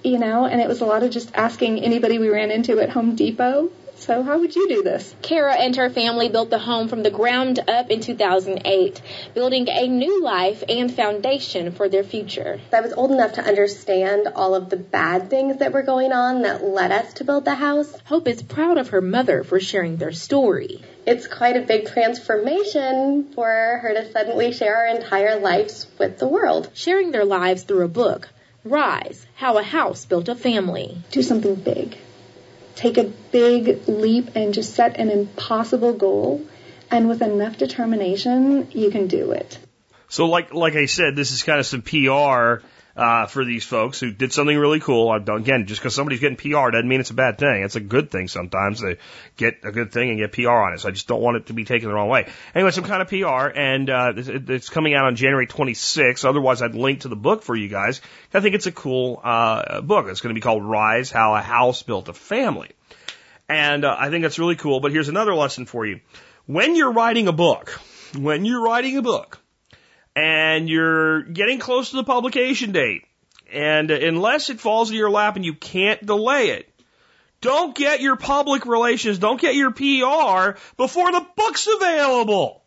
[0.04, 2.90] You know, and it was a lot of just asking anybody we ran into at
[2.90, 5.14] Home Depot So how would you do this?
[5.22, 9.00] Kara and her family built the home from the ground up in 2008,
[9.34, 12.60] building a new life and foundation for their future.
[12.72, 16.42] I was old enough to understand all of the bad things that were going on
[16.42, 17.94] that led us to build the house.
[18.04, 20.82] Hope is proud of her mother for sharing their story.
[21.06, 23.48] It's quite a big transformation for
[23.82, 26.70] her to suddenly share our entire lives with the world.
[26.74, 28.28] Sharing their lives through a book,
[28.64, 30.98] Rise How a House Built a Family.
[31.10, 31.96] Do something big.
[32.76, 36.44] Take a big leap and just set an impossible goal.
[36.90, 39.58] And with enough determination, you can do it.
[40.08, 42.64] So, like like I said, this is kind of some PR
[42.96, 45.12] uh, for these folks who did something really cool.
[45.12, 47.62] Again, just because somebody's getting PR doesn't mean it's a bad thing.
[47.62, 48.98] It's a good thing sometimes to
[49.36, 50.80] get a good thing and get PR on it.
[50.80, 52.28] So I just don't want it to be taken the wrong way.
[52.54, 56.24] Anyway, some kind of PR, and uh, it's coming out on January 26th.
[56.24, 58.00] Otherwise, I'd link to the book for you guys.
[58.32, 60.06] I think it's a cool uh, book.
[60.08, 62.70] It's going to be called Rise: How a House Built a Family.
[63.48, 64.80] And uh, I think that's really cool.
[64.80, 66.00] But here's another lesson for you.
[66.46, 67.70] When you're writing a book,
[68.16, 69.40] when you're writing a book,
[70.16, 73.04] and you're getting close to the publication date,
[73.52, 76.68] and unless it falls in your lap and you can't delay it,
[77.40, 82.62] don't get your public relations, don't get your PR before the book's available.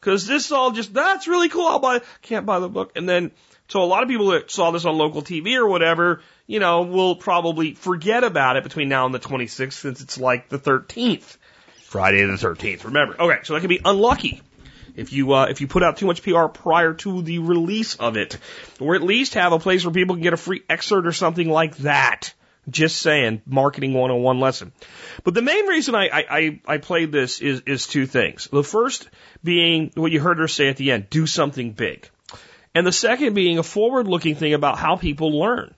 [0.00, 1.66] Cause this is all just, that's really cool.
[1.66, 2.92] I'll buy, can't buy the book.
[2.96, 3.30] And then,
[3.68, 6.82] so a lot of people that saw this on local TV or whatever, you know,
[6.82, 11.36] will probably forget about it between now and the 26th since it's like the 13th.
[11.84, 12.84] Friday the 13th.
[12.84, 13.20] Remember.
[13.20, 13.38] Okay.
[13.44, 14.40] So that can be unlucky
[14.94, 18.16] if you uh, if you put out too much PR prior to the release of
[18.16, 18.38] it,
[18.80, 21.48] or at least have a place where people can get a free excerpt or something
[21.48, 22.34] like that.
[22.70, 24.70] Just saying, marketing 101 lesson.
[25.24, 28.46] But the main reason I, I, I played this is, is two things.
[28.52, 29.08] The first
[29.42, 32.08] being what you heard her say at the end, do something big.
[32.72, 35.74] And the second being a forward looking thing about how people learn.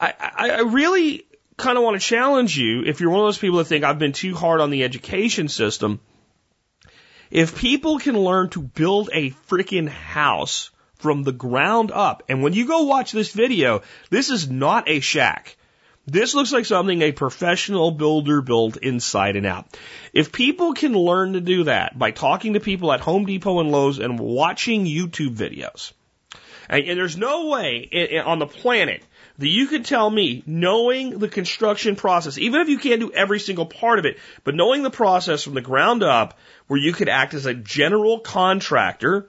[0.00, 1.26] I, I, I really
[1.58, 3.98] kind of want to challenge you if you're one of those people that think I've
[3.98, 6.00] been too hard on the education system
[7.30, 12.52] if people can learn to build a freaking house from the ground up, and when
[12.52, 15.56] you go watch this video, this is not a shack.
[16.06, 19.66] This looks like something a professional builder built inside and out.
[20.12, 23.72] If people can learn to do that by talking to people at Home Depot and
[23.72, 25.92] Lowe's and watching YouTube videos,
[26.68, 29.02] and, and there's no way on the planet
[29.38, 33.40] that you could tell me, knowing the construction process, even if you can't do every
[33.40, 37.08] single part of it, but knowing the process from the ground up, where you could
[37.08, 39.28] act as a general contractor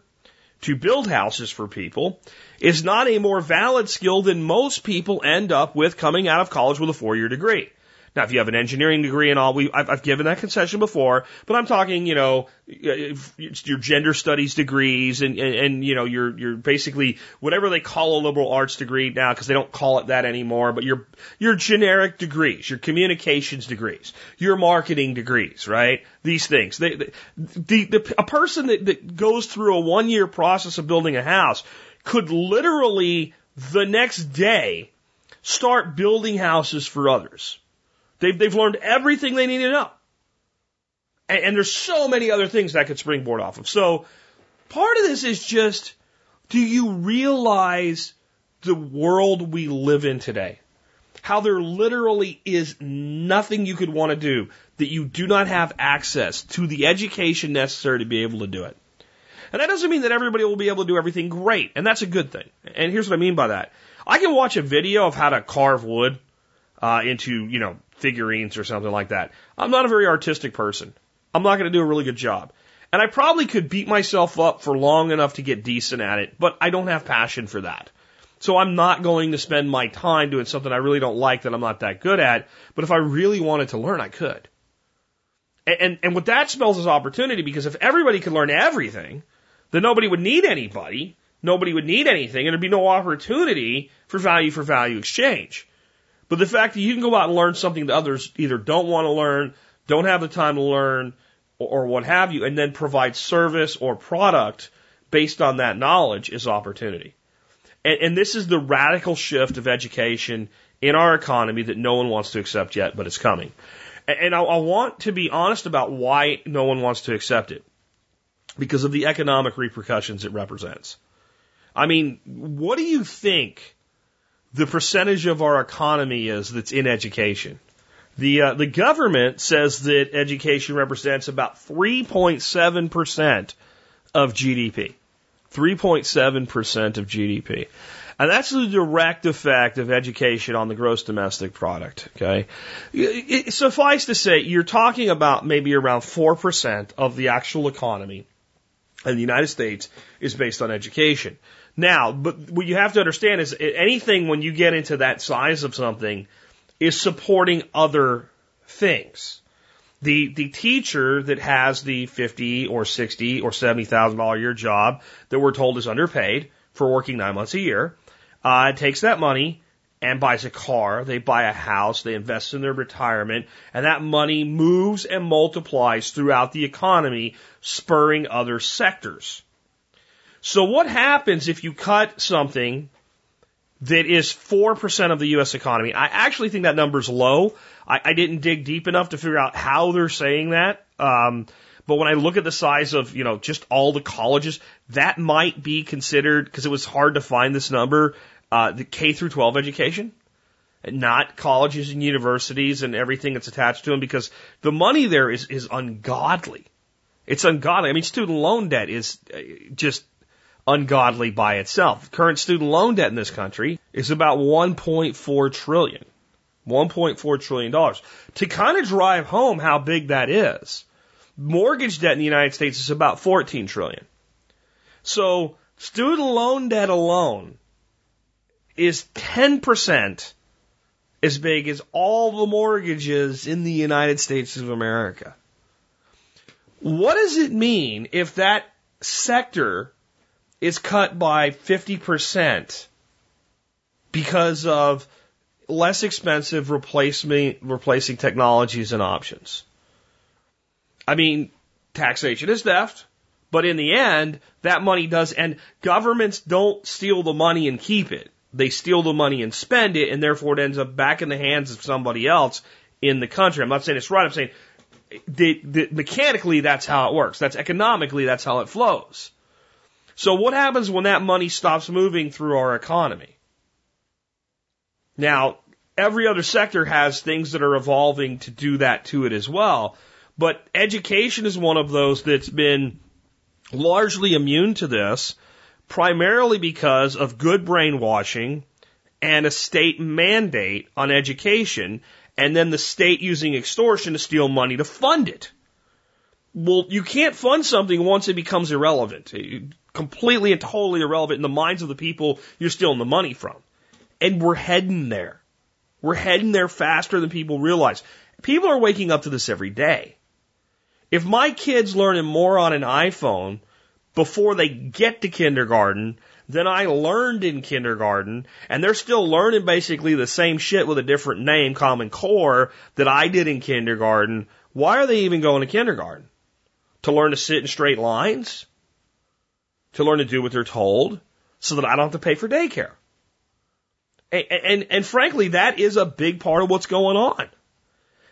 [0.62, 2.20] to build houses for people,
[2.60, 6.50] is not a more valid skill than most people end up with coming out of
[6.50, 7.70] college with a four year degree.
[8.18, 10.80] Now, if you have an engineering degree and all, we, I've, I've given that concession
[10.80, 16.06] before, but I'm talking, you know, your gender studies degrees and, and, and, you know,
[16.06, 20.00] your, your basically whatever they call a liberal arts degree now, because they don't call
[20.00, 21.06] it that anymore, but your,
[21.38, 26.04] your generic degrees, your communications degrees, your marketing degrees, right?
[26.24, 26.80] These things.
[26.80, 30.88] They, the, the, the, a person that, that goes through a one year process of
[30.88, 31.64] building a house
[32.04, 33.36] could literally
[33.72, 34.90] the next day
[35.44, 37.60] start building houses for others
[38.20, 39.90] They've, they've learned everything they need to know.
[41.30, 43.68] And, and there's so many other things that could springboard off of.
[43.68, 44.06] So
[44.70, 45.94] part of this is just,
[46.50, 48.14] do you realize
[48.62, 50.60] the world we live in today?
[51.22, 55.74] How there literally is nothing you could want to do that you do not have
[55.78, 58.78] access to the education necessary to be able to do it.
[59.52, 62.02] And that doesn't mean that everybody will be able to do everything great, and that's
[62.02, 62.50] a good thing.
[62.76, 63.72] And here's what I mean by that.
[64.06, 66.20] I can watch a video of how to carve wood
[66.82, 69.32] uh, into, you know, figurines or something like that.
[69.58, 70.94] I'm not a very artistic person.
[71.34, 72.54] I'm not going to do a really good job.
[72.92, 76.36] And I probably could beat myself up for long enough to get decent at it,
[76.40, 77.92] but I don't have passion for that.
[78.40, 81.54] So I'm not going to spend my time doing something I really don't like that
[81.54, 82.48] I'm not that good at.
[82.76, 84.48] But if I really wanted to learn, I could.
[85.66, 89.24] And, and, and what that spells is opportunity because if everybody could learn everything,
[89.72, 91.18] then nobody would need anybody.
[91.42, 95.67] Nobody would need anything and there'd be no opportunity for value for value exchange.
[96.30, 98.88] But the fact that you can go out and learn something that others either don't
[98.88, 99.54] want to learn,
[99.88, 101.14] don't have the time to learn,
[101.60, 104.70] or, what have you, and then provide service or product
[105.10, 107.16] based on that knowledge is opportunity.
[107.84, 110.50] And, and this is the radical shift of education
[110.82, 113.52] in our economy that no one wants to accept yet, but it's coming.
[114.08, 117.52] And, and I, I want to be honest about why no one wants to accept
[117.52, 117.64] it.
[118.60, 120.98] Because of the economic repercussions it represents.
[121.76, 123.76] I mean, what do you think
[124.58, 127.60] the percentage of our economy is that's in education.
[128.18, 133.54] The uh, the government says that education represents about 3.7 percent
[134.14, 134.96] of GDP.
[135.54, 137.68] 3.7 percent of GDP.
[138.20, 142.10] And that's the direct effect of education on the gross domestic product.
[142.16, 142.48] Okay.
[142.92, 148.26] It, it, suffice to say, you're talking about maybe around 4% of the actual economy
[149.06, 149.90] in the United States
[150.20, 151.38] is based on education.
[151.78, 155.64] Now, but what you have to understand is anything when you get into that size
[155.64, 156.28] of something
[156.80, 158.30] is supporting other
[158.66, 159.42] things.
[160.02, 165.40] The, the teacher that has the 50 or 60 or $70,000 a year job that
[165.40, 167.96] we're told is underpaid for working nine months a year,
[168.44, 169.62] uh, takes that money
[170.02, 174.02] and buys a car, they buy a house, they invest in their retirement, and that
[174.02, 179.42] money moves and multiplies throughout the economy, spurring other sectors.
[180.48, 182.90] So what happens if you cut something
[183.82, 185.56] that is 4% of the U.S.
[185.56, 185.94] economy?
[185.94, 187.56] I actually think that number's low.
[187.86, 190.86] I, I didn't dig deep enough to figure out how they're saying that.
[191.00, 191.48] Um,
[191.86, 194.62] but when I look at the size of, you know, just all the colleges,
[194.92, 198.16] that might be considered, because it was hard to find this number,
[198.50, 200.14] uh, the K through 12 education,
[200.86, 205.48] not colleges and universities and everything that's attached to them, because the money there is,
[205.48, 206.64] is ungodly.
[207.26, 207.90] It's ungodly.
[207.90, 209.40] I mean, student loan debt is uh,
[209.76, 210.06] just
[210.68, 212.12] ungodly by itself.
[212.12, 216.06] Current student loan debt in this country is about 1.4 trillion.
[216.68, 218.02] 1.4 trillion dollars.
[218.36, 220.84] To kind of drive home how big that is,
[221.38, 224.06] mortgage debt in the United States is about 14 trillion.
[225.04, 227.58] So student loan debt alone
[228.76, 230.34] is 10%
[231.24, 235.36] as big as all the mortgages in the United States of America.
[236.80, 238.66] What does it mean if that
[239.02, 239.94] sector
[240.60, 242.88] is cut by 50%
[244.12, 245.08] because of
[245.68, 249.64] less expensive replacement, replacing technologies and options.
[251.08, 251.52] I mean,
[251.94, 253.06] taxation is theft,
[253.52, 258.12] but in the end, that money does, and governments don't steal the money and keep
[258.12, 258.32] it.
[258.54, 261.38] They steal the money and spend it, and therefore it ends up back in the
[261.38, 262.62] hands of somebody else
[263.02, 263.64] in the country.
[263.64, 264.26] I'm not saying it's right.
[264.26, 264.50] I'm saying
[265.28, 267.40] the, the, mechanically that's how it works.
[267.40, 269.32] That's economically that's how it flows.
[270.18, 273.38] So what happens when that money stops moving through our economy?
[275.16, 275.60] Now,
[275.96, 279.96] every other sector has things that are evolving to do that to it as well.
[280.36, 283.00] But education is one of those that's been
[283.72, 285.36] largely immune to this,
[285.88, 288.64] primarily because of good brainwashing
[289.22, 292.02] and a state mandate on education,
[292.36, 295.52] and then the state using extortion to steal money to fund it.
[296.56, 299.28] Well, you can't fund something once it becomes irrelevant
[299.98, 303.56] completely and totally irrelevant in the minds of the people you're stealing the money from.
[304.22, 305.42] And we're heading there.
[306.04, 308.04] We're heading there faster than people realize.
[308.44, 310.16] People are waking up to this every day.
[311.10, 313.60] If my kids learning more on an iPhone
[314.14, 320.14] before they get to kindergarten than I learned in kindergarten, and they're still learning basically
[320.14, 325.00] the same shit with a different name, Common Core, that I did in kindergarten, why
[325.00, 326.30] are they even going to kindergarten?
[327.04, 328.68] To learn to sit in straight lines?
[329.98, 331.20] To learn to do what they're told
[331.60, 332.92] so that I don't have to pay for daycare.
[334.32, 337.50] And, and, and frankly, that is a big part of what's going on.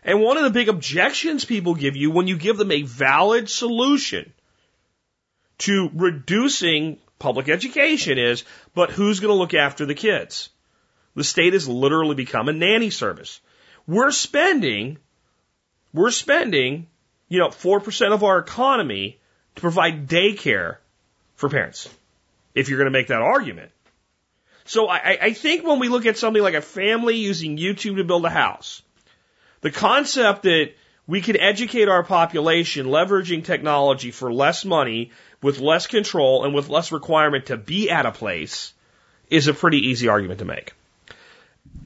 [0.03, 3.49] And one of the big objections people give you when you give them a valid
[3.49, 4.31] solution
[5.59, 8.43] to reducing public education is,
[8.75, 10.49] but who's going to look after the kids?
[11.15, 13.41] The state has literally become a nanny service.
[13.87, 14.99] We're spending,
[15.93, 16.87] we're spending,
[17.27, 19.19] you know, 4% of our economy
[19.55, 20.77] to provide daycare
[21.35, 21.89] for parents,
[22.53, 23.71] if you're going to make that argument.
[24.65, 28.03] So I, I think when we look at something like a family using YouTube to
[28.03, 28.81] build a house,
[29.61, 30.71] the concept that
[31.07, 36.69] we can educate our population leveraging technology for less money, with less control, and with
[36.69, 38.73] less requirement to be at a place
[39.29, 40.73] is a pretty easy argument to make.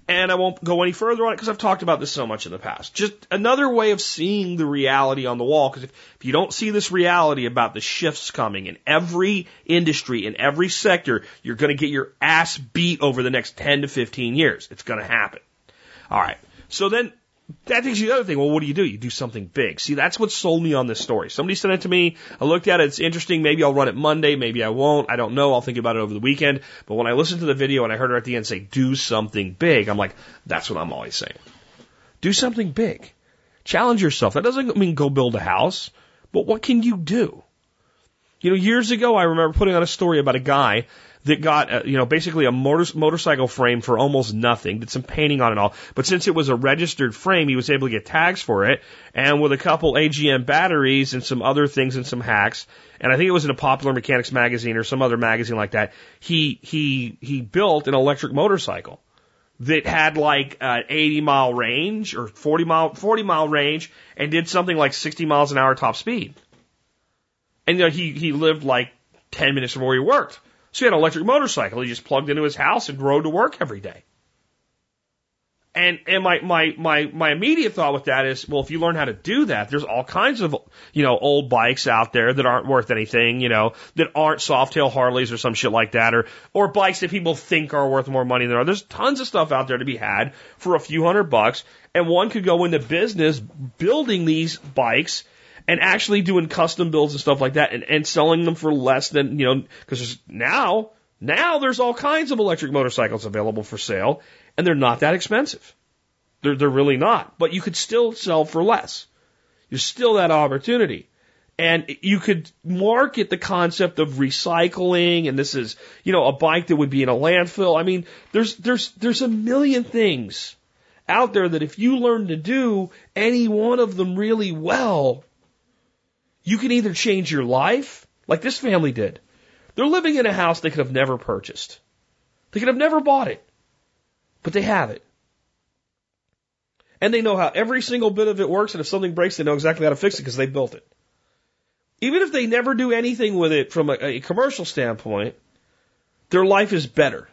[0.08, 2.48] And I won't go any further on it because I've talked about this so much
[2.48, 2.96] in the past.
[2.96, 5.70] Just another way of seeing the reality on the wall.
[5.70, 10.26] Because if, if you don't see this reality about the shifts coming in every industry,
[10.26, 13.88] in every sector, you're going to get your ass beat over the next 10 to
[13.88, 14.68] 15 years.
[14.72, 15.42] It's going to happen.
[16.10, 16.38] All right.
[16.70, 17.14] So then
[17.66, 18.38] that takes you to the other thing.
[18.38, 18.84] Well, what do you do?
[18.86, 19.80] You do something big.
[19.80, 21.30] See, that's what sold me on this story.
[21.30, 22.18] Somebody sent it to me.
[22.40, 22.86] I looked at it.
[22.86, 23.42] It's interesting.
[23.42, 24.36] Maybe I'll run it Monday.
[24.36, 25.10] Maybe I won't.
[25.10, 25.54] I don't know.
[25.54, 26.62] I'll think about it over the weekend.
[26.86, 28.60] But when I listened to the video and I heard her at the end say,
[28.60, 30.16] do something big, I'm like,
[30.46, 31.38] that's what I'm always saying.
[32.22, 33.12] Do something big.
[33.64, 34.34] Challenge yourself.
[34.36, 35.90] That doesn't mean go build a house,
[36.32, 37.44] but what can you do?
[38.42, 40.88] You know, years ago, I remember putting on a story about a guy
[41.26, 45.04] that got, uh, you know, basically a motor- motorcycle frame for almost nothing, did some
[45.04, 45.74] painting on it all.
[45.96, 48.82] But since it was a registered frame, he was able to get tags for it.
[49.14, 52.68] And with a couple AGM batteries and some other things and some hacks,
[53.02, 55.72] and I think it was in a Popular Mechanics magazine or some other magazine like
[55.72, 59.02] that, he, he, he built an electric motorcycle
[59.62, 64.48] that had like an 80 mile range or 40 mile, 40 mile range and did
[64.48, 66.34] something like 60 miles an hour top speed.
[67.68, 68.90] And you know, he, he lived like
[69.32, 70.40] 10 minutes from where he worked.
[70.72, 71.82] So he had an electric motorcycle.
[71.82, 74.04] He just plugged into his house and rode to work every day.
[75.76, 78.96] And, and my, my, my, my immediate thought with that is, well, if you learn
[78.96, 80.56] how to do that, there's all kinds of,
[80.94, 84.92] you know, old bikes out there that aren't worth anything, you know, that aren't Softail
[84.92, 88.26] Harleys or some shit like that, or, or bikes that people think are worth more
[88.26, 88.66] money than are.
[88.66, 91.64] There's tons of stuff out there to be had for a few hundred bucks.
[91.94, 95.24] And one could go into business building these bikes
[95.70, 99.10] and actually doing custom builds and stuff like that and, and selling them for less
[99.10, 100.90] than, you know, because now,
[101.22, 104.22] now there's all kinds of electric motorcycles available for sale
[104.58, 105.76] and they're not that expensive.
[106.42, 109.06] They're, they're really not, but you could still sell for less.
[109.70, 111.08] There's still that opportunity.
[111.60, 116.68] And you could market the concept of recycling, and this is, you know, a bike
[116.68, 117.80] that would be in a landfill.
[117.80, 120.56] I mean, there's, there's, there's a million things
[121.08, 125.26] out there that if you learn to do any one of them really well,
[126.50, 129.20] you can either change your life, like this family did.
[129.76, 131.80] They're living in a house they could have never purchased.
[132.52, 133.48] They could have never bought it,
[134.42, 135.04] but they have it.
[137.00, 139.44] And they know how every single bit of it works, and if something breaks, they
[139.44, 140.86] know exactly how to fix it because they built it.
[142.02, 145.36] Even if they never do anything with it from a, a commercial standpoint,
[146.32, 147.30] their life is better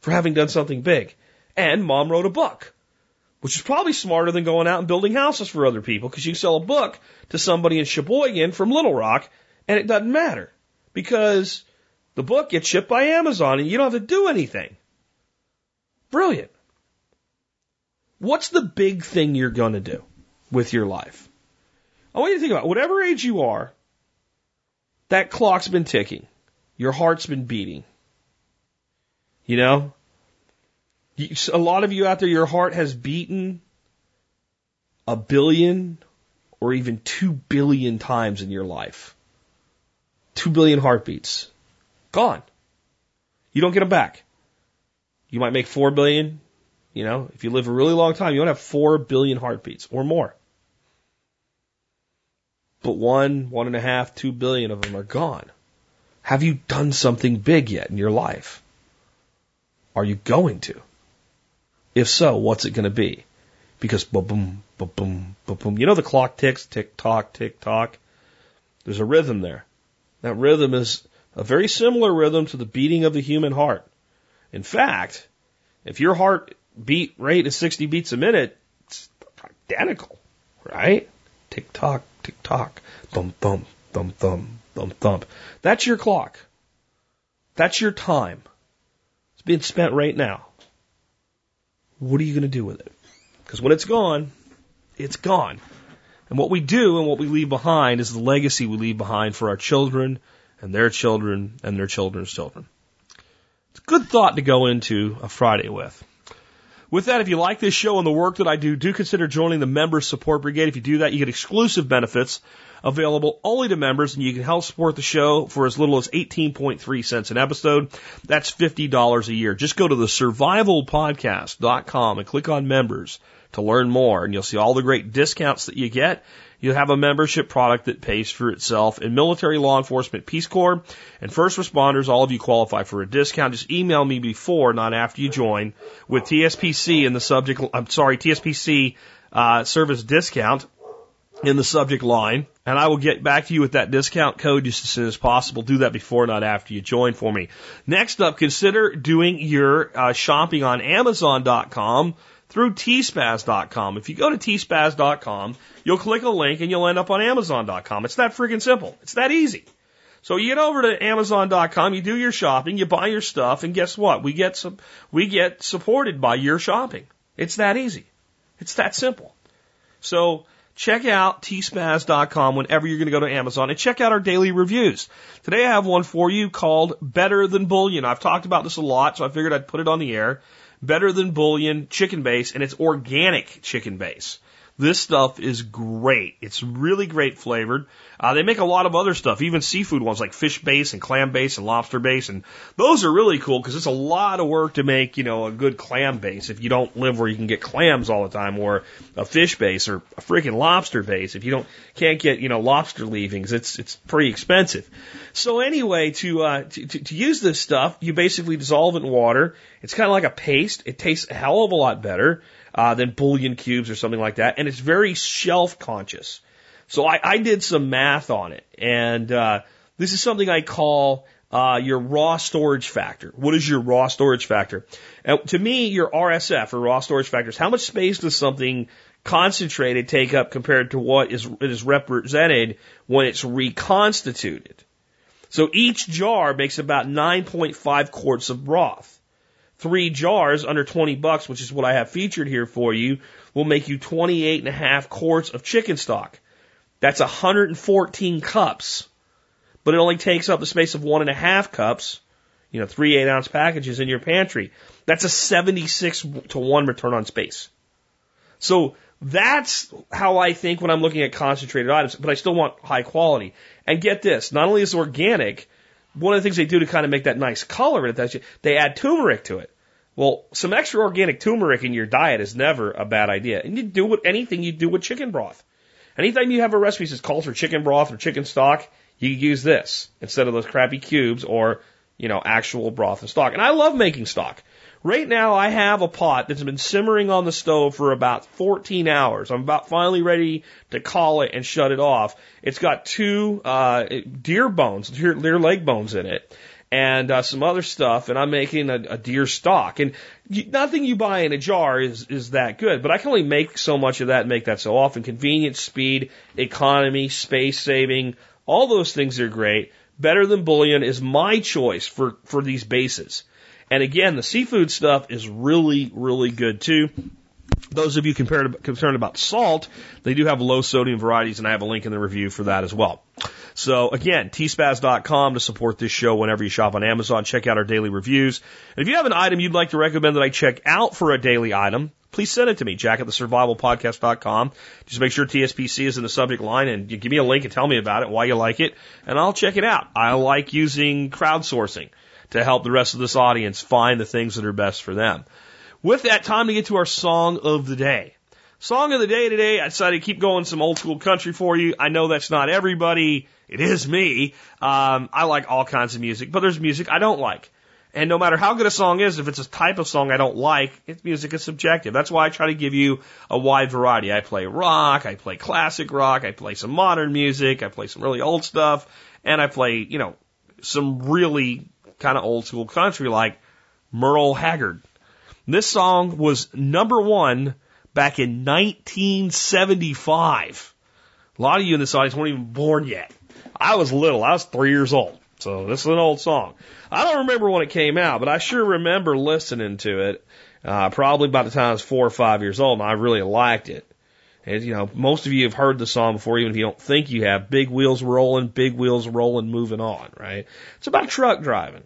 [0.00, 1.14] for having done something big.
[1.56, 2.73] And mom wrote a book
[3.44, 6.34] which is probably smarter than going out and building houses for other people because you
[6.34, 6.98] sell a book
[7.28, 9.28] to somebody in Sheboygan from Little Rock
[9.68, 10.50] and it doesn't matter
[10.94, 11.62] because
[12.14, 14.74] the book gets shipped by Amazon and you don't have to do anything.
[16.10, 16.50] Brilliant.
[18.18, 20.02] What's the big thing you're going to do
[20.50, 21.28] with your life?
[22.14, 22.68] I want you to think about it.
[22.68, 23.74] whatever age you are,
[25.10, 26.26] that clock's been ticking.
[26.78, 27.84] Your heart's been beating.
[29.44, 29.92] You know,
[31.52, 33.60] a lot of you out there, your heart has beaten
[35.06, 35.98] a billion
[36.60, 39.14] or even two billion times in your life.
[40.34, 41.50] Two billion heartbeats.
[42.10, 42.42] Gone.
[43.52, 44.24] You don't get them back.
[45.30, 46.40] You might make four billion.
[46.92, 49.88] You know, if you live a really long time, you don't have four billion heartbeats
[49.90, 50.34] or more.
[52.82, 55.50] But one, one and a half, two billion of them are gone.
[56.22, 58.62] Have you done something big yet in your life?
[59.96, 60.80] Are you going to?
[61.94, 63.24] If so, what's it going to be?
[63.78, 65.78] Because boom, boom, boom, boom, boom, boom.
[65.78, 67.98] You know the clock ticks, tick tock, tick tock.
[68.84, 69.64] There's a rhythm there.
[70.22, 71.06] That rhythm is
[71.36, 73.86] a very similar rhythm to the beating of the human heart.
[74.52, 75.26] In fact,
[75.84, 78.56] if your heart beat rate is 60 beats a minute,
[78.86, 79.08] it's
[79.70, 80.18] identical,
[80.64, 81.08] right?
[81.50, 82.80] Tick tock, tick tock,
[83.12, 85.26] bum bum, thump thump, thump thump.
[85.62, 86.38] That's your clock.
[87.54, 88.42] That's your time.
[89.34, 90.46] It's being spent right now
[92.10, 92.92] what are you going to do with it?
[93.44, 94.30] Because when it's gone,
[94.96, 95.60] it's gone.
[96.28, 99.36] And what we do and what we leave behind is the legacy we leave behind
[99.36, 100.18] for our children
[100.60, 102.66] and their children and their children's children.
[103.70, 106.02] It's a good thought to go into a Friday with.
[106.94, 109.26] With that, if you like this show and the work that I do, do consider
[109.26, 110.68] joining the Member Support Brigade.
[110.68, 112.40] If you do that, you get exclusive benefits
[112.84, 116.06] available only to members, and you can help support the show for as little as
[116.06, 117.90] 18.3 cents an episode.
[118.28, 119.56] That's $50 a year.
[119.56, 123.18] Just go to the survivalpodcast.com and click on members
[123.54, 126.24] to learn more, and you'll see all the great discounts that you get.
[126.60, 129.00] You'll have a membership product that pays for itself.
[129.00, 130.82] In military, law enforcement, Peace Corps,
[131.20, 133.52] and first responders, all of you qualify for a discount.
[133.52, 135.74] Just email me before, not after you join,
[136.08, 137.60] with TSPC in the subject.
[137.72, 138.96] I'm sorry, TSPC
[139.32, 140.66] uh, service discount
[141.42, 144.64] in the subject line, and I will get back to you with that discount code
[144.64, 145.62] just as soon as possible.
[145.62, 147.48] Do that before, not after you join for me.
[147.86, 152.14] Next up, consider doing your uh, shopping on Amazon.com
[152.48, 153.96] through tspaz.com.
[153.96, 158.04] If you go to tspaz.com, you'll click a link and you'll end up on Amazon.com.
[158.04, 158.96] It's that freaking simple.
[159.02, 159.64] It's that easy.
[160.22, 163.74] So you get over to Amazon.com, you do your shopping, you buy your stuff, and
[163.74, 164.22] guess what?
[164.22, 164.78] We get some,
[165.12, 167.06] we get supported by your shopping.
[167.36, 168.06] It's that easy.
[168.58, 169.34] It's that simple.
[170.00, 174.20] So check out tspaz.com whenever you're going to go to Amazon and check out our
[174.20, 175.08] daily reviews.
[175.42, 178.04] Today I have one for you called Better Than Bouillon.
[178.04, 180.40] I've talked about this a lot, so I figured I'd put it on the air.
[180.86, 184.38] Better Than Bouillon chicken base, and it's organic chicken base.
[184.76, 186.36] This stuff is great.
[186.40, 187.86] It's really great flavored.
[188.18, 191.02] Uh, they make a lot of other stuff, even seafood ones like fish base and
[191.02, 192.42] clam base and lobster base, and
[192.76, 195.52] those are really cool because it's a lot of work to make, you know, a
[195.52, 198.58] good clam base if you don't live where you can get clams all the time,
[198.58, 198.82] or
[199.16, 202.58] a fish base or a freaking lobster base if you don't can't get, you know,
[202.58, 203.52] lobster leavings.
[203.52, 204.90] It's it's pretty expensive.
[205.34, 209.08] So anyway, to uh, to, to, to use this stuff, you basically dissolve it in
[209.08, 209.54] water.
[209.82, 210.82] It's kind of like a paste.
[210.86, 212.42] It tastes a hell of a lot better
[212.74, 216.40] uh, than bouillon cubes or something like that, and it's very shelf conscious.
[216.88, 219.60] So I, I did some math on it, and uh,
[219.96, 223.32] this is something I call uh, your raw storage factor.
[223.36, 224.86] What is your raw storage factor?
[225.24, 228.88] Now, to me, your RSF or raw storage factor is how much space does something
[229.22, 234.82] concentrated take up compared to what is it is represented when it's reconstituted.
[235.48, 239.13] So each jar makes about 9.5 quarts of broth
[239.84, 243.18] three jars under 20 bucks, which is what I have featured here for you,
[243.52, 246.40] will make you 28 and a half quarts of chicken stock.
[247.00, 249.06] That's 114 cups,
[249.84, 252.20] but it only takes up the space of one and a half cups,
[252.70, 254.72] you know, three eight ounce packages in your pantry.
[255.04, 257.68] That's a 76 to one return on space.
[258.58, 262.80] So that's how I think when I'm looking at concentrated items, but I still want
[262.82, 263.52] high quality.
[263.86, 265.68] And get this, not only is it organic,
[266.14, 268.10] one of the things they do to kind of make that nice color,
[268.62, 269.70] they add turmeric to it.
[270.16, 273.60] Well, some extra organic turmeric in your diet is never a bad idea.
[273.64, 275.62] And you do with anything you do with chicken broth.
[276.16, 278.88] Anytime you have a recipe that calls for chicken broth or chicken stock,
[279.18, 281.80] you use this instead of those crappy cubes or,
[282.16, 283.52] you know, actual broth and stock.
[283.52, 284.62] And I love making stock.
[285.02, 289.08] Right now I have a pot that's been simmering on the stove for about 14
[289.08, 289.50] hours.
[289.50, 292.36] I'm about finally ready to call it and shut it off.
[292.62, 294.04] It's got two, uh,
[294.40, 296.56] deer bones, deer, deer leg bones in it
[296.94, 299.98] and uh, some other stuff, and I'm making a, a deer stock.
[299.98, 300.12] And
[300.48, 303.42] you, nothing you buy in a jar is is that good, but I can only
[303.42, 305.24] make so much of that and make that so often.
[305.24, 309.90] Convenience, speed, economy, space saving, all those things are great.
[310.20, 313.42] Better than Bouillon is my choice for for these bases.
[313.90, 317.08] And again, the seafood stuff is really really good too.
[317.90, 319.88] Those of you concerned about salt,
[320.24, 322.64] they do have low sodium varieties, and I have a link in the review for
[322.64, 323.22] that as well.
[323.74, 327.44] So again, tspaz.com to support this show whenever you shop on Amazon.
[327.44, 328.60] Check out our daily reviews.
[328.96, 331.32] And if you have an item you'd like to recommend that I check out for
[331.32, 334.72] a daily item, please send it to me, jack at the survivalpodcast.com.
[335.06, 337.72] Just make sure TSPC is in the subject line and give me a link and
[337.72, 338.94] tell me about it, why you like it,
[339.26, 340.08] and I'll check it out.
[340.16, 342.10] I like using crowdsourcing
[342.50, 345.44] to help the rest of this audience find the things that are best for them.
[346.04, 348.34] With that, time to get to our song of the day.
[348.78, 351.78] Song of the day today, I decided to keep going some old school country for
[351.78, 351.94] you.
[351.98, 353.48] I know that's not everybody.
[353.68, 354.52] It is me.
[354.82, 357.70] Um, I like all kinds of music, but there's music I don't like.
[358.12, 360.36] And no matter how good a song is, if it's a type of song I
[360.36, 362.12] don't like, it's music is subjective.
[362.12, 364.30] That's why I try to give you a wide variety.
[364.30, 368.22] I play rock, I play classic rock, I play some modern music, I play some
[368.22, 369.06] really old stuff,
[369.42, 370.36] and I play, you know,
[370.82, 373.58] some really kind of old school country like
[374.12, 375.02] Merle Haggard.
[375.66, 377.74] This song was number one
[378.12, 380.94] back in 1975.
[381.58, 383.32] A lot of you in this audience weren't even born yet.
[383.74, 384.44] I was little.
[384.44, 385.38] I was three years old.
[385.60, 386.74] So this is an old song.
[387.10, 390.44] I don't remember when it came out, but I sure remember listening to it.
[390.84, 393.40] Uh, probably by the time I was four or five years old, and I really
[393.40, 394.06] liked it.
[394.66, 397.00] And you know, most of you have heard the song before, even if you don't
[397.00, 397.70] think you have.
[397.70, 400.66] Big wheels rolling, big wheels rolling, moving on, right?
[400.98, 402.02] It's about truck driving.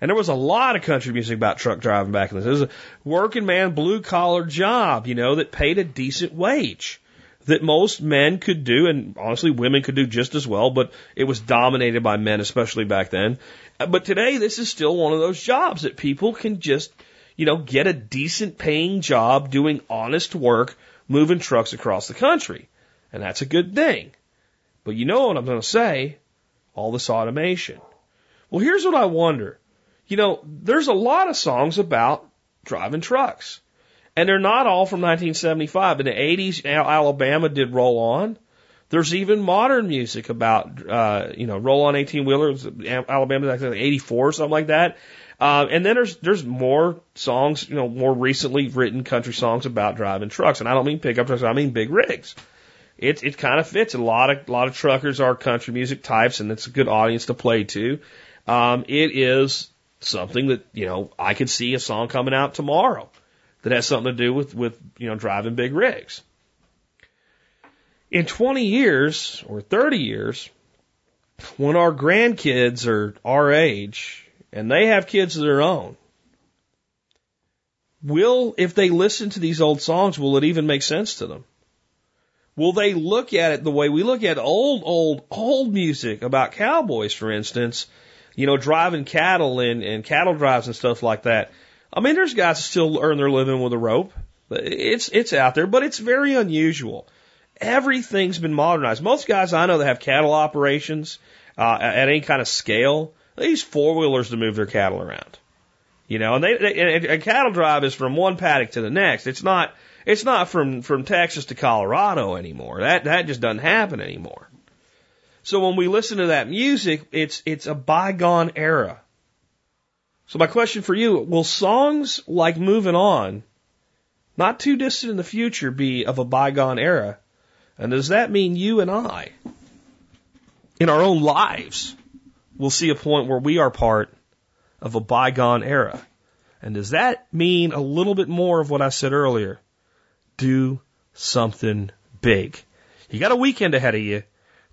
[0.00, 2.46] And there was a lot of country music about truck driving back in day.
[2.46, 2.68] It was a
[3.04, 7.00] working man, blue collar job, you know, that paid a decent wage
[7.46, 11.24] that most men could do, and honestly, women could do just as well, but it
[11.24, 13.38] was dominated by men, especially back then.
[13.78, 16.92] But today, this is still one of those jobs that people can just,
[17.36, 20.76] you know, get a decent paying job doing honest work,
[21.08, 22.68] moving trucks across the country.
[23.12, 24.12] And that's a good thing.
[24.84, 26.18] But you know what I'm going to say?
[26.74, 27.80] All this automation.
[28.50, 29.58] Well, here's what I wonder.
[30.10, 32.28] You know, there's a lot of songs about
[32.64, 33.60] driving trucks.
[34.16, 36.00] And they're not all from 1975.
[36.00, 38.36] In the 80s, Alabama did Roll On.
[38.88, 44.28] There's even modern music about, uh, you know, Roll On 18 wheelers, Alabama, like 84
[44.28, 44.98] or something like that.
[45.38, 49.96] Uh, and then there's, there's more songs, you know, more recently written country songs about
[49.96, 50.58] driving trucks.
[50.58, 52.34] And I don't mean pickup trucks, I mean big rigs.
[52.98, 53.94] It, it kind of fits.
[53.94, 56.88] A lot of, a lot of truckers are country music types and it's a good
[56.88, 58.00] audience to play to.
[58.48, 59.68] Um, it is
[60.00, 63.10] something that, you know, I could see a song coming out tomorrow
[63.62, 66.22] that has something to do with, with, you know, driving big rigs.
[68.10, 70.50] In 20 years or 30 years,
[71.56, 75.96] when our grandkids are our age and they have kids of their own,
[78.02, 81.44] will, if they listen to these old songs, will it even make sense to them?
[82.56, 86.52] Will they look at it the way we look at old, old, old music about
[86.52, 87.86] cowboys, for instance,
[88.34, 91.52] you know, driving cattle and, and cattle drives and stuff like that?
[91.92, 94.12] I mean, there's guys that still earn their living with a rope.
[94.50, 97.08] It's, it's out there, but it's very unusual.
[97.60, 99.02] Everything's been modernized.
[99.02, 101.18] Most guys I know that have cattle operations,
[101.58, 105.38] uh, at any kind of scale, they use four wheelers to move their cattle around.
[106.08, 109.28] You know, and they, they a cattle drive is from one paddock to the next.
[109.28, 109.74] It's not
[110.04, 112.80] it's not from from Texas to Colorado anymore.
[112.80, 114.49] That that just doesn't happen anymore.
[115.42, 119.00] So when we listen to that music, it's it's a bygone era.
[120.26, 123.42] So my question for you, will songs like Moving On,
[124.36, 127.18] not too distant in the future, be of a bygone era?
[127.78, 129.30] And does that mean you and I,
[130.78, 131.96] in our own lives,
[132.56, 134.14] will see a point where we are part
[134.80, 136.00] of a bygone era?
[136.62, 139.60] And does that mean a little bit more of what I said earlier?
[140.36, 140.80] Do
[141.14, 141.90] something
[142.20, 142.62] big.
[143.10, 144.22] You got a weekend ahead of you.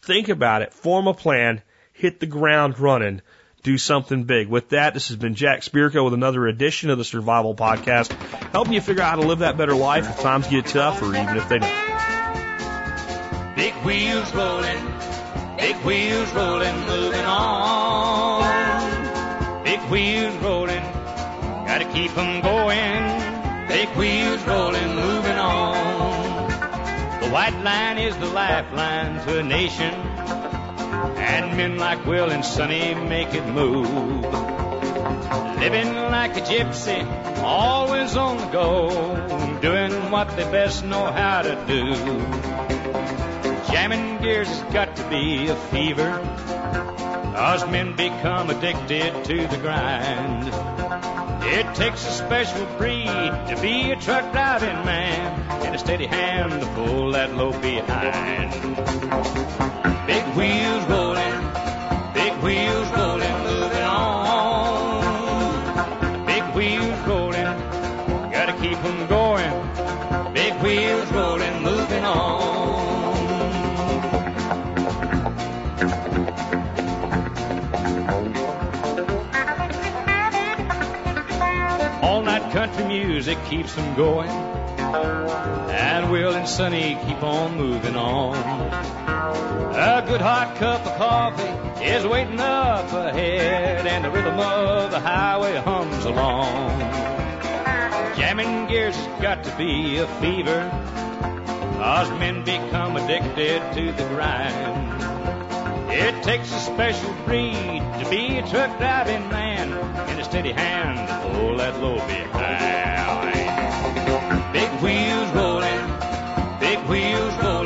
[0.01, 1.61] Think about it, form a plan,
[1.93, 3.21] hit the ground running,
[3.63, 4.47] do something big.
[4.47, 8.11] With that, this has been Jack Spirko with another edition of the Survival Podcast,
[8.51, 11.07] helping you figure out how to live that better life if times get tough or
[11.07, 13.55] even if they don't.
[13.55, 14.77] Big wheels rolling,
[15.57, 18.43] big wheels rolling, moving on.
[19.63, 20.83] Big wheels rolling,
[21.65, 23.67] gotta keep 'em going.
[23.67, 25.16] Big wheels rolling, moving.
[27.27, 32.95] The white line is the lifeline to a nation, and men like Will and Sonny
[32.95, 33.89] make it move.
[35.59, 37.05] Living like a gypsy,
[37.43, 42.66] always on the go, doing what they best know how to do.
[43.69, 46.19] Jamming gears has got to be a fever,
[47.35, 50.47] cause men become addicted to the grind.
[51.43, 56.51] It takes a special breed to be a truck driving man and a steady hand
[56.61, 58.51] to pull that load behind.
[60.07, 63.26] Big wheels rolling, big wheels rolling,
[83.17, 84.29] music keeps them going.
[84.29, 88.35] And Will and Sonny keep on moving on.
[89.73, 94.99] A good hot cup of coffee is waiting up ahead, and the rhythm of the
[94.99, 96.79] highway hums along.
[98.17, 100.69] Jamming gears has got to be a fever,
[101.79, 105.36] cause men become addicted to the grind.
[105.89, 111.07] It takes a special breed to be a truck driving man and a steady hand
[111.07, 113.33] to pull that load behind.
[114.53, 115.87] Big wheels rolling,
[116.59, 117.56] big wheels rolling,